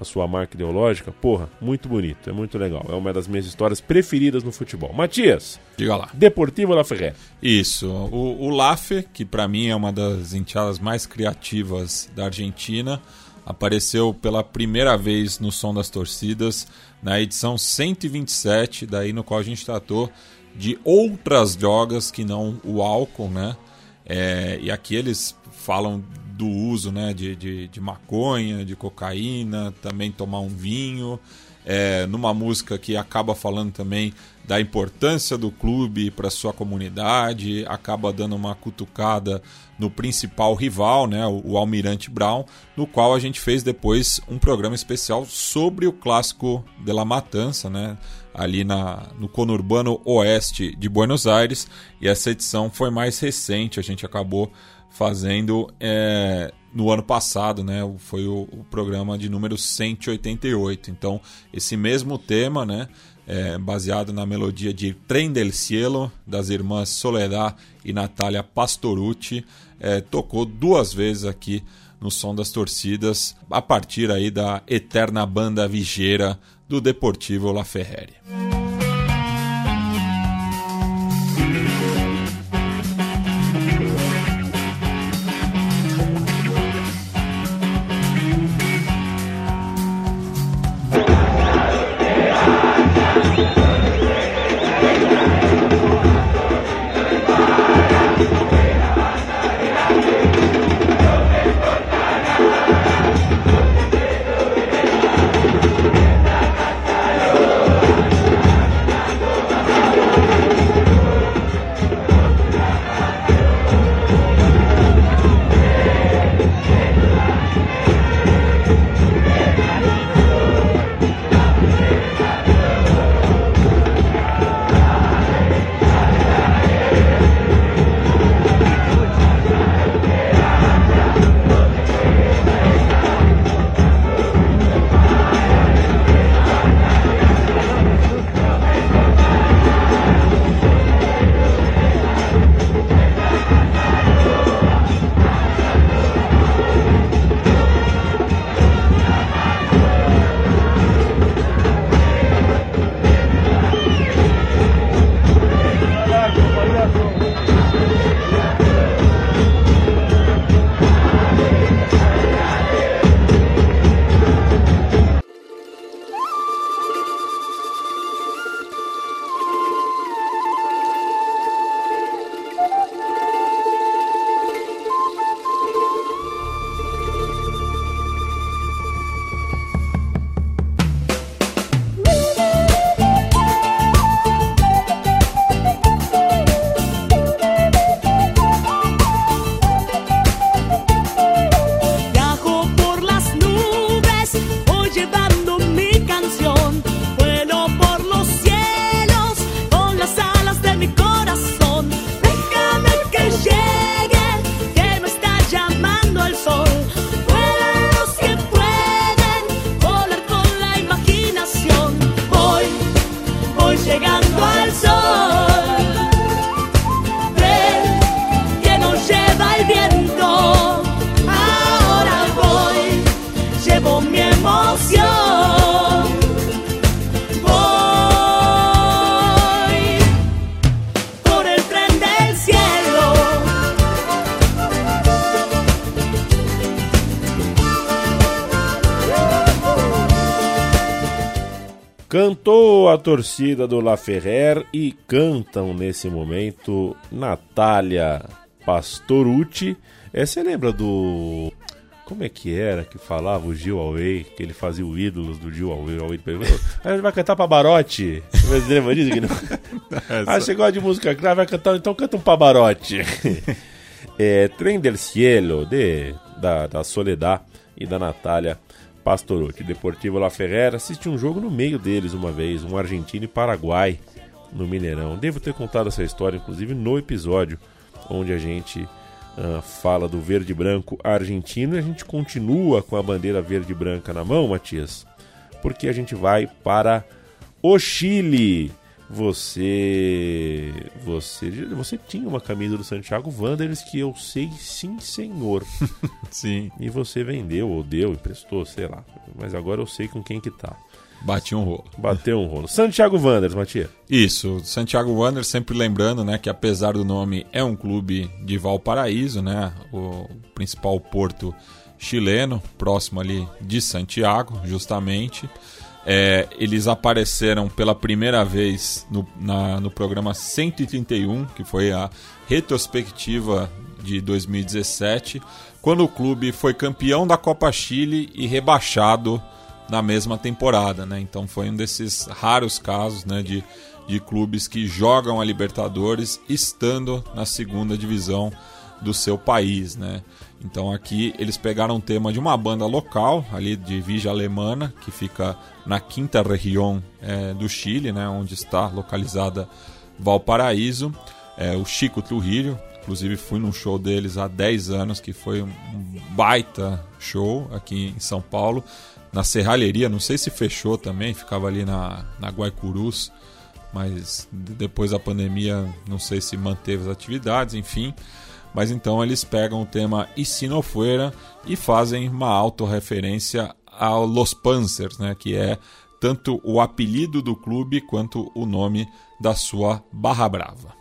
a 0.00 0.04
sua 0.04 0.28
marca 0.28 0.54
ideológica, 0.54 1.10
porra, 1.10 1.50
muito 1.60 1.88
bonito, 1.88 2.30
é 2.30 2.32
muito 2.32 2.56
legal. 2.56 2.86
É 2.88 2.94
uma 2.94 3.12
das 3.12 3.26
minhas 3.26 3.46
histórias 3.46 3.80
preferidas 3.80 4.44
no 4.44 4.52
futebol. 4.52 4.92
Matias, 4.92 5.58
Diga 5.76 5.96
lá. 5.96 6.08
Deportivo 6.14 6.72
La 6.72 6.84
Ferrer. 6.84 7.14
Isso. 7.42 7.88
O, 7.88 8.44
o 8.44 8.50
LAFE, 8.50 9.06
que 9.12 9.24
pra 9.24 9.48
mim 9.48 9.66
é 9.66 9.74
uma 9.74 9.92
das 9.92 10.34
enteadas 10.34 10.78
mais 10.78 11.04
criativas 11.04 12.08
da 12.14 12.26
Argentina, 12.26 13.02
apareceu 13.44 14.14
pela 14.14 14.44
primeira 14.44 14.96
vez 14.96 15.40
no 15.40 15.50
Som 15.50 15.74
das 15.74 15.90
Torcidas 15.90 16.68
na 17.02 17.20
edição 17.20 17.58
127, 17.58 18.86
daí 18.86 19.12
no 19.12 19.24
qual 19.24 19.40
a 19.40 19.42
gente 19.42 19.64
tratou 19.64 20.10
de 20.54 20.78
outras 20.84 21.56
drogas 21.56 22.10
que 22.10 22.24
não 22.24 22.60
o 22.64 22.82
álcool, 22.82 23.28
né? 23.28 23.56
É, 24.04 24.58
e 24.62 24.70
aqui 24.70 24.94
eles 24.94 25.36
falam 25.50 26.02
do 26.38 26.46
uso 26.48 26.92
né, 26.92 27.12
de, 27.12 27.34
de, 27.34 27.66
de 27.66 27.80
maconha, 27.80 28.64
de 28.64 28.76
cocaína, 28.76 29.74
também 29.82 30.12
tomar 30.12 30.38
um 30.38 30.48
vinho. 30.48 31.18
É, 31.66 32.06
numa 32.06 32.32
música 32.32 32.78
que 32.78 32.96
acaba 32.96 33.34
falando 33.34 33.72
também 33.72 34.14
da 34.46 34.58
importância 34.58 35.36
do 35.36 35.50
clube 35.50 36.10
para 36.10 36.30
sua 36.30 36.54
comunidade, 36.54 37.66
acaba 37.68 38.10
dando 38.10 38.34
uma 38.34 38.54
cutucada 38.54 39.42
no 39.78 39.90
principal 39.90 40.54
rival, 40.54 41.06
né, 41.06 41.26
o, 41.26 41.58
Almirante 41.58 42.08
Brown, 42.08 42.46
no 42.74 42.86
qual 42.86 43.14
a 43.14 43.18
gente 43.18 43.38
fez 43.38 43.62
depois 43.62 44.18
um 44.26 44.38
programa 44.38 44.74
especial 44.74 45.26
sobre 45.26 45.86
o 45.86 45.92
clássico 45.92 46.64
de 46.82 46.90
La 46.90 47.04
Matança, 47.04 47.68
né, 47.68 47.98
ali 48.32 48.64
na, 48.64 49.08
no 49.18 49.28
conurbano 49.28 50.00
oeste 50.06 50.74
de 50.74 50.88
Buenos 50.88 51.26
Aires, 51.26 51.68
e 52.00 52.08
essa 52.08 52.30
edição 52.30 52.70
foi 52.70 52.90
mais 52.90 53.20
recente, 53.20 53.78
a 53.78 53.82
gente 53.82 54.06
acabou 54.06 54.50
fazendo 54.90 55.72
é, 55.78 56.52
no 56.72 56.90
ano 56.90 57.02
passado, 57.02 57.64
né? 57.64 57.80
Foi 57.98 58.26
o, 58.26 58.48
o, 58.52 58.64
programa 58.70 59.16
de 59.16 59.28
número 59.28 59.56
188. 59.56 60.90
Então, 60.90 61.20
esse 61.52 61.76
mesmo 61.76 62.18
tema, 62.18 62.64
né? 62.64 62.88
É, 63.26 63.58
baseado 63.58 64.10
na 64.10 64.24
melodia 64.24 64.72
de 64.72 64.94
Trem 65.06 65.30
del 65.30 65.52
Cielo, 65.52 66.10
das 66.26 66.48
irmãs 66.48 66.88
Soledad 66.88 67.54
e 67.84 67.92
Natália 67.92 68.42
Pastorucci, 68.42 69.44
é, 69.78 70.00
tocou 70.00 70.46
duas 70.46 70.94
vezes 70.94 71.26
aqui 71.26 71.62
no 72.00 72.10
Som 72.10 72.34
das 72.34 72.50
Torcidas, 72.50 73.36
a 73.50 73.60
partir 73.60 74.10
aí 74.10 74.30
da 74.30 74.62
eterna 74.66 75.26
banda 75.26 75.68
vigeira 75.68 76.38
do 76.68 76.80
Deportivo 76.80 77.52
La 77.52 77.64
Ferreri. 77.64 78.14
Torcida 242.98 243.66
do 243.66 243.80
La 243.80 243.96
Ferrer 243.96 244.66
e 244.72 244.92
cantam 245.06 245.72
nesse 245.72 246.08
momento 246.08 246.96
Natália 247.10 248.24
Pastorucci. 248.64 249.76
É, 250.12 250.26
você 250.26 250.42
lembra 250.42 250.72
do. 250.72 251.52
Como 252.04 252.24
é 252.24 252.28
que 252.28 252.58
era 252.58 252.84
que 252.84 252.98
falava 252.98 253.46
o 253.46 253.54
Gil 253.54 253.78
Away? 253.78 254.24
Que 254.24 254.42
ele 254.42 254.54
fazia 254.54 254.84
o 254.84 254.98
ídolos 254.98 255.38
do 255.38 255.52
Gil 255.52 255.70
Away. 255.70 255.98
Away 255.98 256.20
Aí 256.84 256.92
ele 256.94 257.02
vai 257.02 257.12
cantar 257.12 257.36
Pavarotti. 257.36 258.22
Você 258.32 258.74
lembra 258.74 258.94
disso? 258.94 259.10
Ah, 260.26 260.40
você 260.40 260.54
gosta 260.54 260.72
de 260.72 260.80
música 260.80 261.14
clara, 261.14 261.34
vai 261.36 261.46
cantar, 261.46 261.76
então 261.76 261.94
canta 261.94 262.16
um 262.16 262.20
Pavarotti. 262.20 263.00
é, 264.18 264.48
Trem 264.48 264.80
del 264.80 264.96
Cielo, 264.96 265.66
de, 265.66 266.14
da, 266.38 266.66
da 266.66 266.82
Soledad 266.82 267.42
e 267.76 267.86
da 267.86 267.98
Natália 267.98 268.58
Pastorucci. 269.08 269.64
Deportivo 269.64 270.18
La 270.18 270.28
Ferrera. 270.28 270.76
Assisti 270.76 271.08
um 271.08 271.16
jogo 271.16 271.40
no 271.40 271.50
meio 271.50 271.78
deles 271.78 272.12
uma 272.12 272.30
vez, 272.30 272.62
um 272.62 272.76
argentino 272.76 273.24
e 273.24 273.28
Paraguai 273.28 273.98
no 274.52 274.66
Mineirão. 274.66 275.16
Devo 275.16 275.40
ter 275.40 275.54
contado 275.54 275.88
essa 275.88 276.02
história, 276.02 276.36
inclusive, 276.36 276.74
no 276.74 276.98
episódio 276.98 277.58
onde 278.10 278.34
a 278.34 278.38
gente 278.38 278.86
ah, 279.38 279.62
fala 279.62 280.06
do 280.06 280.20
verde 280.20 280.52
branco 280.52 280.98
argentino 281.02 281.74
e 281.74 281.78
a 281.78 281.82
gente 281.82 282.04
continua 282.04 282.82
com 282.82 282.96
a 282.96 283.02
bandeira 283.02 283.40
verde 283.40 283.72
branca 283.72 284.12
na 284.12 284.22
mão, 284.22 284.46
Matias, 284.46 285.06
porque 285.62 285.88
a 285.88 285.92
gente 285.92 286.14
vai 286.14 286.46
para 286.46 287.02
o 287.62 287.78
Chile. 287.78 288.70
Você, 289.10 290.72
você, 291.02 291.50
você 291.50 291.96
tinha 291.96 292.28
uma 292.28 292.40
camisa 292.40 292.76
do 292.76 292.84
Santiago 292.84 293.32
Wanderers 293.36 293.82
que 293.82 293.98
eu 293.98 294.14
sei 294.14 294.50
sim, 294.58 295.00
senhor. 295.00 295.64
Sim. 296.30 296.70
E 296.78 296.90
você 296.90 297.24
vendeu 297.24 297.70
ou 297.70 297.82
deu, 297.82 298.12
emprestou, 298.12 298.66
sei 298.66 298.86
lá. 298.86 299.02
Mas 299.34 299.54
agora 299.54 299.80
eu 299.80 299.86
sei 299.86 300.08
com 300.08 300.22
quem 300.22 300.38
que 300.38 300.50
tá. 300.50 300.76
Bati 301.22 301.54
um 301.54 301.64
rolo. 301.64 301.84
Bateu 301.96 302.38
um 302.38 302.46
rolo. 302.46 302.68
Santiago 302.68 303.16
Wanderers, 303.16 303.54
Matias. 303.54 303.88
Isso, 304.08 304.60
Santiago 304.62 305.12
Wanderers 305.12 305.48
sempre 305.48 305.76
lembrando, 305.76 306.22
né, 306.22 306.38
que 306.38 306.48
apesar 306.48 306.92
do 306.92 307.04
nome 307.04 307.46
é 307.52 307.62
um 307.64 307.74
clube 307.74 308.30
de 308.44 308.56
Valparaíso, 308.56 309.42
né, 309.42 309.72
o 309.92 310.28
principal 310.54 311.00
porto 311.00 311.54
chileno, 311.98 312.62
próximo 312.76 313.20
ali 313.20 313.46
de 313.60 313.80
Santiago, 313.80 314.60
justamente. 314.64 315.48
É, 316.10 316.48
eles 316.58 316.86
apareceram 316.88 317.68
pela 317.68 317.94
primeira 317.94 318.42
vez 318.42 319.06
no, 319.10 319.28
na- 319.38 319.78
no 319.78 319.90
programa 319.90 320.32
131, 320.32 321.44
que 321.54 321.64
foi 321.64 321.92
a 321.92 322.08
retrospectiva 322.48 323.70
de 324.02 324.20
2017, 324.20 325.42
quando 325.82 326.04
o 326.04 326.08
clube 326.08 326.50
foi 326.52 326.72
campeão 326.72 327.26
da 327.26 327.36
Copa 327.36 327.70
Chile 327.72 328.30
e 328.34 328.46
rebaixado 328.46 329.42
na 329.90 330.00
mesma 330.00 330.38
temporada, 330.38 331.04
né? 331.04 331.20
Então 331.20 331.46
foi 331.46 331.68
um 331.68 331.76
desses 331.76 332.26
raros 332.26 332.78
casos, 332.78 333.24
né, 333.24 333.42
de, 333.42 333.62
de 334.06 334.20
clubes 334.20 334.68
que 334.68 334.86
jogam 334.86 335.40
a 335.40 335.44
Libertadores 335.44 336.40
estando 336.48 337.22
na 337.34 337.44
segunda 337.44 337.98
divisão 337.98 338.50
do 339.02 339.12
seu 339.12 339.36
país, 339.36 339.94
né? 339.96 340.22
Então 340.64 340.92
aqui 340.92 341.32
eles 341.38 341.56
pegaram 341.56 341.96
um 341.96 342.00
tema 342.00 342.32
de 342.32 342.38
uma 342.38 342.56
banda 342.56 342.84
local, 342.86 343.44
ali 343.52 343.76
de 343.76 344.00
Vija 344.00 344.30
Alemana, 344.30 344.92
que 345.02 345.10
fica 345.10 345.56
na 345.86 346.00
quinta 346.00 346.42
região 346.42 347.02
eh, 347.22 347.54
do 347.54 347.68
Chile, 347.68 348.12
né, 348.12 348.28
onde 348.28 348.54
está 348.54 348.88
localizada 348.88 349.68
Valparaíso. 350.18 351.14
É, 351.56 351.76
o 351.76 351.84
Chico 351.84 352.22
Trujillo, 352.22 352.78
inclusive 353.00 353.36
fui 353.36 353.58
num 353.58 353.72
show 353.72 353.98
deles 353.98 354.36
há 354.36 354.46
10 354.46 354.90
anos, 354.90 355.20
que 355.20 355.32
foi 355.32 355.62
um 355.62 355.70
baita 356.30 357.04
show 357.18 357.68
aqui 357.72 358.14
em 358.16 358.20
São 358.20 358.40
Paulo, 358.40 358.84
na 359.32 359.42
Serralheria, 359.42 360.08
não 360.08 360.20
sei 360.20 360.38
se 360.38 360.50
fechou 360.50 360.96
também, 360.96 361.34
ficava 361.34 361.66
ali 361.66 361.84
na, 361.84 362.24
na 362.38 362.48
Guaicurus, 362.48 363.32
mas 363.92 364.48
depois 364.52 365.10
da 365.10 365.18
pandemia 365.18 365.84
não 366.08 366.18
sei 366.18 366.40
se 366.40 366.56
manteve 366.56 367.02
as 367.02 367.08
atividades, 367.08 367.74
enfim. 367.74 368.14
Mas 368.74 368.90
então 368.90 369.22
eles 369.22 369.44
pegam 369.44 369.82
o 369.82 369.86
tema 369.86 370.28
E 370.36 370.44
se 370.44 370.68
não 370.68 370.82
fuera 370.82 371.32
e 371.66 371.76
fazem 371.76 372.28
uma 372.28 372.48
autorreferência 372.48 373.74
ao 373.86 374.24
Los 374.24 374.54
Panzers, 374.54 375.18
né, 375.18 375.34
que 375.34 375.56
é 375.56 375.78
tanto 376.20 376.60
o 376.64 376.80
apelido 376.80 377.40
do 377.40 377.54
clube 377.54 378.00
quanto 378.00 378.50
o 378.54 378.66
nome 378.66 379.08
da 379.40 379.54
sua 379.54 380.02
Barra 380.12 380.48
Brava. 380.48 380.97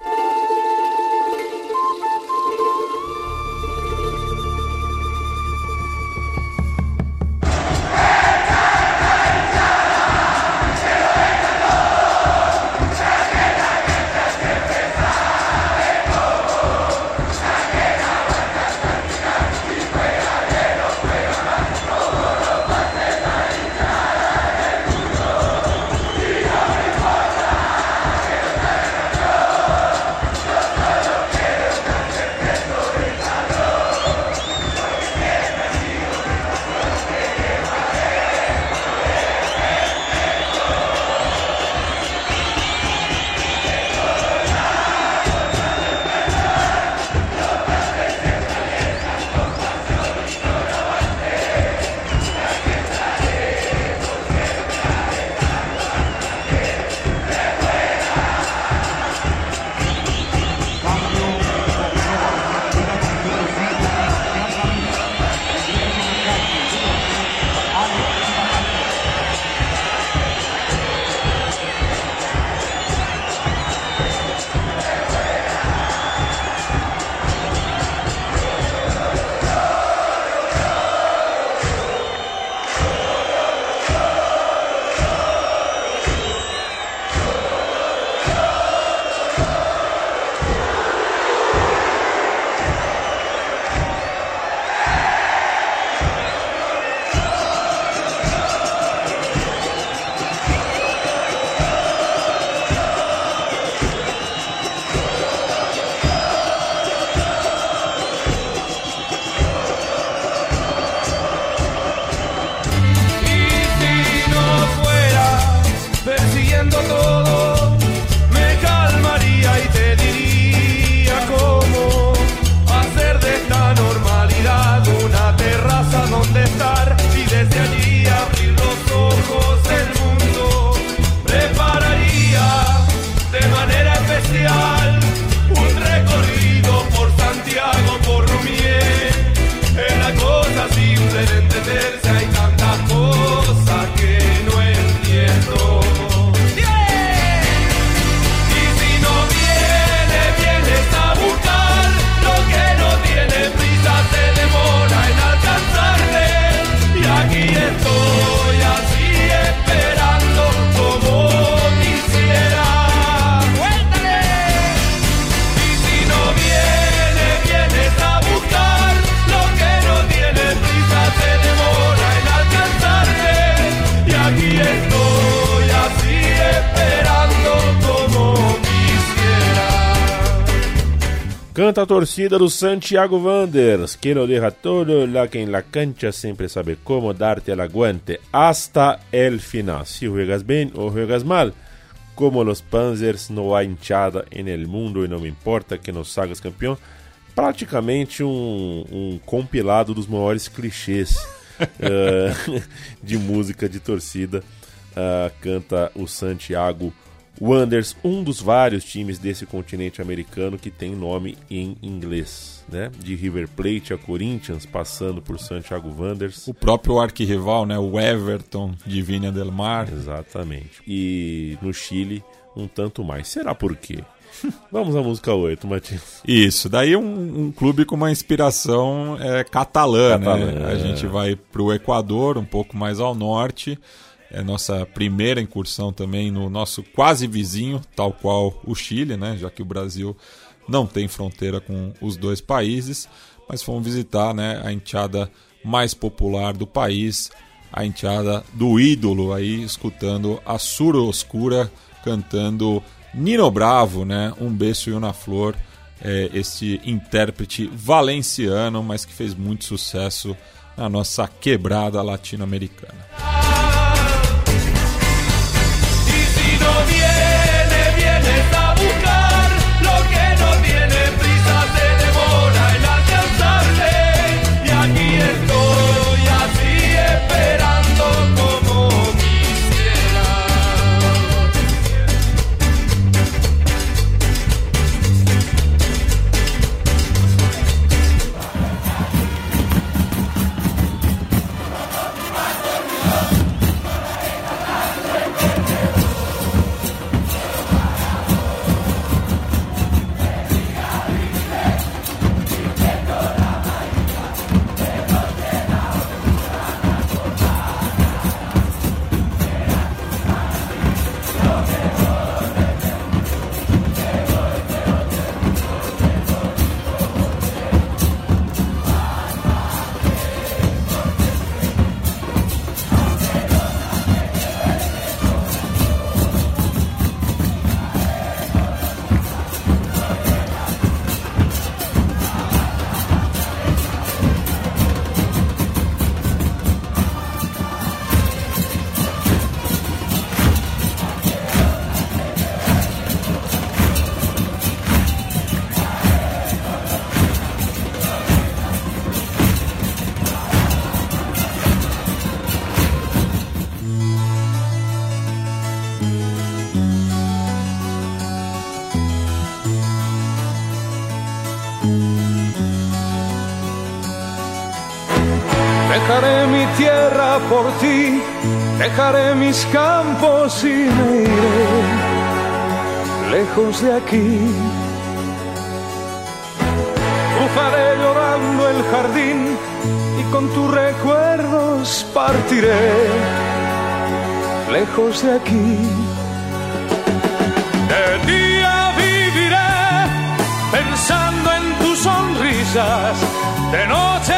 Torcida 182.17 182.39
do 182.39 182.49
Santiago 182.49 183.19
Wanderers, 183.19 183.95
que 183.95 184.15
lo 184.15 184.25
deja 184.25 184.49
todo 184.49 185.05
lá 185.05 185.27
que 185.27 185.39
en 185.39 185.51
la 185.51 185.61
cancha 185.61 186.11
sempre 186.11 186.49
sabe 186.49 186.75
como 186.83 187.13
darte 187.13 187.51
el 187.51 187.59
aguante 187.59 188.19
hasta 188.31 189.01
el 189.11 189.39
final. 189.39 189.85
Si 189.85 190.07
juegas 190.07 190.41
bem 190.41 190.71
ou 190.73 190.89
juegas 190.89 191.23
mal, 191.23 191.53
como 192.15 192.43
los 192.43 192.59
Panzers, 192.59 193.29
no 193.29 193.55
há 193.55 193.63
hinchada 193.63 194.25
en 194.31 194.47
el 194.47 194.65
mundo 194.65 195.05
e 195.05 195.07
não 195.07 195.19
me 195.19 195.29
importa 195.29 195.77
que 195.77 195.91
nos 195.91 196.11
sagas 196.11 196.39
campeão. 196.39 196.75
Praticamente 197.35 198.23
um, 198.23 198.83
um 198.91 199.19
compilado 199.23 199.93
dos 199.93 200.07
maiores 200.07 200.47
clichês 200.47 201.15
eh, 201.79 202.33
de 203.03 203.15
música 203.19 203.69
de 203.69 203.79
torcida. 203.79 204.43
Ah, 204.95 205.29
canta 205.39 205.91
o 205.93 206.07
Santiago 206.07 206.91
Wanderers, 207.39 207.95
um 208.03 208.23
dos 208.23 208.41
vários 208.41 208.83
times 208.83 209.19
desse 209.19 209.45
continente 209.45 210.01
americano 210.01 210.57
que 210.57 210.71
tem 210.71 210.95
nome 210.95 211.37
em 211.49 211.77
inglês, 211.81 212.63
né? 212.67 212.91
De 212.97 213.15
River 213.15 213.47
Plate 213.47 213.93
a 213.93 213.97
Corinthians, 213.97 214.65
passando 214.65 215.21
por 215.21 215.39
Santiago 215.39 215.89
Wanderers. 215.89 216.47
O 216.47 216.53
próprio 216.53 216.99
arquirrival, 216.99 217.65
né? 217.65 217.77
O 217.77 217.99
Everton 217.99 218.73
de 218.85 219.01
Viña 219.01 219.31
del 219.31 219.51
Mar. 219.51 219.87
Exatamente. 219.91 220.81
E 220.87 221.57
no 221.61 221.73
Chile, 221.73 222.23
um 222.55 222.67
tanto 222.67 223.03
mais. 223.03 223.27
Será 223.27 223.53
por 223.53 223.75
quê? 223.75 224.03
Vamos 224.71 224.95
à 224.95 225.01
música 225.01 225.33
8, 225.33 225.67
Matias. 225.67 226.21
Isso, 226.27 226.69
daí 226.69 226.95
um, 226.95 227.45
um 227.45 227.51
clube 227.51 227.85
com 227.85 227.95
uma 227.95 228.11
inspiração 228.11 229.17
é, 229.19 229.43
catalã, 229.43 230.19
Catalã, 230.19 230.51
né? 230.51 230.65
A 230.65 230.75
gente 230.75 231.05
vai 231.07 231.35
para 231.35 231.61
o 231.61 231.73
Equador, 231.73 232.37
um 232.37 232.45
pouco 232.45 232.75
mais 232.75 232.99
ao 232.99 233.15
norte. 233.15 233.79
É 234.31 234.43
nossa 234.43 234.85
primeira 234.85 235.41
incursão 235.41 235.93
também 235.93 236.29
no 236.29 236.49
nosso 236.49 236.83
quase 236.83 237.27
vizinho, 237.27 237.81
tal 237.95 238.11
qual 238.11 238.59
o 238.65 238.75
Chile, 238.75 239.15
né? 239.15 239.37
Já 239.37 239.49
que 239.49 239.61
o 239.61 239.65
Brasil 239.65 240.15
não 240.67 240.85
tem 240.85 241.07
fronteira 241.07 241.61
com 241.61 241.93
os 242.01 242.17
dois 242.17 242.41
países, 242.41 243.07
mas 243.47 243.63
fomos 243.63 243.85
visitar, 243.85 244.33
né, 244.33 244.61
a 244.63 244.71
enteada 244.73 245.31
mais 245.63 245.93
popular 245.93 246.53
do 246.53 246.67
país, 246.67 247.31
a 247.71 247.85
enteada 247.85 248.43
do 248.53 248.79
ídolo 248.79 249.33
aí 249.33 249.63
escutando 249.63 250.41
a 250.45 250.57
Sura 250.57 250.97
Oscura 250.97 251.71
cantando 252.03 252.81
Nino 253.13 253.49
Bravo, 253.49 254.05
né? 254.05 254.33
Um 254.39 254.49
beijo 254.49 254.89
e 254.89 254.93
uma 254.93 255.13
flor, 255.13 255.55
é, 256.01 256.29
este 256.33 256.79
intérprete 256.85 257.69
valenciano, 257.73 258.83
mas 258.83 259.03
que 259.03 259.13
fez 259.13 259.33
muito 259.33 259.65
sucesso 259.65 260.35
na 260.77 260.87
nossa 260.87 261.27
quebrada 261.27 262.01
latino-americana. 262.01 263.05
Y 266.57 266.59
si 266.59 267.36
Dejaré 365.89 366.47
mi 366.47 366.65
tierra 366.77 367.39
por 367.49 367.65
ti, 367.79 368.21
dejaré 368.77 369.35
mis 369.35 369.65
campos 369.73 370.63
y 370.63 370.67
me 370.67 371.21
iré 371.23 372.17
lejos 373.31 373.81
de 373.81 373.93
aquí. 373.93 374.39
Cruzaré 377.35 377.97
llorando 378.01 378.69
el 378.69 378.83
jardín 378.91 379.57
y 380.19 380.23
con 380.31 380.47
tus 380.53 380.73
recuerdos 380.73 382.05
partiré 382.13 383.09
lejos 384.71 385.23
de 385.23 385.35
aquí. 385.35 386.16
De 392.77 393.87
noche 393.87 394.36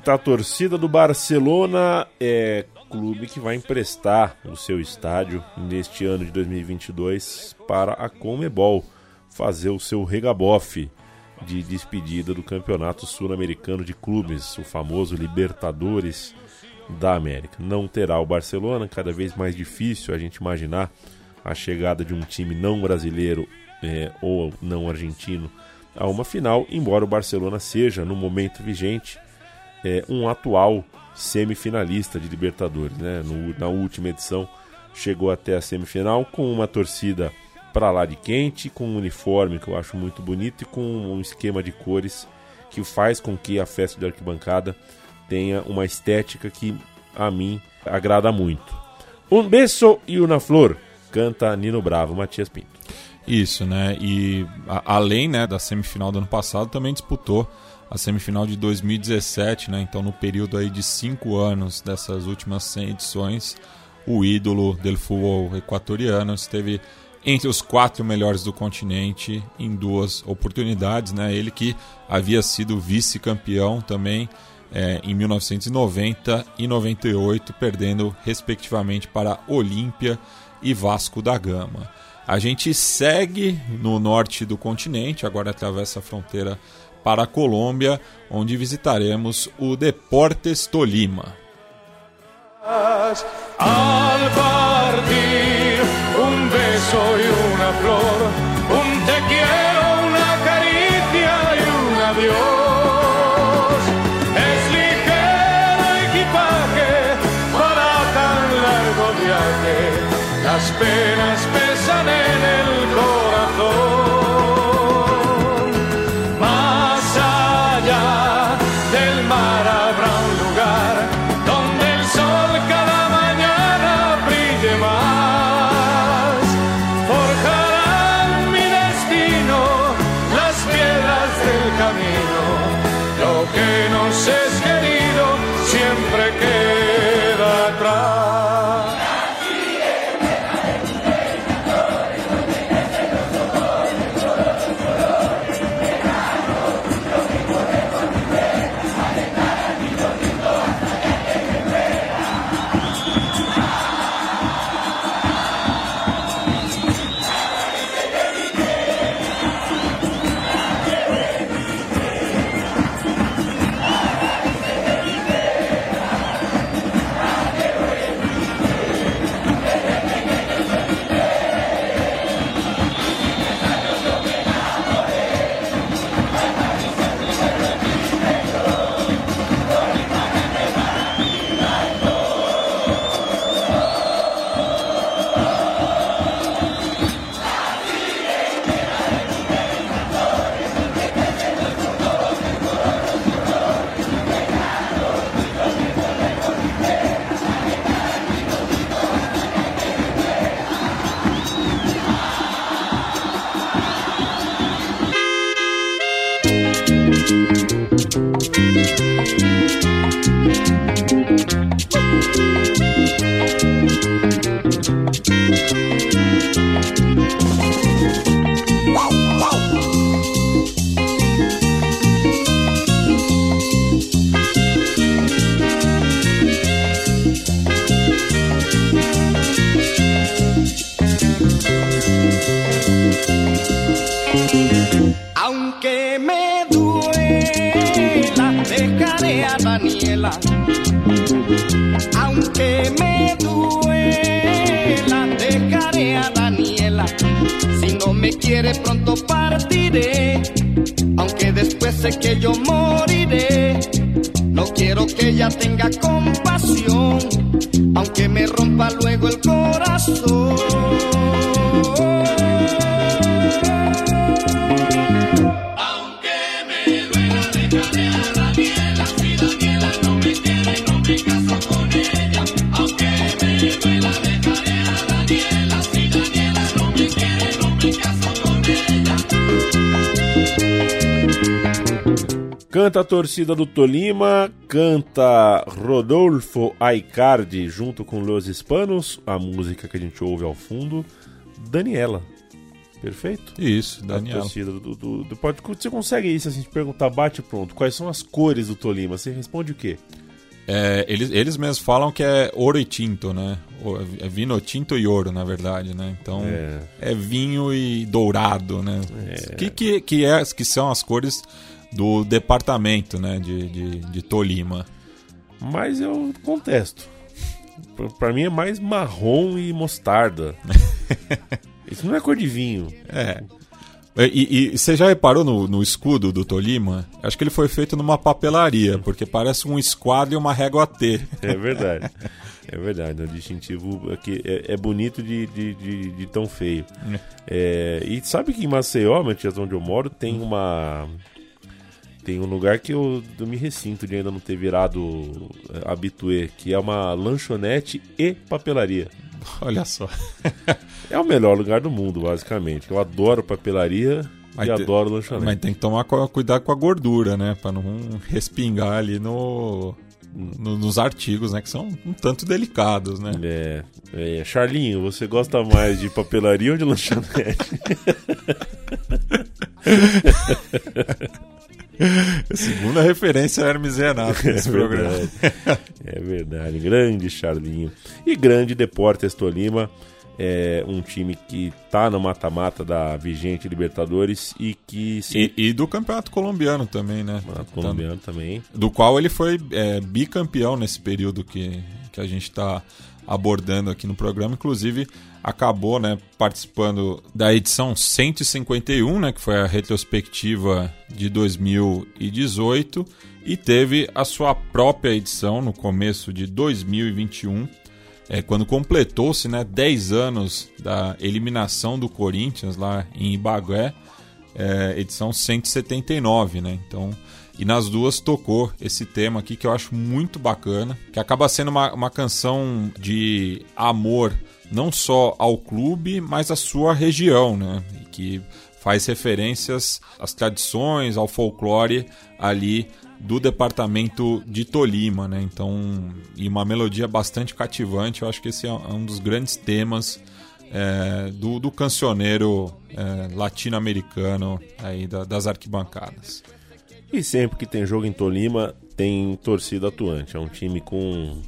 Canta 0.00 0.14
a 0.14 0.18
torcida 0.18 0.78
do 0.78 0.88
Barcelona, 0.88 2.06
é 2.18 2.64
clube 2.88 3.26
que 3.26 3.38
vai 3.38 3.54
emprestar 3.54 4.34
o 4.46 4.56
seu 4.56 4.80
estádio 4.80 5.44
neste 5.58 6.06
ano 6.06 6.24
de 6.24 6.30
2022 6.30 7.54
para 7.68 7.92
a 7.92 8.08
Comebol 8.08 8.82
fazer 9.28 9.68
o 9.68 9.78
seu 9.78 10.02
regabofe 10.02 10.90
de 11.42 11.62
despedida 11.62 12.32
do 12.32 12.42
Campeonato 12.42 13.04
Sul-Americano 13.04 13.84
de 13.84 13.92
Clubes, 13.92 14.56
o 14.56 14.62
famoso 14.62 15.14
Libertadores 15.14 16.34
da 16.98 17.14
América. 17.14 17.58
Não 17.58 17.86
terá 17.86 18.18
o 18.18 18.24
Barcelona, 18.24 18.88
cada 18.88 19.12
vez 19.12 19.36
mais 19.36 19.54
difícil 19.54 20.14
a 20.14 20.18
gente 20.18 20.36
imaginar 20.36 20.90
a 21.44 21.54
chegada 21.54 22.02
de 22.02 22.14
um 22.14 22.20
time 22.20 22.54
não 22.54 22.80
brasileiro 22.80 23.46
é, 23.82 24.10
ou 24.22 24.50
não 24.62 24.88
argentino 24.88 25.50
a 25.94 26.06
uma 26.06 26.24
final, 26.24 26.66
embora 26.70 27.04
o 27.04 27.08
Barcelona 27.08 27.58
seja, 27.58 28.02
no 28.02 28.16
momento 28.16 28.62
vigente, 28.62 29.18
é, 29.84 30.04
um 30.08 30.28
atual 30.28 30.84
semifinalista 31.14 32.18
de 32.18 32.28
Libertadores. 32.28 32.96
Né? 32.98 33.22
No- 33.24 33.58
na 33.58 33.68
última 33.68 34.08
edição 34.08 34.48
chegou 34.94 35.30
até 35.30 35.56
a 35.56 35.60
semifinal 35.60 36.24
com 36.24 36.50
uma 36.52 36.66
torcida 36.66 37.32
para 37.72 37.90
lá 37.90 38.04
de 38.04 38.16
quente, 38.16 38.68
com 38.68 38.84
um 38.84 38.96
uniforme 38.98 39.58
que 39.58 39.68
eu 39.68 39.76
acho 39.78 39.96
muito 39.96 40.20
bonito 40.20 40.62
e 40.62 40.64
com 40.64 40.80
um 40.82 41.20
esquema 41.20 41.62
de 41.62 41.70
cores 41.70 42.26
que 42.70 42.82
faz 42.82 43.20
com 43.20 43.36
que 43.36 43.60
a 43.60 43.66
festa 43.66 43.98
de 44.00 44.06
arquibancada 44.06 44.74
tenha 45.28 45.62
uma 45.62 45.84
estética 45.84 46.50
que 46.50 46.76
a 47.14 47.30
mim 47.30 47.60
agrada 47.86 48.32
muito. 48.32 48.74
Um 49.30 49.48
beijo 49.48 50.00
e 50.06 50.18
uma 50.20 50.40
flor, 50.40 50.76
canta 51.12 51.54
Nino 51.56 51.80
Bravo, 51.80 52.14
Matias 52.14 52.48
Pinto. 52.48 52.79
Isso, 53.30 53.64
né? 53.64 53.96
E 54.00 54.44
a- 54.68 54.82
além 54.96 55.28
né, 55.28 55.46
da 55.46 55.56
semifinal 55.56 56.10
do 56.10 56.18
ano 56.18 56.26
passado, 56.26 56.68
também 56.68 56.92
disputou 56.92 57.48
a 57.88 57.96
semifinal 57.96 58.44
de 58.44 58.56
2017, 58.56 59.70
né? 59.70 59.80
Então, 59.80 60.02
no 60.02 60.12
período 60.12 60.56
aí 60.56 60.68
de 60.68 60.82
cinco 60.82 61.36
anos 61.36 61.80
dessas 61.80 62.26
últimas 62.26 62.64
100 62.64 62.90
edições, 62.90 63.56
o 64.04 64.24
ídolo 64.24 64.74
del 64.82 64.96
futebol 64.96 65.56
equatoriano 65.56 66.34
esteve 66.34 66.80
entre 67.24 67.46
os 67.46 67.62
quatro 67.62 68.04
melhores 68.04 68.42
do 68.42 68.52
continente 68.52 69.40
em 69.58 69.76
duas 69.76 70.24
oportunidades, 70.26 71.12
né? 71.12 71.32
Ele 71.32 71.52
que 71.52 71.76
havia 72.08 72.42
sido 72.42 72.80
vice-campeão 72.80 73.80
também 73.80 74.28
é, 74.72 75.00
em 75.04 75.14
1990 75.14 76.44
e 76.58 76.66
98, 76.66 77.52
perdendo 77.52 78.14
respectivamente 78.24 79.06
para 79.06 79.38
Olímpia 79.46 80.18
e 80.60 80.74
Vasco 80.74 81.22
da 81.22 81.38
Gama. 81.38 81.88
A 82.30 82.38
gente 82.38 82.72
segue 82.72 83.58
no 83.82 83.98
norte 83.98 84.44
do 84.44 84.56
continente, 84.56 85.26
agora 85.26 85.50
atravessa 85.50 85.98
a 85.98 86.02
fronteira 86.02 86.56
para 87.02 87.24
a 87.24 87.26
Colômbia, 87.26 88.00
onde 88.30 88.56
visitaremos 88.56 89.50
o 89.58 89.76
Deportes 89.76 90.64
Tolima. 90.68 91.34
Al 93.58 94.30
partir, 94.30 95.82
un 96.22 96.48
beso 96.50 97.02
y 97.18 97.26
una 97.50 97.72
flor, 97.80 98.20
un 98.78 98.88
te 99.06 99.18
quiero, 99.26 99.82
una 100.06 100.32
caricia 100.44 101.34
y 101.56 101.62
un 101.66 101.94
adiós. 102.10 103.82
Es 104.36 104.62
ligero 104.70 105.86
equipaje 106.06 106.94
para 107.52 107.90
tan 108.14 108.44
largo 108.62 109.06
viaje, 109.18 109.78
las 110.44 110.70
penas 110.78 111.29
Canta 282.90 283.00
a 283.02 283.04
torcida 283.04 283.54
do 283.54 283.64
Tolima, 283.66 284.50
canta 284.66 285.64
Rodolfo 285.68 286.74
Aicardi 286.80 287.68
junto 287.68 288.04
com 288.04 288.18
Los 288.18 288.48
Hispanos, 288.48 289.20
a 289.24 289.38
música 289.38 289.86
que 289.86 289.96
a 289.96 290.00
gente 290.00 290.24
ouve 290.24 290.42
ao 290.42 290.54
fundo, 290.56 291.06
Daniela. 291.70 292.20
Perfeito? 293.00 293.54
Isso, 293.62 294.02
A 294.02 294.06
Daniela. 294.08 294.40
torcida 294.40 294.72
do, 294.72 294.96
do, 294.96 295.22
do- 295.22 295.36
pode, 295.36 295.58
você 295.62 295.88
consegue 295.88 296.26
isso, 296.34 296.48
assim, 296.48 296.62
te 296.62 296.68
perguntar, 296.68 297.08
bate 297.10 297.40
pronto, 297.40 297.76
quais 297.76 297.94
são 297.94 298.08
as 298.08 298.24
cores 298.24 298.66
do 298.66 298.74
Tolima? 298.74 299.16
Você 299.16 299.30
responde 299.30 299.70
o 299.70 299.74
quê? 299.76 299.96
É, 300.66 301.04
eles, 301.08 301.30
eles 301.30 301.56
mesmos 301.56 301.78
falam 301.78 302.10
que 302.10 302.24
é 302.24 302.50
ouro 302.56 302.76
e 302.76 302.84
tinto, 302.84 303.32
né? 303.32 303.56
É 304.18 304.28
vinho 304.28 304.60
tinto 304.60 304.98
e 304.98 305.06
ouro, 305.06 305.30
na 305.30 305.44
verdade, 305.44 305.94
né? 305.94 306.16
Então 306.20 306.42
É. 306.44 306.80
é, 307.00 307.14
vinho 307.14 307.72
e 307.72 308.04
dourado, 308.04 308.82
né? 308.82 309.00
Que, 309.56 309.70
que, 309.70 310.00
que, 310.00 310.24
é, 310.24 310.44
que 310.44 310.64
são 310.64 310.90
as 310.90 311.04
cores 311.04 311.40
do 311.92 312.24
departamento, 312.24 313.18
né? 313.18 313.38
De, 313.38 313.68
de, 313.68 313.98
de 314.00 314.22
Tolima. 314.22 314.86
Mas 315.60 316.00
eu 316.00 316.32
contesto. 316.44 317.08
Pra- 317.96 318.08
Pra 318.08 318.32
mim 318.32 318.42
é 318.44 318.48
mais 318.50 318.78
marrom 318.78 319.58
e 319.58 319.72
mostarda. 319.72 320.54
Isso 321.90 322.06
não 322.06 322.14
é 322.14 322.20
cor 322.20 322.36
de 322.36 322.46
vinho. 322.46 322.88
É. 323.08 323.42
E, 324.16 324.72
e 324.74 324.78
você 324.78 324.96
já 324.96 325.06
reparou 325.08 325.44
no, 325.44 325.66
no 325.66 325.82
escudo 325.82 326.32
do 326.32 326.44
Tolima? 326.44 327.06
Acho 327.22 327.38
que 327.38 327.44
ele 327.44 327.50
foi 327.50 327.68
feito 327.68 327.96
numa 327.96 328.18
papelaria, 328.18 328.98
porque 328.98 329.24
parece 329.24 329.66
um 329.68 329.78
esquadro 329.78 330.34
e 330.34 330.36
uma 330.36 330.52
régua 330.52 330.86
T. 330.86 331.20
É 331.40 331.54
verdade. 331.54 332.10
É 332.68 332.76
verdade. 332.76 333.22
O 333.22 333.28
distintivo 333.28 334.12
aqui 334.12 334.42
é, 334.44 334.74
é 334.74 334.76
bonito 334.76 335.22
de, 335.22 335.46
de, 335.46 335.74
de, 335.74 336.10
de 336.10 336.26
tão 336.26 336.46
feio. 336.46 336.84
É, 337.46 338.02
e 338.04 338.20
sabe 338.22 338.52
que 338.52 338.64
em 338.64 338.68
Maceió, 338.68 339.22
Matias, 339.22 339.56
onde 339.58 339.72
eu 339.74 339.80
moro, 339.80 340.10
tem 340.10 340.40
uma. 340.40 341.08
Tem 342.30 342.38
um 342.38 342.44
lugar 342.46 342.78
que 342.78 342.92
eu, 342.94 343.24
eu 343.40 343.44
me 343.46 343.56
ressinto 343.56 344.06
de 344.06 344.14
ainda 344.14 344.30
não 344.30 344.38
ter 344.38 344.54
virado 344.56 345.50
é, 345.74 345.90
habitué, 345.90 346.48
que 346.56 346.72
é 346.72 346.78
uma 346.78 347.12
lanchonete 347.12 348.00
e 348.16 348.34
papelaria. 348.34 349.08
Olha 349.60 349.84
só. 349.84 350.08
É 351.10 351.18
o 351.18 351.24
melhor 351.24 351.58
lugar 351.58 351.80
do 351.80 351.90
mundo, 351.90 352.20
basicamente. 352.20 352.88
Eu 352.88 353.00
adoro 353.00 353.42
papelaria 353.42 354.30
Mas 354.54 354.68
e 354.68 354.74
te- 354.76 354.82
adoro 354.82 355.10
lanchonete. 355.10 355.44
Mas 355.44 355.56
tem 355.58 355.72
que 355.74 355.80
tomar 355.80 356.04
cu- 356.04 356.28
cuidado 356.28 356.62
com 356.62 356.70
a 356.70 356.74
gordura, 356.76 357.36
né? 357.36 357.56
Pra 357.60 357.72
não 357.72 357.82
respingar 358.28 358.92
ali 358.92 359.18
no, 359.18 359.92
no- 360.32 360.78
nos 360.78 360.98
artigos, 360.98 361.52
né? 361.52 361.60
Que 361.60 361.68
são 361.68 361.88
um 362.06 362.12
tanto 362.12 362.46
delicados, 362.46 363.18
né? 363.18 363.32
É, 363.42 363.82
é, 364.38 364.44
Charlinho, 364.44 365.02
você 365.02 365.26
gosta 365.26 365.64
mais 365.64 365.98
de 365.98 366.08
papelaria 366.08 366.70
ou 366.70 366.78
de 366.78 366.84
lanchonete? 366.84 367.58
Segunda 372.54 373.02
referência 373.02 373.62
Hermes 373.62 373.96
Renato 373.96 374.46
nesse 374.46 374.68
É 374.68 374.72
programa. 374.72 375.08
verdade. 375.10 375.30
É 376.04 376.20
verdade. 376.20 376.78
Grande 376.78 377.30
Charlinho. 377.30 377.90
E 378.26 378.34
grande 378.36 378.74
Deportes 378.74 379.34
Tolima. 379.34 379.90
É 380.42 380.82
um 380.88 381.02
time 381.02 381.36
que 381.48 381.70
tá 381.90 382.08
no 382.08 382.18
mata-mata 382.18 382.82
da 382.82 383.14
vigente 383.18 383.68
Libertadores 383.68 384.54
e 384.58 384.74
que 384.86 385.20
se. 385.20 385.52
E, 385.54 385.68
e 385.68 385.72
do 385.74 385.86
campeonato 385.86 386.30
colombiano 386.30 386.86
também, 386.86 387.22
né? 387.22 387.42
Campeonato 387.44 387.72
colombiano 387.72 388.16
também. 388.16 388.62
Do 388.74 388.90
qual 388.90 389.18
ele 389.18 389.28
foi 389.28 389.60
é, 389.70 390.00
bicampeão 390.00 390.78
nesse 390.78 390.98
período 390.98 391.44
que, 391.44 391.78
que 392.10 392.22
a 392.22 392.26
gente 392.26 392.44
está 392.44 392.82
abordando 393.30 393.90
aqui 393.90 394.08
no 394.08 394.16
programa. 394.16 394.54
Inclusive, 394.54 395.06
acabou 395.40 396.00
né, 396.00 396.18
participando 396.36 397.22
da 397.32 397.54
edição 397.54 397.94
151, 397.94 399.20
né, 399.20 399.32
que 399.32 399.40
foi 399.40 399.56
a 399.56 399.66
retrospectiva 399.66 400.92
de 401.08 401.28
2018, 401.28 403.06
e 403.46 403.56
teve 403.56 404.10
a 404.12 404.24
sua 404.24 404.52
própria 404.52 405.12
edição 405.12 405.62
no 405.62 405.72
começo 405.72 406.32
de 406.32 406.44
2021. 406.44 407.68
É, 408.28 408.42
quando 408.42 408.66
completou-se 408.66 409.46
né, 409.46 409.62
10 409.62 410.10
anos 410.10 410.68
da 410.80 411.16
eliminação 411.20 411.96
do 411.96 412.08
Corinthians 412.08 412.76
lá 412.76 413.06
em 413.14 413.32
Ibagué, 413.32 413.94
é, 414.56 414.94
edição 414.98 415.32
179, 415.32 416.60
né? 416.60 416.78
Então, 416.86 417.10
e 417.60 417.64
nas 417.64 417.88
duas 417.88 418.18
tocou 418.20 418.72
esse 418.80 419.04
tema 419.04 419.38
aqui 419.40 419.54
que 419.54 419.66
eu 419.66 419.72
acho 419.72 419.94
muito 419.94 420.38
bacana, 420.38 420.98
que 421.12 421.20
acaba 421.20 421.48
sendo 421.48 421.68
uma, 421.68 421.92
uma 421.92 422.08
canção 422.10 422.90
de 422.98 423.62
amor 423.76 424.32
não 424.72 424.90
só 424.90 425.34
ao 425.38 425.58
clube, 425.58 426.20
mas 426.20 426.50
à 426.50 426.56
sua 426.56 426.94
região, 426.94 427.56
né? 427.56 427.82
E 428.00 428.04
que 428.06 428.40
faz 428.80 429.04
referências 429.04 430.00
às 430.18 430.32
tradições, 430.32 431.16
ao 431.16 431.28
folclore 431.28 432.06
ali 432.38 432.88
do 433.18 433.38
departamento 433.38 434.42
de 434.46 434.64
Tolima, 434.64 435.28
né? 435.28 435.42
Então, 435.42 436.08
e 436.36 436.48
uma 436.48 436.64
melodia 436.64 437.06
bastante 437.06 437.54
cativante. 437.54 438.22
Eu 438.22 438.28
acho 438.28 438.40
que 438.40 438.48
esse 438.48 438.66
é 438.66 438.72
um 438.72 439.04
dos 439.04 439.18
grandes 439.18 439.54
temas 439.56 440.18
é, 440.72 441.30
do, 441.32 441.58
do 441.58 441.70
cancioneiro 441.70 442.72
é, 442.96 443.34
latino-americano 443.34 444.58
aí 444.78 445.06
da- 445.06 445.24
das 445.24 445.46
arquibancadas. 445.46 446.42
E 447.12 447.22
sempre 447.22 447.58
que 447.58 447.66
tem 447.66 447.84
jogo 447.84 448.06
em 448.06 448.12
Tolima, 448.12 448.74
tem 448.96 449.36
torcida 449.42 449.88
atuante. 449.88 450.36
É 450.36 450.40
um 450.40 450.48
time 450.48 450.80
com, 450.80 451.40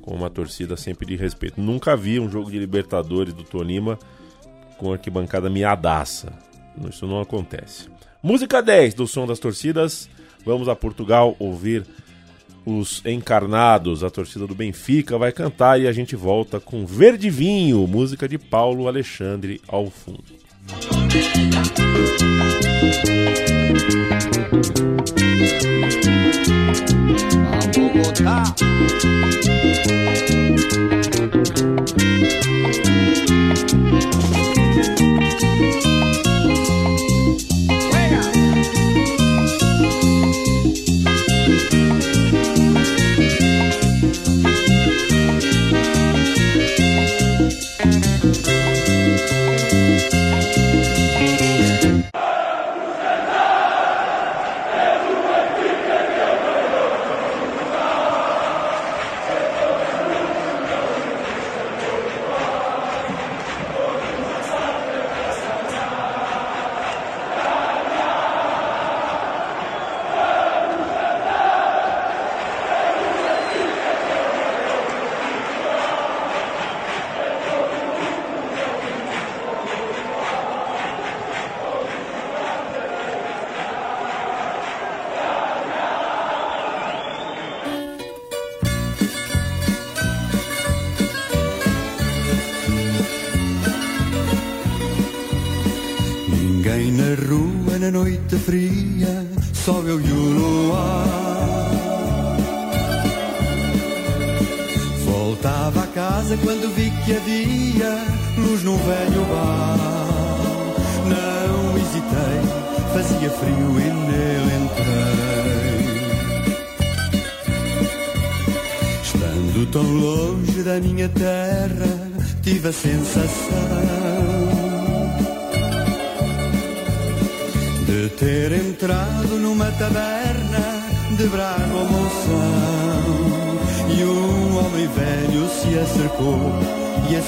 com 0.00 0.14
uma 0.14 0.28
torcida 0.28 0.76
sempre 0.76 1.06
de 1.06 1.16
respeito. 1.16 1.60
Nunca 1.60 1.96
vi 1.96 2.18
um 2.18 2.28
jogo 2.28 2.50
de 2.50 2.58
Libertadores 2.58 3.32
do 3.32 3.44
Tolima 3.44 3.98
com 4.76 4.92
arquibancada 4.92 5.48
miadaça. 5.48 6.32
Isso 6.88 7.06
não 7.06 7.20
acontece. 7.20 7.88
Música 8.22 8.60
10 8.60 8.94
do 8.94 9.06
Som 9.06 9.26
das 9.26 9.38
Torcidas. 9.38 10.08
Vamos 10.44 10.68
a 10.68 10.74
Portugal 10.74 11.36
ouvir 11.38 11.86
os 12.64 13.02
encarnados. 13.04 14.02
A 14.02 14.10
torcida 14.10 14.46
do 14.46 14.54
Benfica 14.54 15.18
vai 15.18 15.32
cantar 15.32 15.80
e 15.80 15.86
a 15.86 15.92
gente 15.92 16.16
volta 16.16 16.58
com 16.58 16.84
Verde 16.86 17.30
Vinho, 17.30 17.86
música 17.86 18.28
de 18.28 18.38
Paulo 18.38 18.88
Alexandre 18.88 19.60
ao 19.68 19.88
fundo. 19.88 20.24
Bogotá. 21.70 22.69
啊。 28.40 29.49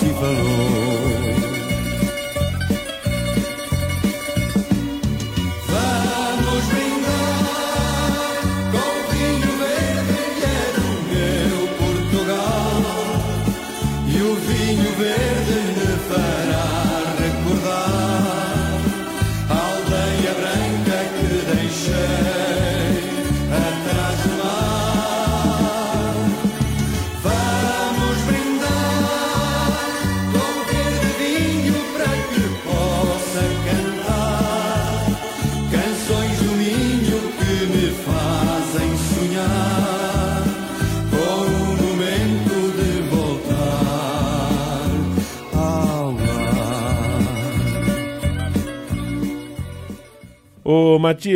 E 0.03 0.11
assim 0.11 0.15
falou. 0.15 0.82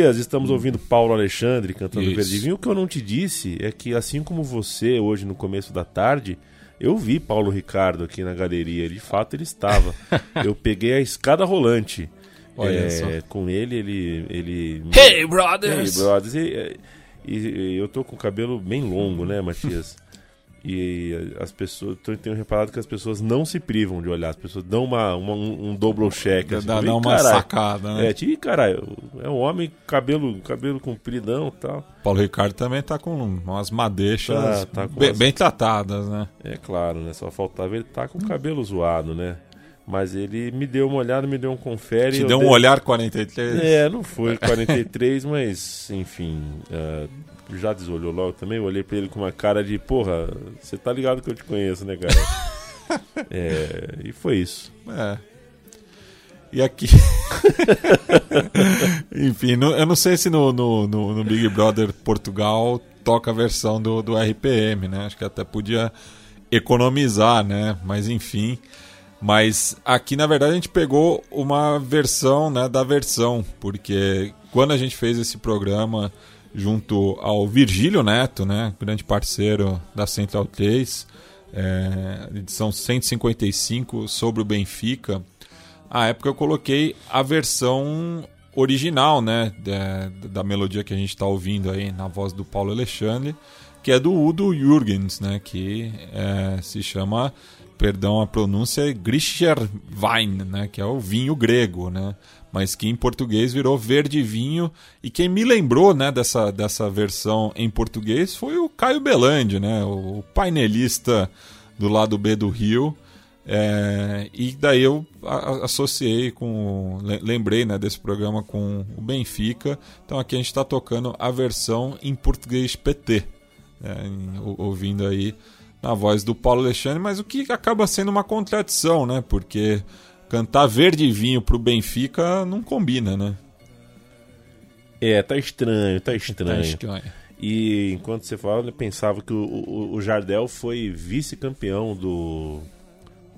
Matias, 0.07 0.17
estamos 0.17 0.49
ouvindo 0.49 0.79
Paulo 0.79 1.13
Alexandre 1.13 1.73
cantando 1.73 2.05
Isso. 2.05 2.15
Verde 2.15 2.37
Vinho. 2.39 2.55
O 2.55 2.57
que 2.57 2.67
eu 2.67 2.73
não 2.75 2.87
te 2.87 3.01
disse 3.01 3.57
é 3.59 3.71
que, 3.71 3.93
assim 3.93 4.23
como 4.23 4.41
você, 4.41 4.99
hoje 4.99 5.25
no 5.25 5.35
começo 5.35 5.73
da 5.73 5.83
tarde, 5.83 6.37
eu 6.79 6.97
vi 6.97 7.19
Paulo 7.19 7.51
Ricardo 7.51 8.03
aqui 8.05 8.23
na 8.23 8.33
galeria. 8.33 8.87
De 8.87 8.99
fato, 8.99 9.35
ele 9.35 9.43
estava. 9.43 9.93
eu 10.45 10.55
peguei 10.55 10.93
a 10.93 11.01
escada 11.01 11.43
rolante. 11.43 12.09
Olha 12.55 12.79
é, 12.79 12.89
só. 12.89 13.05
Com 13.27 13.49
ele, 13.49 13.75
ele. 13.75 14.25
ele 14.29 14.83
Hey, 14.95 15.25
brothers! 15.27 15.97
Hey, 15.97 16.03
brothers! 16.03 16.35
E, 16.35 16.77
e- 17.25 17.73
e 17.73 17.75
eu 17.75 17.89
tô 17.89 18.03
com 18.03 18.15
o 18.15 18.19
cabelo 18.19 18.57
bem 18.57 18.83
longo, 18.83 19.25
né, 19.25 19.41
Matias? 19.41 19.97
E 20.69 21.33
as 21.39 21.49
pessoas, 21.49 21.97
tô- 22.03 22.15
tenho 22.17 22.35
reparado 22.35 22.73
que 22.73 22.79
as 22.79 22.85
pessoas 22.85 23.21
não 23.21 23.45
se 23.45 23.57
privam 23.57 24.01
de 24.01 24.09
olhar, 24.09 24.31
as 24.31 24.35
pessoas 24.35 24.65
dão 24.65 24.83
uma, 24.83 25.15
uma- 25.15 25.33
um, 25.33 25.69
um 25.69 25.75
double 25.75 26.09
check. 26.09 26.49
Dá- 26.49 26.57
assim, 26.57 26.67
dá 26.67 26.75
falei, 26.75 26.91
uma 26.91 27.01
"Caralho." 27.01 27.35
sacada, 27.37 27.93
né? 27.95 28.09
É, 28.09 28.13
tipo, 28.13 28.37
caralho, 28.37 28.85
é 29.23 29.29
um 29.29 29.37
homem, 29.37 29.71
cabelo, 29.87 30.37
cabelo 30.41 30.77
compridão 30.79 31.47
e 31.47 31.51
tal. 31.51 31.85
Paulo 32.03 32.19
Ricardo 32.19 32.53
também 32.53 32.81
tá 32.81 32.97
com 32.99 33.13
umas 33.15 33.71
madeixas 33.71 34.65
Tá, 34.65 34.65
tá 34.83 34.87
com 34.89 34.99
bem, 34.99 35.09
umas- 35.09 35.17
bem 35.17 35.31
tratadas, 35.31 36.07
né? 36.09 36.27
É 36.43 36.57
claro, 36.57 36.99
né? 36.99 37.13
Só 37.13 37.31
faltava 37.31 37.73
ele 37.75 37.85
tá 37.85 38.07
com 38.07 38.17
o 38.17 38.27
cabelo 38.27 38.61
zoado, 38.63 39.15
né? 39.15 39.37
Mas 39.89 40.13
ele 40.13 40.51
me 40.51 40.67
deu 40.67 40.85
uma 40.89 40.97
olhada, 40.97 41.25
me 41.25 41.37
deu 41.37 41.49
um 41.51 41.55
confere. 41.57 42.17
Te 42.17 42.21
eu 42.23 42.27
deu 42.27 42.37
um 42.37 42.41
dei- 42.41 42.49
olhar 42.49 42.81
43. 42.81 43.61
É, 43.63 43.87
não 43.87 44.03
foi 44.03 44.37
43, 44.37 45.23
mas 45.23 45.89
enfim, 45.89 46.43
é, 46.69 47.07
já 47.55 47.71
desolhou 47.71 48.11
logo 48.11 48.33
também. 48.33 48.57
Eu 48.57 48.65
olhei 48.65 48.83
pra 48.83 48.97
ele 48.97 49.07
com 49.07 49.21
uma 49.21 49.31
cara 49.31 49.63
de, 49.63 49.79
porra, 49.79 50.29
você 50.59 50.77
tá 50.77 50.91
ligado 50.91 51.21
que 51.21 51.29
eu 51.29 51.35
te 51.35 51.43
conheço, 51.45 51.85
né, 51.85 51.95
cara? 51.95 52.13
é, 53.31 53.93
e 54.03 54.11
foi 54.11 54.39
isso. 54.39 54.73
É. 54.89 55.17
E 56.51 56.61
aqui. 56.61 56.87
Enfim, 59.15 59.55
no- 59.55 59.71
eu 59.75 59.85
não 59.85 59.95
sei 59.95 60.17
se 60.17 60.29
no, 60.29 60.51
no, 60.53 60.87
no- 60.87 61.15
no 61.15 61.23
Big 61.23 61.47
Brother 61.49 61.91
Portugal 61.93 62.79
toca 63.03 63.31
a 63.31 63.33
versão 63.33 63.81
do, 63.81 64.01
do 64.01 64.15
RPM, 64.17 64.87
né? 64.87 65.05
Acho 65.05 65.17
que 65.17 65.23
até 65.23 65.43
podia 65.43 65.91
economizar, 66.51 67.43
né? 67.43 67.77
Mas 67.83 68.07
enfim. 68.07 68.57
Mas 69.21 69.75
aqui, 69.83 70.15
na 70.15 70.27
verdade, 70.27 70.51
a 70.51 70.55
gente 70.55 70.69
pegou 70.69 71.23
uma 71.31 71.79
versão 71.79 72.49
né, 72.49 72.69
da 72.69 72.83
versão, 72.83 73.43
porque 73.59 74.33
quando 74.51 74.71
a 74.71 74.77
gente 74.77 74.95
fez 74.95 75.17
esse 75.17 75.37
programa 75.37 76.11
junto 76.53 77.17
ao 77.21 77.47
Virgílio 77.47 78.03
Neto, 78.03 78.45
né, 78.45 78.73
grande 78.79 79.03
parceiro 79.03 79.81
da 79.93 80.05
Central 80.05 80.45
3, 80.45 81.07
é, 81.53 82.29
edição 82.35 82.71
155 82.71 84.07
sobre 84.07 84.41
o 84.41 84.45
Benfica, 84.45 85.23
à 85.89 86.07
época 86.07 86.29
eu 86.29 86.35
coloquei 86.35 86.95
a 87.09 87.21
versão 87.21 88.23
original, 88.55 89.21
né, 89.21 89.51
da, 89.59 90.09
da 90.29 90.43
melodia 90.43 90.83
que 90.83 90.93
a 90.93 90.97
gente 90.97 91.09
está 91.09 91.25
ouvindo 91.25 91.69
aí 91.69 91.91
na 91.91 92.07
voz 92.07 92.33
do 92.33 92.43
Paulo 92.43 92.71
Alexandre, 92.71 93.35
que 93.83 93.91
é 93.91 93.99
do 93.99 94.11
Udo 94.13 94.53
Jürgens, 94.53 95.19
né, 95.19 95.39
que 95.43 95.91
é, 96.11 96.61
se 96.61 96.81
chama, 96.81 97.33
perdão 97.77 98.21
a 98.21 98.27
pronúncia, 98.27 98.91
Grischerwein, 98.93 100.37
né, 100.45 100.67
que 100.67 100.81
é 100.81 100.85
o 100.85 100.99
vinho 100.99 101.35
grego, 101.35 101.89
né, 101.89 102.15
mas 102.51 102.75
que 102.75 102.87
em 102.87 102.95
português 102.95 103.53
virou 103.53 103.77
verde 103.77 104.21
vinho. 104.23 104.71
E 105.03 105.09
quem 105.09 105.29
me 105.29 105.43
lembrou, 105.43 105.93
né, 105.93 106.11
dessa, 106.11 106.51
dessa 106.51 106.89
versão 106.89 107.51
em 107.55 107.69
português 107.69 108.35
foi 108.35 108.57
o 108.57 108.67
Caio 108.69 108.99
Belandi, 108.99 109.59
né, 109.59 109.83
o 109.83 110.23
painelista 110.33 111.29
do 111.77 111.87
lado 111.87 112.17
B 112.17 112.35
do 112.35 112.49
Rio. 112.49 112.95
É, 113.49 114.29
e 114.33 114.51
daí 114.51 114.81
eu 114.81 115.05
associei 115.63 116.31
com. 116.31 116.97
le- 117.01 117.19
Lembrei 117.23 117.63
né, 117.63 117.77
desse 117.77 117.97
programa 117.97 118.43
com 118.43 118.85
o 118.97 119.01
Benfica. 119.01 119.79
Então 120.05 120.19
aqui 120.19 120.35
a 120.35 120.39
gente 120.39 120.47
está 120.47 120.65
tocando 120.65 121.15
a 121.17 121.31
versão 121.31 121.97
em 122.03 122.13
português 122.13 122.75
PT. 122.75 123.23
né, 123.79 123.95
ouvindo 124.57 125.07
aí 125.07 125.33
na 125.81 125.93
voz 125.93 126.23
do 126.23 126.33
Paulo 126.33 126.61
Alexandre, 126.61 126.99
mas 126.99 127.19
o 127.19 127.23
que 127.23 127.51
acaba 127.51 127.85
sendo 127.87 128.09
uma 128.09 128.23
contradição, 128.23 129.05
né? 129.05 129.23
Porque 129.27 129.81
cantar 130.29 130.67
verde 130.67 131.05
e 131.05 131.11
vinho 131.11 131.41
pro 131.41 131.59
Benfica 131.59 132.45
não 132.45 132.61
combina, 132.61 133.15
né? 133.15 133.35
É, 134.99 135.21
tá 135.21 135.37
estranho, 135.37 136.01
tá 136.01 136.15
estranho. 136.15 136.61
Tá 136.61 136.67
estranho. 136.67 137.03
E 137.39 137.91
enquanto 137.93 138.23
você 138.23 138.35
falava, 138.35 138.67
eu 138.67 138.73
pensava 138.73 139.21
que 139.21 139.31
o, 139.31 139.43
o, 139.43 139.93
o 139.93 140.01
Jardel 140.01 140.47
foi 140.47 140.89
vice-campeão 140.89 141.95
do 141.95 142.61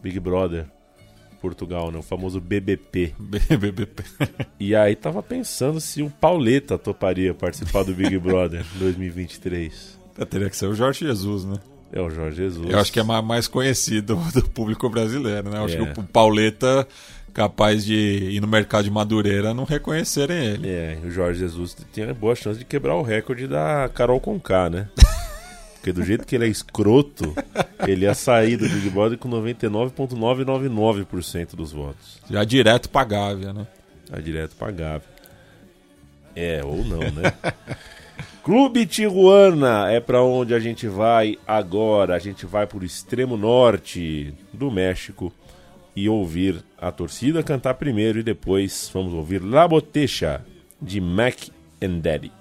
Big 0.01 0.19
Brother 0.19 0.65
Portugal, 1.41 1.91
né? 1.91 1.99
O 1.99 2.01
famoso 2.01 2.39
BBP. 2.39 3.13
BBP. 3.19 4.03
E 4.59 4.73
aí 4.73 4.95
tava 4.95 5.21
pensando 5.21 5.81
se 5.81 6.01
o 6.01 6.09
Pauleta 6.09 6.77
toparia 6.77 7.33
participar 7.33 7.83
do 7.83 7.93
Big 7.93 8.17
Brother 8.17 8.65
2023. 8.79 9.99
Teria 10.29 10.49
que 10.49 10.57
ser 10.57 10.67
o 10.67 10.73
Jorge 10.73 11.05
Jesus, 11.05 11.45
né? 11.45 11.55
É 11.91 11.99
o 12.01 12.09
Jorge 12.09 12.37
Jesus. 12.37 12.69
Eu 12.69 12.79
acho 12.79 12.91
que 12.93 12.99
é 12.99 13.03
ma- 13.03 13.21
mais 13.21 13.47
conhecido 13.47 14.15
do 14.33 14.43
público 14.49 14.89
brasileiro, 14.89 15.49
né? 15.49 15.57
Eu 15.59 15.65
acho 15.65 15.75
É. 15.75 15.85
que 15.93 15.99
o 15.99 16.03
Pauleta 16.03 16.87
capaz 17.33 17.83
de 17.85 17.93
ir 17.95 18.41
no 18.41 18.47
mercado 18.47 18.83
de 18.83 18.91
Madureira 18.91 19.53
não 19.53 19.63
reconhecerem 19.63 20.37
ele. 20.45 20.67
É, 20.69 20.97
o 21.03 21.09
Jorge 21.11 21.39
Jesus 21.39 21.75
tinha 21.93 22.13
boa 22.13 22.35
chance 22.35 22.59
de 22.59 22.65
quebrar 22.65 22.95
o 22.95 23.01
recorde 23.01 23.47
da 23.47 23.89
Carol 23.93 24.19
Conká, 24.19 24.69
né? 24.69 24.87
Porque 25.75 25.93
do 25.93 26.03
jeito 26.03 26.25
que 26.27 26.35
ele 26.35 26.45
é 26.45 26.49
escroto, 26.49 27.33
ele 27.87 28.03
ia 28.05 28.13
sair 28.13 28.57
do 28.57 28.67
Big 28.67 28.89
Brother 28.89 29.17
com 29.17 29.29
99,999% 29.29 31.55
dos 31.55 31.71
votos. 31.71 32.19
Já 32.29 32.43
direto 32.43 32.89
pra 32.89 33.05
Gávea, 33.05 33.53
né? 33.53 33.65
Já 34.11 34.19
direto 34.19 34.55
pra 34.57 34.71
Gávea. 34.71 35.07
É, 36.35 36.61
ou 36.63 36.83
não, 36.83 36.99
né? 36.99 37.33
Clube 38.43 38.85
Tijuana 38.85 39.91
é 39.91 39.99
pra 39.99 40.23
onde 40.23 40.53
a 40.53 40.59
gente 40.59 40.87
vai 40.87 41.37
agora. 41.45 42.15
A 42.15 42.19
gente 42.19 42.45
vai 42.45 42.65
pro 42.65 42.85
extremo 42.85 43.35
norte 43.35 44.33
do 44.53 44.71
México 44.71 45.31
e 45.95 46.07
ouvir 46.07 46.63
a 46.77 46.91
torcida 46.91 47.43
cantar 47.43 47.73
primeiro 47.73 48.19
e 48.19 48.23
depois 48.23 48.89
vamos 48.93 49.13
ouvir 49.13 49.43
La 49.43 49.67
Botecha 49.67 50.45
de 50.81 51.01
Mac 51.01 51.49
and 51.83 51.99
Daddy. 51.99 52.31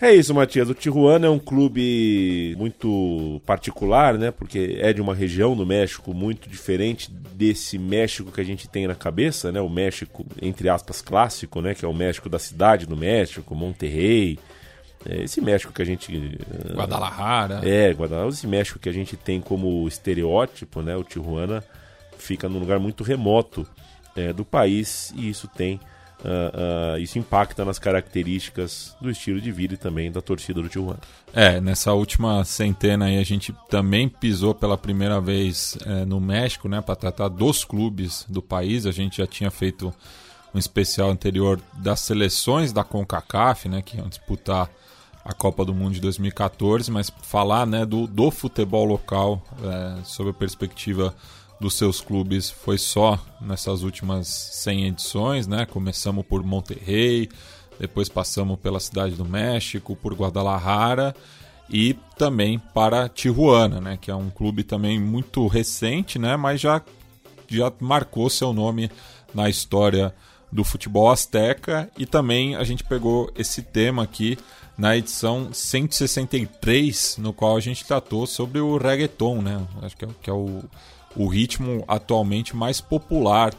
É 0.00 0.14
isso, 0.14 0.32
Matias. 0.32 0.70
O 0.70 0.74
Tijuana 0.74 1.26
é 1.26 1.30
um 1.30 1.40
clube 1.40 2.54
muito 2.56 3.42
particular, 3.44 4.16
né? 4.16 4.30
Porque 4.30 4.78
é 4.80 4.92
de 4.92 5.00
uma 5.00 5.12
região 5.12 5.56
do 5.56 5.66
México 5.66 6.14
muito 6.14 6.48
diferente 6.48 7.10
desse 7.10 7.78
México 7.78 8.30
que 8.30 8.40
a 8.40 8.44
gente 8.44 8.68
tem 8.68 8.86
na 8.86 8.94
cabeça, 8.94 9.50
né? 9.50 9.60
O 9.60 9.68
México, 9.68 10.24
entre 10.40 10.68
aspas, 10.68 11.02
clássico, 11.02 11.60
né? 11.60 11.74
Que 11.74 11.84
é 11.84 11.88
o 11.88 11.92
México 11.92 12.28
da 12.28 12.38
cidade 12.38 12.86
do 12.86 12.96
México, 12.96 13.56
Monterrey. 13.56 14.38
É 15.08 15.22
esse 15.22 15.40
México 15.40 15.72
que 15.72 15.82
a 15.82 15.84
gente. 15.84 16.38
ah, 16.70 16.74
Guadalajara. 16.74 17.68
É, 17.68 17.90
Guadalajara. 17.90 18.30
Esse 18.30 18.46
México 18.46 18.78
que 18.78 18.88
a 18.88 18.92
gente 18.92 19.16
tem 19.16 19.40
como 19.40 19.86
estereótipo, 19.88 20.80
né? 20.80 20.96
O 20.96 21.02
Tijuana 21.02 21.64
fica 22.16 22.48
num 22.48 22.60
lugar 22.60 22.78
muito 22.78 23.02
remoto 23.02 23.66
é, 24.14 24.32
do 24.32 24.44
país 24.44 25.12
e 25.16 25.28
isso 25.28 25.48
tem. 25.48 25.80
Ah, 26.24 26.94
ah, 26.94 26.98
isso 26.98 27.18
impacta 27.18 27.64
nas 27.64 27.78
características 27.78 28.96
do 29.00 29.10
estilo 29.10 29.40
de 29.40 29.52
vida 29.52 29.74
e 29.74 29.76
também 29.76 30.10
da 30.10 30.20
torcida 30.20 30.60
do 30.60 30.68
Tijuana. 30.68 30.98
É, 31.32 31.60
nessa 31.60 31.92
última 31.92 32.44
centena 32.44 33.06
aí 33.06 33.18
a 33.18 33.24
gente 33.24 33.54
também 33.68 34.08
pisou 34.08 34.54
pela 34.54 34.76
primeira 34.76 35.20
vez 35.20 35.78
é, 35.86 36.04
no 36.04 36.20
México, 36.20 36.68
né, 36.68 36.80
para 36.80 36.96
tratar 36.96 37.28
dos 37.28 37.64
clubes 37.64 38.24
do 38.28 38.42
país. 38.42 38.86
A 38.86 38.90
gente 38.90 39.18
já 39.18 39.26
tinha 39.26 39.50
feito 39.50 39.94
um 40.54 40.58
especial 40.58 41.10
anterior 41.10 41.60
das 41.74 42.00
seleções 42.00 42.72
da 42.72 42.82
CONCACAF, 42.82 43.68
né, 43.68 43.82
que 43.82 43.96
iam 43.96 44.08
disputar 44.08 44.68
a 45.24 45.32
Copa 45.34 45.64
do 45.64 45.74
Mundo 45.74 45.92
de 45.94 46.00
2014, 46.00 46.90
mas 46.90 47.12
falar, 47.22 47.66
né, 47.66 47.84
do, 47.84 48.06
do 48.06 48.30
futebol 48.30 48.86
local 48.86 49.42
é, 49.62 50.02
sob 50.02 50.30
a 50.30 50.32
perspectiva 50.32 51.14
dos 51.60 51.74
seus 51.74 52.00
clubes 52.00 52.50
foi 52.50 52.78
só 52.78 53.18
nessas 53.40 53.82
últimas 53.82 54.28
100 54.28 54.86
edições, 54.86 55.46
né? 55.46 55.66
Começamos 55.66 56.24
por 56.24 56.42
Monterrey, 56.42 57.28
depois 57.78 58.08
passamos 58.08 58.58
pela 58.60 58.80
Cidade 58.80 59.14
do 59.14 59.24
México, 59.24 59.96
por 59.96 60.14
Guadalajara 60.14 61.14
e 61.68 61.94
também 62.16 62.58
para 62.58 63.08
Tijuana, 63.08 63.80
né? 63.80 63.98
Que 64.00 64.10
é 64.10 64.14
um 64.14 64.30
clube 64.30 64.62
também 64.62 65.00
muito 65.00 65.46
recente, 65.46 66.18
né? 66.18 66.36
Mas 66.36 66.60
já, 66.60 66.82
já 67.48 67.72
marcou 67.80 68.30
seu 68.30 68.52
nome 68.52 68.90
na 69.34 69.48
história 69.48 70.14
do 70.50 70.64
futebol 70.64 71.10
azteca 71.10 71.90
e 71.98 72.06
também 72.06 72.56
a 72.56 72.64
gente 72.64 72.82
pegou 72.82 73.30
esse 73.36 73.62
tema 73.62 74.02
aqui 74.02 74.38
na 74.78 74.96
edição 74.96 75.52
163, 75.52 77.16
no 77.18 77.32
qual 77.32 77.56
a 77.56 77.60
gente 77.60 77.84
tratou 77.84 78.26
sobre 78.26 78.60
o 78.60 78.76
reggaeton, 78.78 79.42
né? 79.42 79.66
Acho 79.82 79.96
que 79.96 80.04
é, 80.04 80.08
que 80.22 80.30
é 80.30 80.32
o, 80.32 80.62
o 81.16 81.26
ritmo 81.26 81.84
atualmente 81.86 82.54
mais 82.56 82.80
popular 82.80 83.54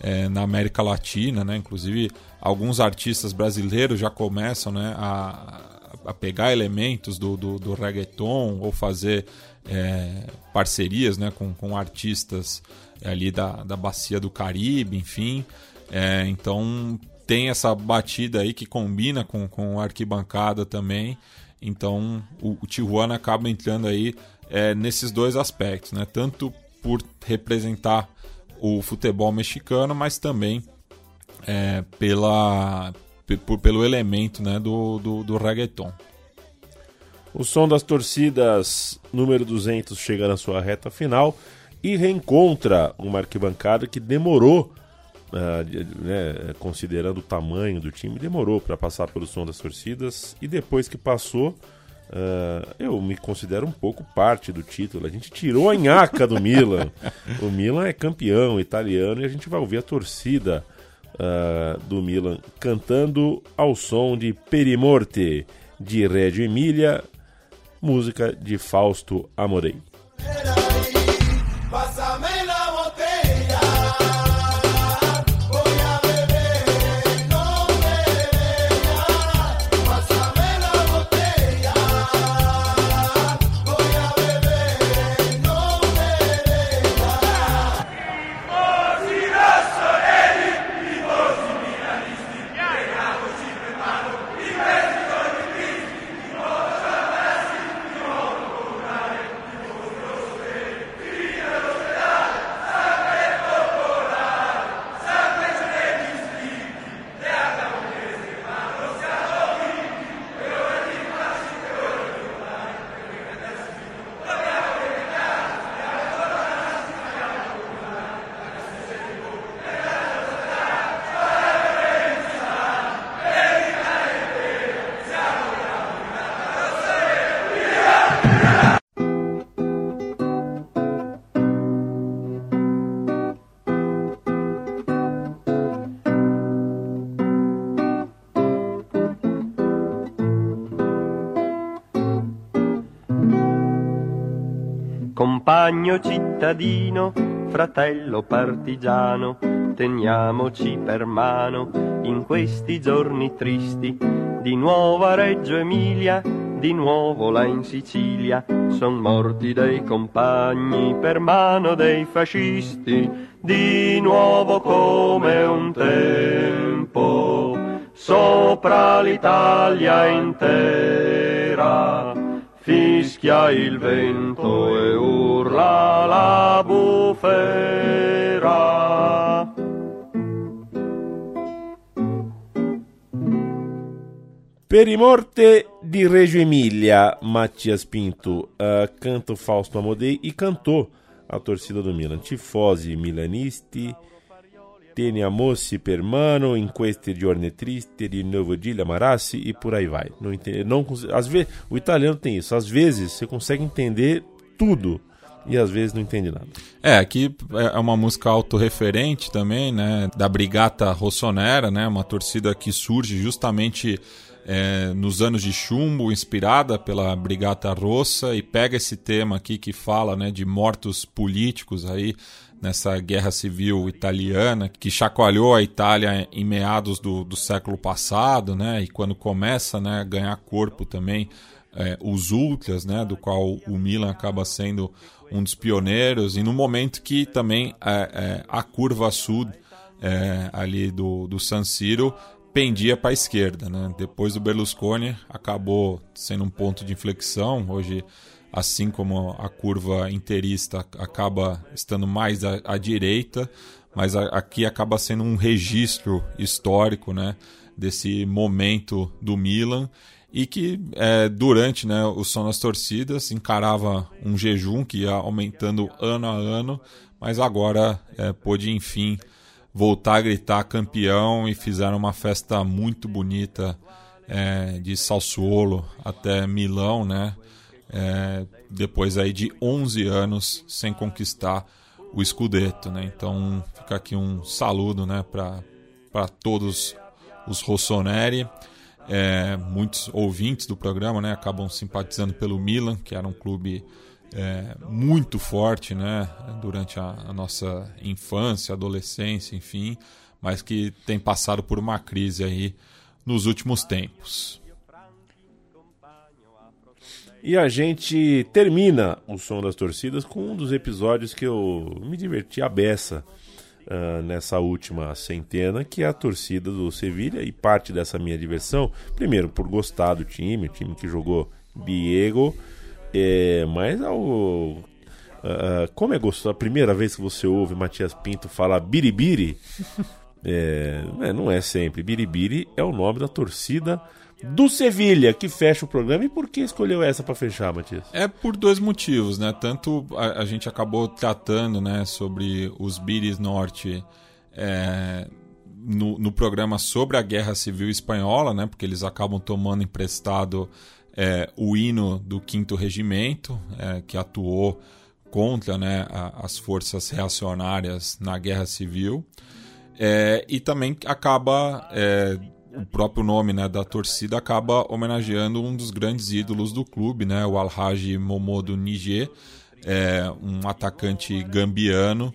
é, 0.00 0.28
na 0.28 0.42
América 0.42 0.82
Latina, 0.82 1.44
né? 1.44 1.56
Inclusive 1.56 2.10
alguns 2.40 2.80
artistas 2.80 3.32
brasileiros 3.32 3.98
já 3.98 4.10
começam, 4.10 4.72
né, 4.72 4.94
a, 4.98 5.62
a 6.04 6.12
pegar 6.12 6.52
elementos 6.52 7.18
do, 7.18 7.36
do, 7.36 7.58
do 7.58 7.72
reggaeton 7.72 8.58
ou 8.60 8.70
fazer 8.70 9.24
é, 9.66 10.26
parcerias, 10.52 11.16
né, 11.16 11.30
com, 11.30 11.54
com 11.54 11.76
artistas 11.76 12.62
ali 13.02 13.30
da, 13.30 13.64
da 13.64 13.76
bacia 13.76 14.20
do 14.20 14.28
Caribe, 14.28 14.96
enfim. 14.96 15.44
É, 15.90 16.26
então 16.26 16.98
tem 17.26 17.48
essa 17.48 17.74
batida 17.74 18.40
aí 18.40 18.52
que 18.52 18.66
combina 18.66 19.24
com, 19.24 19.48
com 19.48 19.80
arquibancada 19.80 20.66
também. 20.66 21.16
Então 21.62 22.22
o, 22.42 22.58
o 22.60 22.66
Tijuana 22.66 23.14
acaba 23.14 23.48
entrando 23.48 23.86
aí 23.86 24.14
é, 24.50 24.74
nesses 24.74 25.10
dois 25.10 25.36
aspectos, 25.36 25.92
né? 25.92 26.04
Tanto 26.04 26.52
por 26.84 27.02
representar 27.26 28.08
o 28.60 28.80
futebol 28.82 29.32
mexicano, 29.32 29.94
mas 29.94 30.18
também 30.18 30.62
é, 31.46 31.82
pela, 31.98 32.92
pe- 33.26 33.36
por- 33.38 33.58
pelo 33.58 33.84
elemento 33.84 34.42
né, 34.42 34.60
do, 34.60 34.98
do, 34.98 35.24
do 35.24 35.36
reggaeton. 35.36 35.90
O 37.32 37.42
som 37.42 37.66
das 37.66 37.82
torcidas 37.82 39.00
número 39.12 39.44
200 39.44 39.98
chega 39.98 40.28
na 40.28 40.36
sua 40.36 40.60
reta 40.60 40.90
final 40.90 41.36
e 41.82 41.96
reencontra 41.96 42.94
uma 42.98 43.18
arquibancada 43.18 43.86
que 43.86 43.98
demorou, 43.98 44.72
de- 45.66 45.84
né, 45.84 46.54
considerando 46.60 47.18
o 47.18 47.22
tamanho 47.22 47.80
do 47.80 47.90
time, 47.90 48.18
demorou 48.20 48.60
para 48.60 48.76
passar 48.76 49.08
pelo 49.10 49.26
som 49.26 49.44
das 49.44 49.58
torcidas 49.58 50.36
e 50.40 50.46
depois 50.46 50.86
que 50.86 50.96
passou, 50.96 51.58
ah, 52.10 52.66
eu 52.78 53.00
me 53.00 53.16
considero 53.16 53.66
um 53.66 53.72
pouco 53.72 54.04
parte 54.14 54.52
do 54.52 54.62
título. 54.62 55.06
A 55.06 55.10
gente 55.10 55.30
tirou 55.30 55.70
a 55.70 55.74
nhaca 55.74 56.26
do 56.26 56.40
Milan. 56.40 56.90
O 57.40 57.46
Milan 57.46 57.86
é 57.86 57.92
campeão 57.92 58.60
italiano 58.60 59.20
e 59.20 59.24
a 59.24 59.28
gente 59.28 59.48
vai 59.48 59.60
ouvir 59.60 59.78
a 59.78 59.82
torcida 59.82 60.64
ah, 61.18 61.78
do 61.88 62.02
Milan 62.02 62.38
cantando 62.58 63.42
ao 63.56 63.74
som 63.74 64.16
de 64.16 64.32
Perimorte 64.32 65.46
de 65.78 66.06
Reggio 66.06 66.44
Emília, 66.44 67.02
música 67.80 68.32
de 68.32 68.58
Fausto 68.58 69.28
Amorei. 69.36 69.76
Compagno 145.44 146.00
cittadino, 146.00 147.12
fratello 147.48 148.22
partigiano, 148.22 149.36
teniamoci 149.74 150.78
per 150.82 151.04
mano 151.04 151.68
in 152.04 152.24
questi 152.24 152.80
giorni 152.80 153.34
tristi. 153.36 153.94
Di 154.40 154.56
nuovo 154.56 155.04
a 155.04 155.12
Reggio 155.12 155.56
Emilia, 155.56 156.22
di 156.22 156.72
nuovo 156.72 157.30
là 157.30 157.44
in 157.44 157.62
Sicilia, 157.62 158.42
son 158.70 158.94
morti 158.94 159.52
dei 159.52 159.84
compagni 159.84 160.96
per 160.98 161.18
mano 161.18 161.74
dei 161.74 162.06
fascisti. 162.10 163.28
Di 163.38 164.00
nuovo 164.00 164.62
come 164.62 165.42
un 165.42 165.72
tempo, 165.74 167.54
sopra 167.92 169.02
l'Italia 169.02 170.06
intera 170.06 171.44
fischia 172.64 173.50
il 173.50 173.78
vento 173.78 174.74
bufera. 177.14 178.74
Perimorte 184.66 185.66
de 185.82 186.08
Reggio 186.08 186.40
Emília, 186.40 187.16
Matias 187.22 187.84
Pinto, 187.84 188.48
ah, 188.58 188.88
canta 189.00 189.32
o 189.32 189.36
Fausto 189.36 189.78
Amodei 189.78 190.18
e 190.20 190.32
cantou 190.32 190.90
a 191.28 191.38
torcida 191.38 191.80
do 191.80 191.94
Milan. 191.94 192.18
Tifose 192.18 192.96
milanisti, 192.96 193.94
teniamoci 194.92 195.78
per 195.78 196.02
mano, 196.02 196.56
in 196.56 196.72
questi 196.72 197.14
giorni 197.14 197.54
tristi, 197.54 198.08
di 198.08 198.24
novo 198.24 198.56
di 198.56 198.72
amarassi 198.72 199.48
e 199.48 199.54
por 199.54 199.74
aí 199.74 199.86
vai. 199.86 200.10
Não 200.20 200.32
não, 200.66 200.84
às 201.12 201.28
vezes, 201.28 201.48
o 201.70 201.76
italiano 201.76 202.16
tem 202.16 202.36
isso, 202.38 202.56
às 202.56 202.68
vezes 202.68 203.12
você 203.12 203.28
consegue 203.28 203.62
entender 203.62 204.24
tudo 204.56 205.00
e 205.46 205.56
às 205.56 205.70
vezes 205.70 205.92
não 205.92 206.00
entende 206.00 206.30
nada. 206.30 206.46
É, 206.82 206.98
aqui 206.98 207.34
é 207.74 207.78
uma 207.78 207.96
música 207.96 208.30
autorreferente 208.30 209.30
também, 209.30 209.72
né? 209.72 210.08
Da 210.16 210.28
Brigata 210.28 210.90
Rossonera, 210.92 211.70
né? 211.70 211.86
Uma 211.86 212.04
torcida 212.04 212.54
que 212.54 212.72
surge 212.72 213.18
justamente 213.18 214.00
é, 214.46 214.92
nos 214.94 215.22
anos 215.22 215.42
de 215.42 215.52
chumbo, 215.52 216.12
inspirada 216.12 216.78
pela 216.78 217.14
Brigata 217.16 217.72
Rossa, 217.72 218.34
e 218.34 218.42
pega 218.42 218.76
esse 218.76 218.96
tema 218.96 219.36
aqui 219.36 219.56
que 219.58 219.72
fala 219.72 220.16
né, 220.16 220.30
de 220.30 220.44
mortos 220.44 221.04
políticos 221.04 221.88
aí 221.88 222.14
nessa 222.60 222.98
guerra 222.98 223.30
civil 223.30 223.88
italiana, 223.88 224.68
que 224.68 224.90
chacoalhou 224.90 225.54
a 225.54 225.62
Itália 225.62 226.26
em 226.32 226.44
meados 226.44 226.98
do, 226.98 227.22
do 227.22 227.36
século 227.36 227.76
passado, 227.76 228.56
né? 228.56 228.82
E 228.82 228.88
quando 228.88 229.14
começa 229.14 229.80
né, 229.80 230.00
a 230.00 230.04
ganhar 230.04 230.34
corpo 230.36 230.86
também 230.86 231.28
é, 231.74 231.98
os 232.00 232.30
ultras, 232.30 232.84
né, 232.84 233.04
do 233.04 233.16
qual 233.16 233.54
o 233.66 233.78
Milan 233.78 234.10
acaba 234.10 234.44
sendo 234.44 234.92
um 235.30 235.42
dos 235.42 235.54
pioneiros, 235.54 236.36
e 236.36 236.42
no 236.42 236.52
momento 236.52 237.02
que 237.02 237.26
também 237.26 237.74
é, 237.84 237.90
é, 237.90 238.44
a 238.48 238.62
curva 238.62 239.10
sul 239.10 239.48
é, 240.00 240.50
ali 240.52 240.90
do, 240.90 241.26
do 241.26 241.40
San 241.40 241.64
Siro 241.64 242.14
pendia 242.52 242.96
para 242.96 243.10
a 243.10 243.12
esquerda. 243.12 243.68
Né? 243.68 243.92
Depois 243.98 244.34
do 244.34 244.40
Berlusconi 244.40 245.16
acabou 245.28 246.00
sendo 246.14 246.44
um 246.44 246.50
ponto 246.50 246.84
de 246.84 246.92
inflexão. 246.92 247.66
Hoje, 247.68 248.04
assim 248.52 248.90
como 248.90 249.30
a 249.30 249.48
curva 249.48 250.10
interista 250.10 250.86
acaba 250.98 251.64
estando 251.74 252.06
mais 252.06 252.44
à, 252.44 252.60
à 252.64 252.78
direita, 252.78 253.50
mas 253.94 254.14
a, 254.14 254.26
aqui 254.26 254.64
acaba 254.64 254.98
sendo 254.98 255.24
um 255.24 255.34
registro 255.34 256.22
histórico 256.38 257.12
né, 257.12 257.34
desse 257.76 258.24
momento 258.24 259.10
do 259.20 259.36
Milan 259.36 259.90
e 260.34 260.46
que 260.46 260.80
é, 260.94 261.28
durante 261.28 261.86
né, 261.86 262.04
o 262.04 262.24
som 262.24 262.44
das 262.44 262.58
torcidas 262.58 263.30
encarava 263.30 264.10
um 264.20 264.36
jejum 264.36 264.84
que 264.84 265.02
ia 265.02 265.12
aumentando 265.12 265.88
ano 266.00 266.26
a 266.26 266.32
ano, 266.32 266.80
mas 267.20 267.38
agora 267.38 268.00
é, 268.18 268.32
pôde 268.32 268.72
enfim 268.72 269.16
voltar 269.72 270.16
a 270.16 270.20
gritar 270.20 270.64
campeão 270.64 271.48
e 271.48 271.54
fizeram 271.54 271.96
uma 271.96 272.12
festa 272.12 272.64
muito 272.64 273.06
bonita 273.06 273.78
é, 274.26 274.80
de 274.80 274.96
Sassuolo 274.96 275.86
até 276.04 276.48
Milão, 276.48 277.04
né? 277.04 277.36
É, 277.88 278.44
depois 278.68 279.16
aí 279.16 279.32
de 279.32 279.52
11 279.62 280.04
anos 280.08 280.64
sem 280.66 280.92
conquistar 280.92 281.64
o 282.12 282.24
Scudetto, 282.24 282.90
né? 282.90 283.04
Então 283.04 283.62
fica 283.72 283.94
aqui 283.94 284.16
um 284.16 284.42
saludo, 284.42 285.06
né, 285.06 285.24
para 285.30 286.26
todos 286.42 286.96
os 287.46 287.60
Rossoneri. 287.60 288.48
É, 289.08 289.56
muitos 289.56 290.08
ouvintes 290.12 290.66
do 290.66 290.76
programa 290.76 291.20
né, 291.20 291.32
acabam 291.32 291.68
simpatizando 291.68 292.32
pelo 292.32 292.58
Milan, 292.58 292.96
que 292.96 293.14
era 293.14 293.26
um 293.26 293.32
clube 293.32 293.84
é, 294.32 294.76
muito 294.88 295.38
forte 295.38 295.94
né, 295.94 296.28
durante 296.60 296.98
a, 296.98 297.14
a, 297.28 297.32
nossa 297.32 297.92
infância, 298.02 298.72
adolescência, 298.72 299.54
enfim, 299.54 299.96
mas 300.40 300.62
que 300.62 300.92
tem 301.06 301.18
passado 301.18 301.62
por 301.62 301.78
uma 301.78 301.98
crise 301.98 302.42
aí 302.42 302.74
nos 303.24 303.46
últimos 303.46 303.84
tempos. 303.84 304.60
E 307.42 307.58
a 307.58 307.68
gente 307.68 308.46
termina 308.54 309.18
o 309.26 309.36
som 309.36 309.60
das 309.60 309.74
torcidas 309.74 310.24
com 310.24 310.52
um 310.52 310.56
dos 310.56 310.72
episódios 310.72 311.34
que 311.34 311.44
eu 311.44 312.00
me 312.02 312.16
diverti 312.16 312.62
a 312.62 312.68
beça 312.70 313.22
uh, 313.86 314.22
nessa 314.22 314.58
última 314.58 315.14
centena, 315.14 315.84
que 315.84 316.02
é 316.02 316.06
a 316.06 316.12
torcida 316.12 316.70
do 316.70 316.90
Sevilha 316.90 317.42
e 317.42 317.52
parte 317.52 317.92
dessa 317.92 318.18
minha 318.18 318.38
diversão, 318.38 318.90
primeiro 319.16 319.48
por 319.48 319.68
gostar 319.68 320.14
do 320.14 320.24
time, 320.24 320.66
o 320.66 320.72
time 320.72 320.94
que 320.94 321.08
jogou 321.08 321.50
Diego, 321.74 322.56
é, 323.12 323.64
mas 323.66 324.02
ao, 324.02 324.20
uh, 324.20 324.82
como 325.94 326.14
é 326.14 326.18
gostoso, 326.18 326.50
a 326.50 326.54
primeira 326.54 326.94
vez 326.94 327.16
que 327.16 327.22
você 327.22 327.46
ouve 327.46 327.74
Matias 327.74 328.14
Pinto 328.14 328.48
falar 328.48 328.80
biribiri, 328.80 329.58
é, 330.44 331.32
não 331.32 331.50
é 331.50 331.60
sempre, 331.60 332.02
biribiri 332.02 332.68
é 332.76 332.82
o 332.82 332.92
nome 332.92 333.18
da 333.18 333.28
torcida 333.28 334.00
do 334.44 334.68
Sevilha, 334.68 335.32
que 335.32 335.48
fecha 335.48 335.84
o 335.84 335.88
programa. 335.88 336.24
E 336.24 336.28
por 336.28 336.48
que 336.48 336.60
escolheu 336.60 337.02
essa 337.02 337.22
para 337.22 337.34
fechar, 337.34 337.72
Matias? 337.72 338.04
É 338.12 338.28
por 338.28 338.56
dois 338.56 338.78
motivos, 338.78 339.38
né? 339.38 339.52
Tanto 339.52 340.06
a, 340.16 340.42
a 340.42 340.44
gente 340.44 340.68
acabou 340.68 341.08
tratando 341.08 341.80
né, 341.80 342.04
sobre 342.04 342.72
os 342.78 342.98
Biris 342.98 343.38
Norte 343.38 344.04
é, 344.52 345.28
no, 345.84 346.18
no, 346.18 346.30
programa 346.30 346.78
sobre 346.78 347.16
a 347.16 347.22
Guerra 347.22 347.54
Civil 347.54 347.88
Espanhola, 347.88 348.54
né? 348.54 348.66
Porque 348.66 348.84
eles 348.84 349.02
acabam 349.02 349.40
tomando 349.40 349.82
emprestado 349.82 350.68
é, 351.16 351.50
o 351.56 351.76
hino 351.76 352.18
do 352.18 352.42
5 352.44 352.74
Regimento, 352.74 353.60
é, 353.78 354.02
que 354.06 354.16
atuou 354.16 354.80
contra 355.30 355.76
né, 355.76 356.06
a, 356.10 356.44
as 356.44 356.58
forças 356.58 357.10
reacionárias 357.10 358.18
na 358.20 358.38
Guerra 358.38 358.66
Civil. 358.66 359.24
É, 359.98 360.44
e 360.48 360.58
também 360.58 360.96
acaba 361.06 361.88
é, 361.92 362.38
o 362.76 362.84
próprio 362.84 363.24
nome 363.24 363.52
né, 363.52 363.68
da 363.68 363.84
torcida 363.84 364.36
acaba 364.38 364.84
homenageando 364.92 365.62
um 365.62 365.74
dos 365.76 365.90
grandes 365.90 366.32
ídolos 366.32 366.72
do 366.72 366.84
clube, 366.84 367.24
né, 367.24 367.46
o 367.46 367.58
Alhaji 367.58 368.18
Momodo 368.18 368.76
Niger, 368.76 369.30
é, 369.84 370.30
um 370.42 370.68
atacante 370.68 371.42
gambiano 371.44 372.32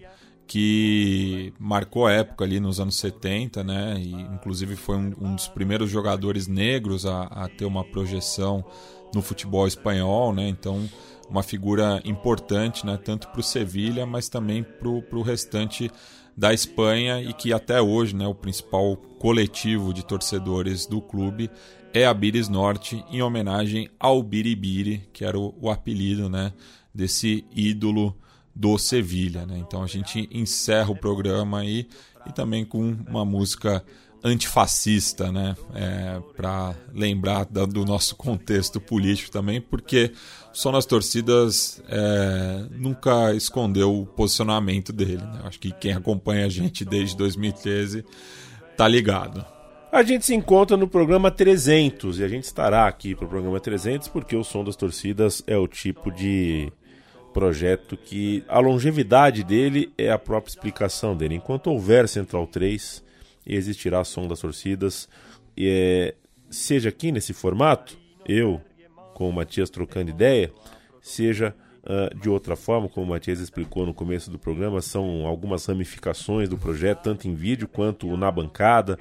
que 0.47 1.53
marcou 1.59 2.09
época 2.09 2.43
ali 2.43 2.59
nos 2.59 2.79
anos 2.79 2.95
70, 2.97 3.63
né, 3.63 3.95
e 3.99 4.11
inclusive 4.11 4.75
foi 4.75 4.95
um, 4.95 5.13
um 5.21 5.35
dos 5.35 5.47
primeiros 5.47 5.89
jogadores 5.89 6.47
negros 6.47 7.05
a, 7.05 7.23
a, 7.23 7.47
ter 7.47 7.65
uma 7.65 7.83
projeção 7.83 8.65
no 9.13 9.21
futebol 9.21 9.67
espanhol, 9.67 10.33
né, 10.33 10.47
então 10.47 10.87
uma 11.29 11.43
figura 11.43 12.01
importante, 12.03 12.85
né, 12.85 12.97
tanto 12.97 13.27
para 13.29 13.39
o 13.39 13.43
Sevilha, 13.43 14.05
mas 14.05 14.29
também 14.29 14.63
para 14.63 14.89
o 14.89 15.21
restante 15.21 15.91
da 16.35 16.53
Espanha 16.53 17.21
e 17.21 17.33
que 17.33 17.53
até 17.53 17.81
hoje 17.81 18.15
né, 18.15 18.25
o 18.25 18.33
principal 18.33 18.95
coletivo 19.19 19.93
de 19.93 20.03
torcedores 20.03 20.85
do 20.85 21.01
clube 21.01 21.51
é 21.93 22.05
a 22.05 22.13
Biris 22.13 22.47
Norte, 22.47 23.03
em 23.11 23.21
homenagem 23.21 23.89
ao 23.99 24.23
Biribiri, 24.23 25.07
que 25.11 25.25
era 25.25 25.37
o, 25.37 25.53
o 25.59 25.69
apelido 25.69 26.29
né, 26.29 26.53
desse 26.93 27.45
ídolo 27.53 28.15
do 28.55 28.77
Sevilha. 28.77 29.45
Né? 29.45 29.57
Então 29.57 29.83
a 29.83 29.87
gente 29.87 30.29
encerra 30.31 30.91
o 30.91 30.95
programa 30.95 31.59
aí 31.59 31.87
e 32.25 32.31
também 32.31 32.63
com 32.63 32.95
uma 33.07 33.25
música 33.25 33.83
antifascista, 34.23 35.31
né? 35.31 35.55
É, 35.73 36.19
para 36.35 36.75
lembrar 36.93 37.45
da, 37.45 37.65
do 37.65 37.85
nosso 37.85 38.15
contexto 38.15 38.79
político 38.79 39.31
também, 39.31 39.61
porque 39.61 40.11
só 40.51 40.71
nas 40.71 40.85
torcidas 40.85 41.81
é, 41.87 42.65
nunca 42.71 43.33
escondeu 43.33 44.01
o 44.01 44.05
posicionamento 44.05 44.91
dele. 44.91 45.23
Né? 45.23 45.41
Acho 45.43 45.59
que 45.59 45.71
quem 45.71 45.93
acompanha 45.93 46.45
a 46.45 46.49
gente 46.49 46.83
desde 46.83 47.15
2013 47.15 48.03
tá 48.75 48.87
ligado. 48.87 49.45
A 49.91 50.03
gente 50.03 50.25
se 50.25 50.35
encontra 50.35 50.77
no 50.77 50.87
programa 50.87 51.31
300 51.31 52.19
e 52.19 52.23
a 52.23 52.27
gente 52.27 52.43
estará 52.43 52.87
aqui 52.87 53.15
para 53.15 53.25
o 53.25 53.29
programa 53.29 53.59
300 53.59 54.07
porque 54.07 54.35
o 54.35 54.43
som 54.43 54.63
das 54.63 54.75
torcidas 54.75 55.41
é 55.47 55.57
o 55.57 55.67
tipo 55.67 56.11
de 56.11 56.71
projeto 57.33 57.97
que 57.97 58.43
a 58.47 58.59
longevidade 58.59 59.43
dele 59.43 59.91
é 59.97 60.11
a 60.11 60.19
própria 60.19 60.51
explicação 60.51 61.15
dele. 61.15 61.35
Enquanto 61.35 61.71
houver 61.71 62.07
Central 62.07 62.45
3, 62.45 63.03
existirá 63.55 64.03
som 64.03 64.27
das 64.27 64.39
torcidas, 64.39 65.09
é, 65.57 66.15
seja 66.49 66.89
aqui 66.89 67.11
nesse 67.11 67.33
formato, 67.33 67.97
eu 68.27 68.61
com 69.13 69.29
o 69.29 69.33
Matias 69.33 69.69
trocando 69.69 70.09
ideia, 70.09 70.51
seja 71.01 71.53
uh, 71.83 72.17
de 72.17 72.29
outra 72.29 72.55
forma, 72.55 72.87
como 72.87 73.05
o 73.05 73.09
Matias 73.09 73.39
explicou 73.39 73.85
no 73.85 73.93
começo 73.93 74.31
do 74.31 74.39
programa, 74.39 74.81
são 74.81 75.25
algumas 75.27 75.65
ramificações 75.65 76.47
do 76.47 76.57
projeto, 76.57 77.01
tanto 77.03 77.27
em 77.27 77.33
vídeo 77.33 77.67
quanto 77.67 78.15
na 78.15 78.31
bancada. 78.31 78.97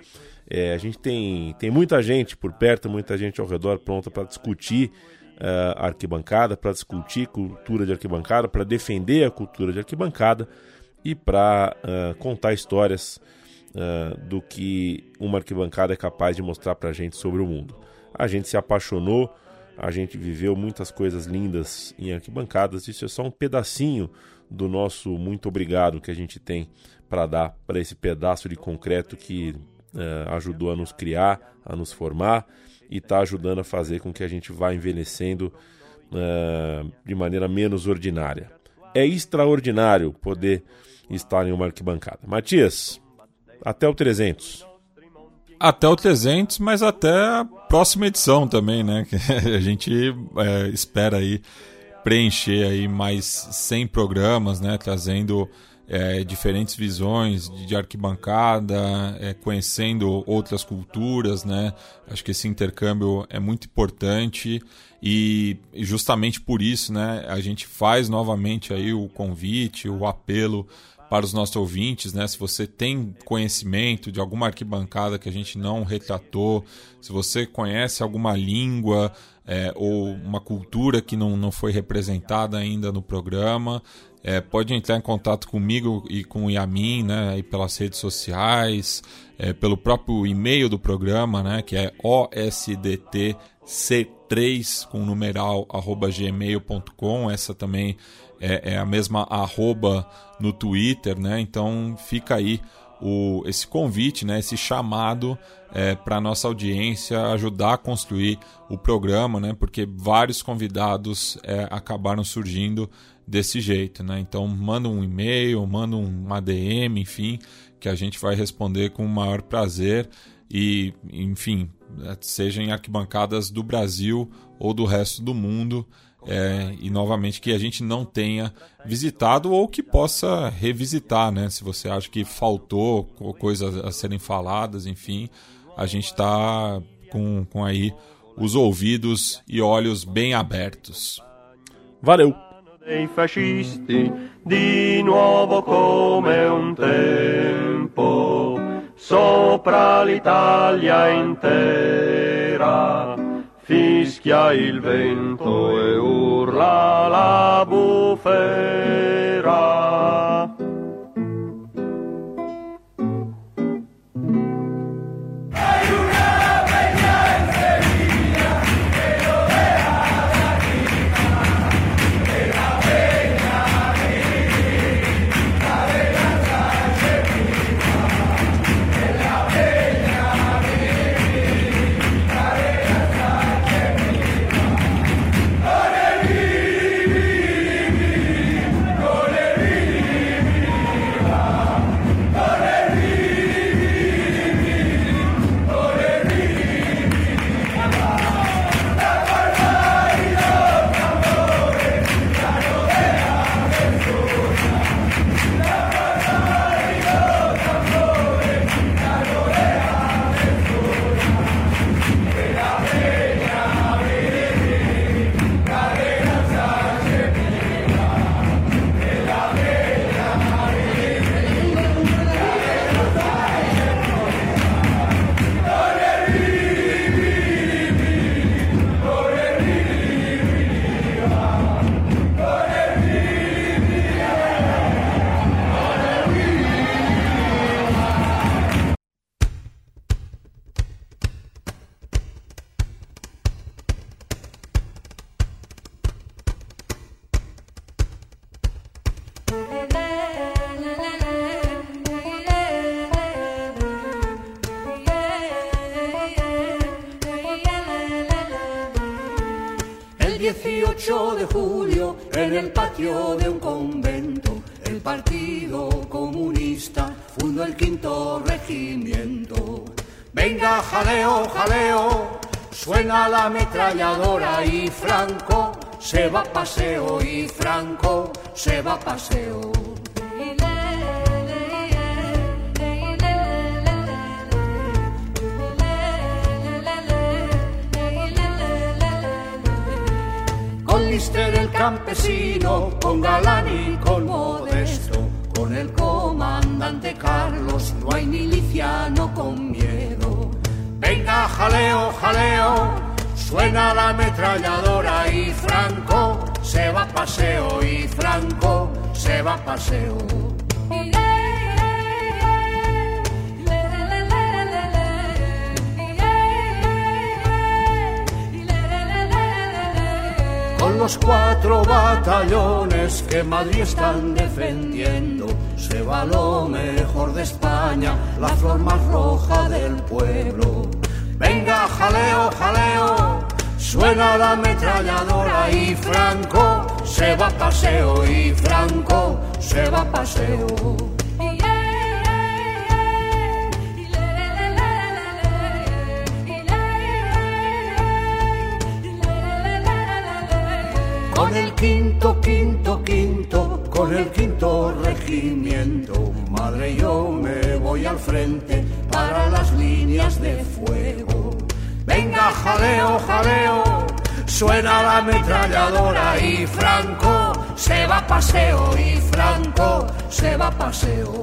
É, 0.51 0.73
a 0.73 0.79
gente 0.79 0.99
tem, 0.99 1.55
tem 1.59 1.71
muita 1.71 2.03
gente 2.03 2.37
por 2.37 2.53
perto, 2.53 2.89
muita 2.89 3.17
gente 3.17 3.41
ao 3.41 3.47
redor 3.47 3.79
pronta 3.79 4.11
para 4.11 4.25
discutir 4.25 4.91
uh, 5.37 5.77
arquibancada, 5.77 6.57
para 6.57 6.73
discutir 6.73 7.29
cultura 7.29 7.87
de 7.87 7.93
arquibancada, 7.93 8.49
para 8.49 8.65
defender 8.65 9.25
a 9.25 9.31
cultura 9.31 9.73
de 9.73 9.79
arquibancada 9.79 10.49
e 11.05 11.15
para 11.15 11.77
uh, 11.85 12.15
contar 12.17 12.53
histórias 12.53 13.21
uh, 13.71 14.19
do 14.27 14.41
que 14.41 15.13
uma 15.19 15.39
arquibancada 15.39 15.93
é 15.93 15.97
capaz 15.97 16.37
de 16.37 16.43
mostrar 16.43 16.75
para 16.75 16.91
a 16.91 16.93
gente 16.93 17.17
sobre 17.17 17.41
o 17.41 17.47
mundo. 17.47 17.77
A 18.15 18.27
gente 18.27 18.49
se 18.49 18.57
apaixonou 18.57 19.35
a 19.79 19.93
gente 19.93 20.19
viveu 20.19 20.57
muitas 20.57 20.91
coisas 20.91 21.27
lindas 21.27 21.95
em 21.97 22.13
arquibancadas. 22.13 22.89
Isso 22.89 23.05
é 23.05 23.09
só 23.09 23.23
um 23.23 23.31
pedacinho 23.31 24.11
do 24.51 24.69
nosso 24.69 25.11
muito 25.17 25.49
obrigado 25.49 26.01
que 26.01 26.11
a 26.11 26.15
gente 26.15 26.41
tem 26.41 26.69
para 27.09 27.27
dar 27.27 27.57
para 27.65 27.79
esse 27.79 27.95
pedaço 27.95 28.49
de 28.49 28.57
concreto 28.57 29.17
que 29.17 29.55
uh, 29.95 30.35
ajudou 30.35 30.73
a 30.73 30.77
nos 30.77 30.91
criar, 30.91 31.55
a 31.65 31.77
nos 31.77 31.93
formar 31.93 32.45
e 32.91 32.99
está 32.99 33.21
ajudando 33.21 33.61
a 33.61 33.65
fazer 33.65 34.01
com 34.01 34.13
que 34.13 34.25
a 34.25 34.29
gente 34.29 34.51
vá 34.51 34.75
envelhecendo 34.75 35.53
uh, 36.11 36.91
de 37.07 37.15
maneira 37.15 37.47
menos 37.47 37.87
ordinária. 37.87 38.51
É 38.93 39.07
extraordinário 39.07 40.13
poder 40.13 40.65
estar 41.09 41.47
em 41.47 41.53
uma 41.53 41.67
arquibancada. 41.67 42.21
Matias, 42.27 43.01
até 43.65 43.89
o 43.89 43.95
300 43.95 44.69
até 45.61 45.89
o 45.89 45.97
300, 45.97 46.59
mas 46.61 46.83
até 46.83 47.11
a 47.11 47.45
próxima 47.45 48.07
edição 48.07 48.47
também, 48.47 48.85
né? 48.85 49.07
A 49.57 49.61
gente 49.61 50.15
é, 50.37 50.69
espera 50.69 51.19
aí 51.19 51.41
preencher 52.05 52.65
aí 52.65 52.87
mais 52.87 53.25
100 53.51 53.89
programas, 53.89 54.61
né, 54.61 54.79
trazendo 54.79 55.49
é, 55.89 56.23
diferentes 56.23 56.77
visões 56.77 57.51
de, 57.51 57.67
de 57.67 57.77
arquibancada, 57.77 59.17
é, 59.21 59.35
conhecendo 59.35 60.23
outras 60.27 60.63
culturas, 60.63 61.45
né? 61.45 61.73
Acho 62.09 62.25
que 62.25 62.31
esse 62.31 62.47
intercâmbio 62.47 63.27
é 63.29 63.41
muito 63.41 63.67
importante 63.67 64.63
e 65.03 65.57
e 65.73 65.85
justamente 65.85 66.41
por 66.41 66.63
isso, 66.63 66.93
né, 66.93 67.25
a 67.29 67.41
gente 67.41 67.67
faz 67.67 68.09
novamente 68.09 68.73
aí 68.73 68.93
o 68.93 69.09
convite, 69.09 69.89
o 69.89 70.07
apelo 70.07 70.67
para 71.09 71.25
os 71.25 71.33
nossos 71.33 71.57
ouvintes, 71.57 72.13
né? 72.13 72.27
Se 72.27 72.39
você 72.39 72.67
tem 72.67 73.15
conhecimento 73.25 74.13
de 74.13 74.21
alguma 74.21 74.47
arquibancada 74.47 75.19
que 75.19 75.29
a 75.29 75.33
gente 75.33 75.59
não 75.59 75.85
retratou, 75.85 76.65
se 77.01 77.11
você 77.13 77.47
conhece 77.47 78.03
alguma 78.03 78.37
língua 78.37 79.13
é, 79.47 79.73
ou 79.75 80.13
uma 80.13 80.41
cultura 80.41 81.01
que 81.01 81.17
não, 81.17 81.37
não 81.37 81.51
foi 81.51 81.73
representada 81.73 82.59
ainda 82.59 82.93
no 82.93 83.01
programa, 83.01 83.83
é, 84.23 84.41
pode 84.41 84.75
entrar 84.75 84.97
em 84.97 85.01
contato 85.01 85.49
comigo 85.49 86.05
e 86.11 86.25
com 86.25 86.47
o 86.47 86.51
Yamin, 86.51 87.05
né? 87.05 87.43
Pelas 87.43 87.77
redes 87.77 87.99
sociais, 87.99 89.03
é, 89.39 89.53
pelo 89.53 89.77
próprio 89.77 90.27
e-mail 90.27 90.69
do 90.69 90.79
programa, 90.79 91.43
né? 91.43 91.63
Que 91.63 91.77
é 91.77 91.93
osdtc3 94.29 94.87
com 94.89 95.05
numeral 95.05 95.67
arroba 95.73 96.09
gmail.com. 96.11 97.31
Essa 97.31 97.55
também 97.55 97.97
é, 98.41 98.75
é 98.75 98.79
a 98.79 98.87
mesma 98.87 99.23
arroba 99.29 100.09
no 100.39 100.53
Twitter, 100.53 101.19
né? 101.19 101.41
Então 101.41 101.97
fica 101.99 102.37
aí 102.37 102.61
o, 103.01 103.43
esse 103.47 103.67
convite, 103.67 104.25
né? 104.25 104.39
Esse 104.39 104.57
chamado 104.57 105.39
é, 105.73 105.95
para 105.95 106.21
nossa 106.21 106.49
audiência 106.49 107.33
ajudar 107.33 107.75
a 107.75 107.79
construir 107.79 108.39
o 108.69 108.77
programa, 108.77 109.41
né? 109.41 109.55
Porque 109.59 109.87
vários 109.87 110.43
convidados 110.43 111.39
é, 111.43 111.67
acabaram 111.71 112.23
surgindo 112.23 112.89
desse 113.27 113.61
jeito, 113.61 114.03
né? 114.03 114.21
Então 114.21 114.47
manda 114.47 114.89
um 114.89 115.03
e-mail, 115.03 115.67
manda 115.67 115.97
um 115.97 116.33
ADM, 116.33 116.99
enfim, 116.99 117.39
que 117.79 117.89
a 117.89 117.95
gente 117.95 118.19
vai 118.19 118.35
responder 118.35 118.91
com 118.91 119.05
o 119.05 119.09
maior 119.09 119.43
prazer 119.43 120.09
e, 120.51 120.93
enfim, 121.13 121.71
seja 122.21 122.63
em 122.63 122.73
arquibancadas 122.73 123.51
do 123.51 123.63
Brasil 123.63 124.31
ou 124.59 124.73
do 124.73 124.85
resto 124.85 125.23
do 125.23 125.35
mundo. 125.35 125.87
É, 126.27 126.75
e 126.81 126.91
novamente 126.91 127.41
que 127.41 127.53
a 127.53 127.59
gente 127.59 127.83
não 127.83 128.05
tenha 128.05 128.53
visitado 128.85 129.53
ou 129.53 129.69
que 129.69 129.83
possa 129.83 130.49
revisitar, 130.49 131.31
né? 131.31 131.49
Se 131.49 131.63
você 131.63 131.89
acha 131.89 132.11
que 132.11 132.25
faltou 132.25 133.05
co- 133.05 133.33
coisas 133.33 133.77
a 133.77 133.93
serem 133.93 134.19
faladas, 134.19 134.85
enfim, 134.85 135.29
a 135.77 135.87
gente 135.87 136.07
está 136.07 136.83
com, 137.11 137.47
com 137.51 137.65
aí 137.65 137.95
os 138.37 138.57
ouvidos 138.57 139.43
e 139.49 139.63
olhos 139.63 140.05
bem 140.05 140.35
abertos. 140.35 141.23
Valeu! 142.03 142.35
dei 142.85 143.07
fascisti 143.07 144.11
di 144.47 145.03
nuovo 145.03 145.63
come 145.63 146.49
un 146.49 146.75
tempo 146.75 148.59
sopra 148.99 150.03
l'Italia 150.03 151.09
intera 151.09 153.15
fischia 153.63 154.53
il 154.53 154.81
vento 154.81 155.81
e 155.81 155.97
urla 155.97 157.07
la 157.07 157.65
bufera 157.65 159.18
de 262.99 263.49
un 263.49 263.61
convento, 263.61 264.61
el 264.85 265.01
Partido 265.01 265.89
Comunista 266.09 267.15
fundó 267.39 267.63
el 267.63 267.77
quinto 267.77 268.43
regimiento. 268.45 269.85
Venga, 270.33 270.83
jaleo, 270.83 271.49
jaleo, 271.49 272.41
suena 272.73 273.29
la 273.29 273.45
ametralladora 273.45 274.65
y 274.65 274.89
Franco 274.89 275.79
se 276.01 276.29
va 276.29 276.41
a 276.41 276.53
paseo 276.53 277.23
y 277.23 277.47
Franco 277.47 278.33
se 278.53 278.83
va 278.83 278.95
a 278.95 278.99
paseo. 278.99 279.88
Con 291.19 291.25
Lister 291.25 291.55
el 291.57 291.71
campesino, 291.73 292.91
con 293.03 293.21
Galán 293.21 293.67
y 293.67 293.97
con 293.97 294.25
Modesto, 294.25 295.29
con 295.53 295.75
el 295.75 295.91
comandante 295.93 297.13
Carlos, 297.15 297.93
no 298.01 298.15
hay 298.15 298.25
miliciano 298.25 299.35
con 299.35 299.73
miedo. 299.73 300.53
Venga, 301.01 301.49
jaleo, 301.49 302.13
jaleo, 302.21 302.93
suena 303.35 303.95
la 303.95 304.11
ametralladora 304.11 305.29
y 305.29 305.51
Franco 305.51 306.39
se 306.63 306.89
va 306.93 307.03
a 307.03 307.09
paseo 307.09 307.83
y 307.83 308.07
Franco 308.07 308.89
se 309.13 309.43
va 309.43 309.55
a 309.55 309.65
paseo. 309.65 310.48
Los 320.99 321.17
cuatro 321.17 321.83
batallones 321.85 323.23
que 323.23 323.45
Madrid 323.45 323.83
están 323.83 324.35
defendiendo, 324.35 325.47
se 325.77 326.03
va 326.03 326.25
lo 326.25 326.69
mejor 326.69 327.33
de 327.35 327.45
España, 327.45 328.17
la 328.41 328.49
flor 328.49 328.81
más 328.81 329.01
roja 329.05 329.69
del 329.69 329.95
pueblo. 330.03 330.91
Venga, 331.39 331.87
jaleo, 331.87 332.51
jaleo, 332.59 333.47
suena 333.79 334.37
la 334.37 334.53
ametralladora 334.53 335.71
y 335.71 335.95
Franco 335.95 336.87
se 337.05 337.37
va 337.37 337.47
a 337.47 337.59
paseo 337.59 338.27
y 338.27 338.51
Franco 338.51 339.39
se 339.61 339.89
va 339.89 340.01
a 340.01 340.11
paseo. 340.11 341.18
Quinto, 352.37 353.03
quinto, 353.03 353.83
con 353.91 354.15
el 354.15 354.31
quinto 354.31 354.95
regimiento. 355.03 356.33
Madre, 356.51 356.97
yo 356.97 357.31
me 357.31 357.77
voy 357.77 358.05
al 358.07 358.19
frente 358.19 358.85
para 359.11 359.49
las 359.49 359.73
líneas 359.73 360.41
de 360.41 360.63
fuego. 360.65 361.57
Venga, 362.05 362.51
jaleo, 362.63 363.19
jaleo, 363.27 364.07
suena 364.47 365.03
la 365.03 365.19
ametralladora 365.19 366.39
y 366.39 366.67
Franco 366.67 367.53
se 367.77 368.07
va 368.07 368.19
a 368.19 368.27
paseo 368.27 368.91
y 368.99 369.21
Franco 369.33 370.07
se 370.29 370.57
va 370.57 370.69
a 370.69 370.79
paseo. 370.79 371.43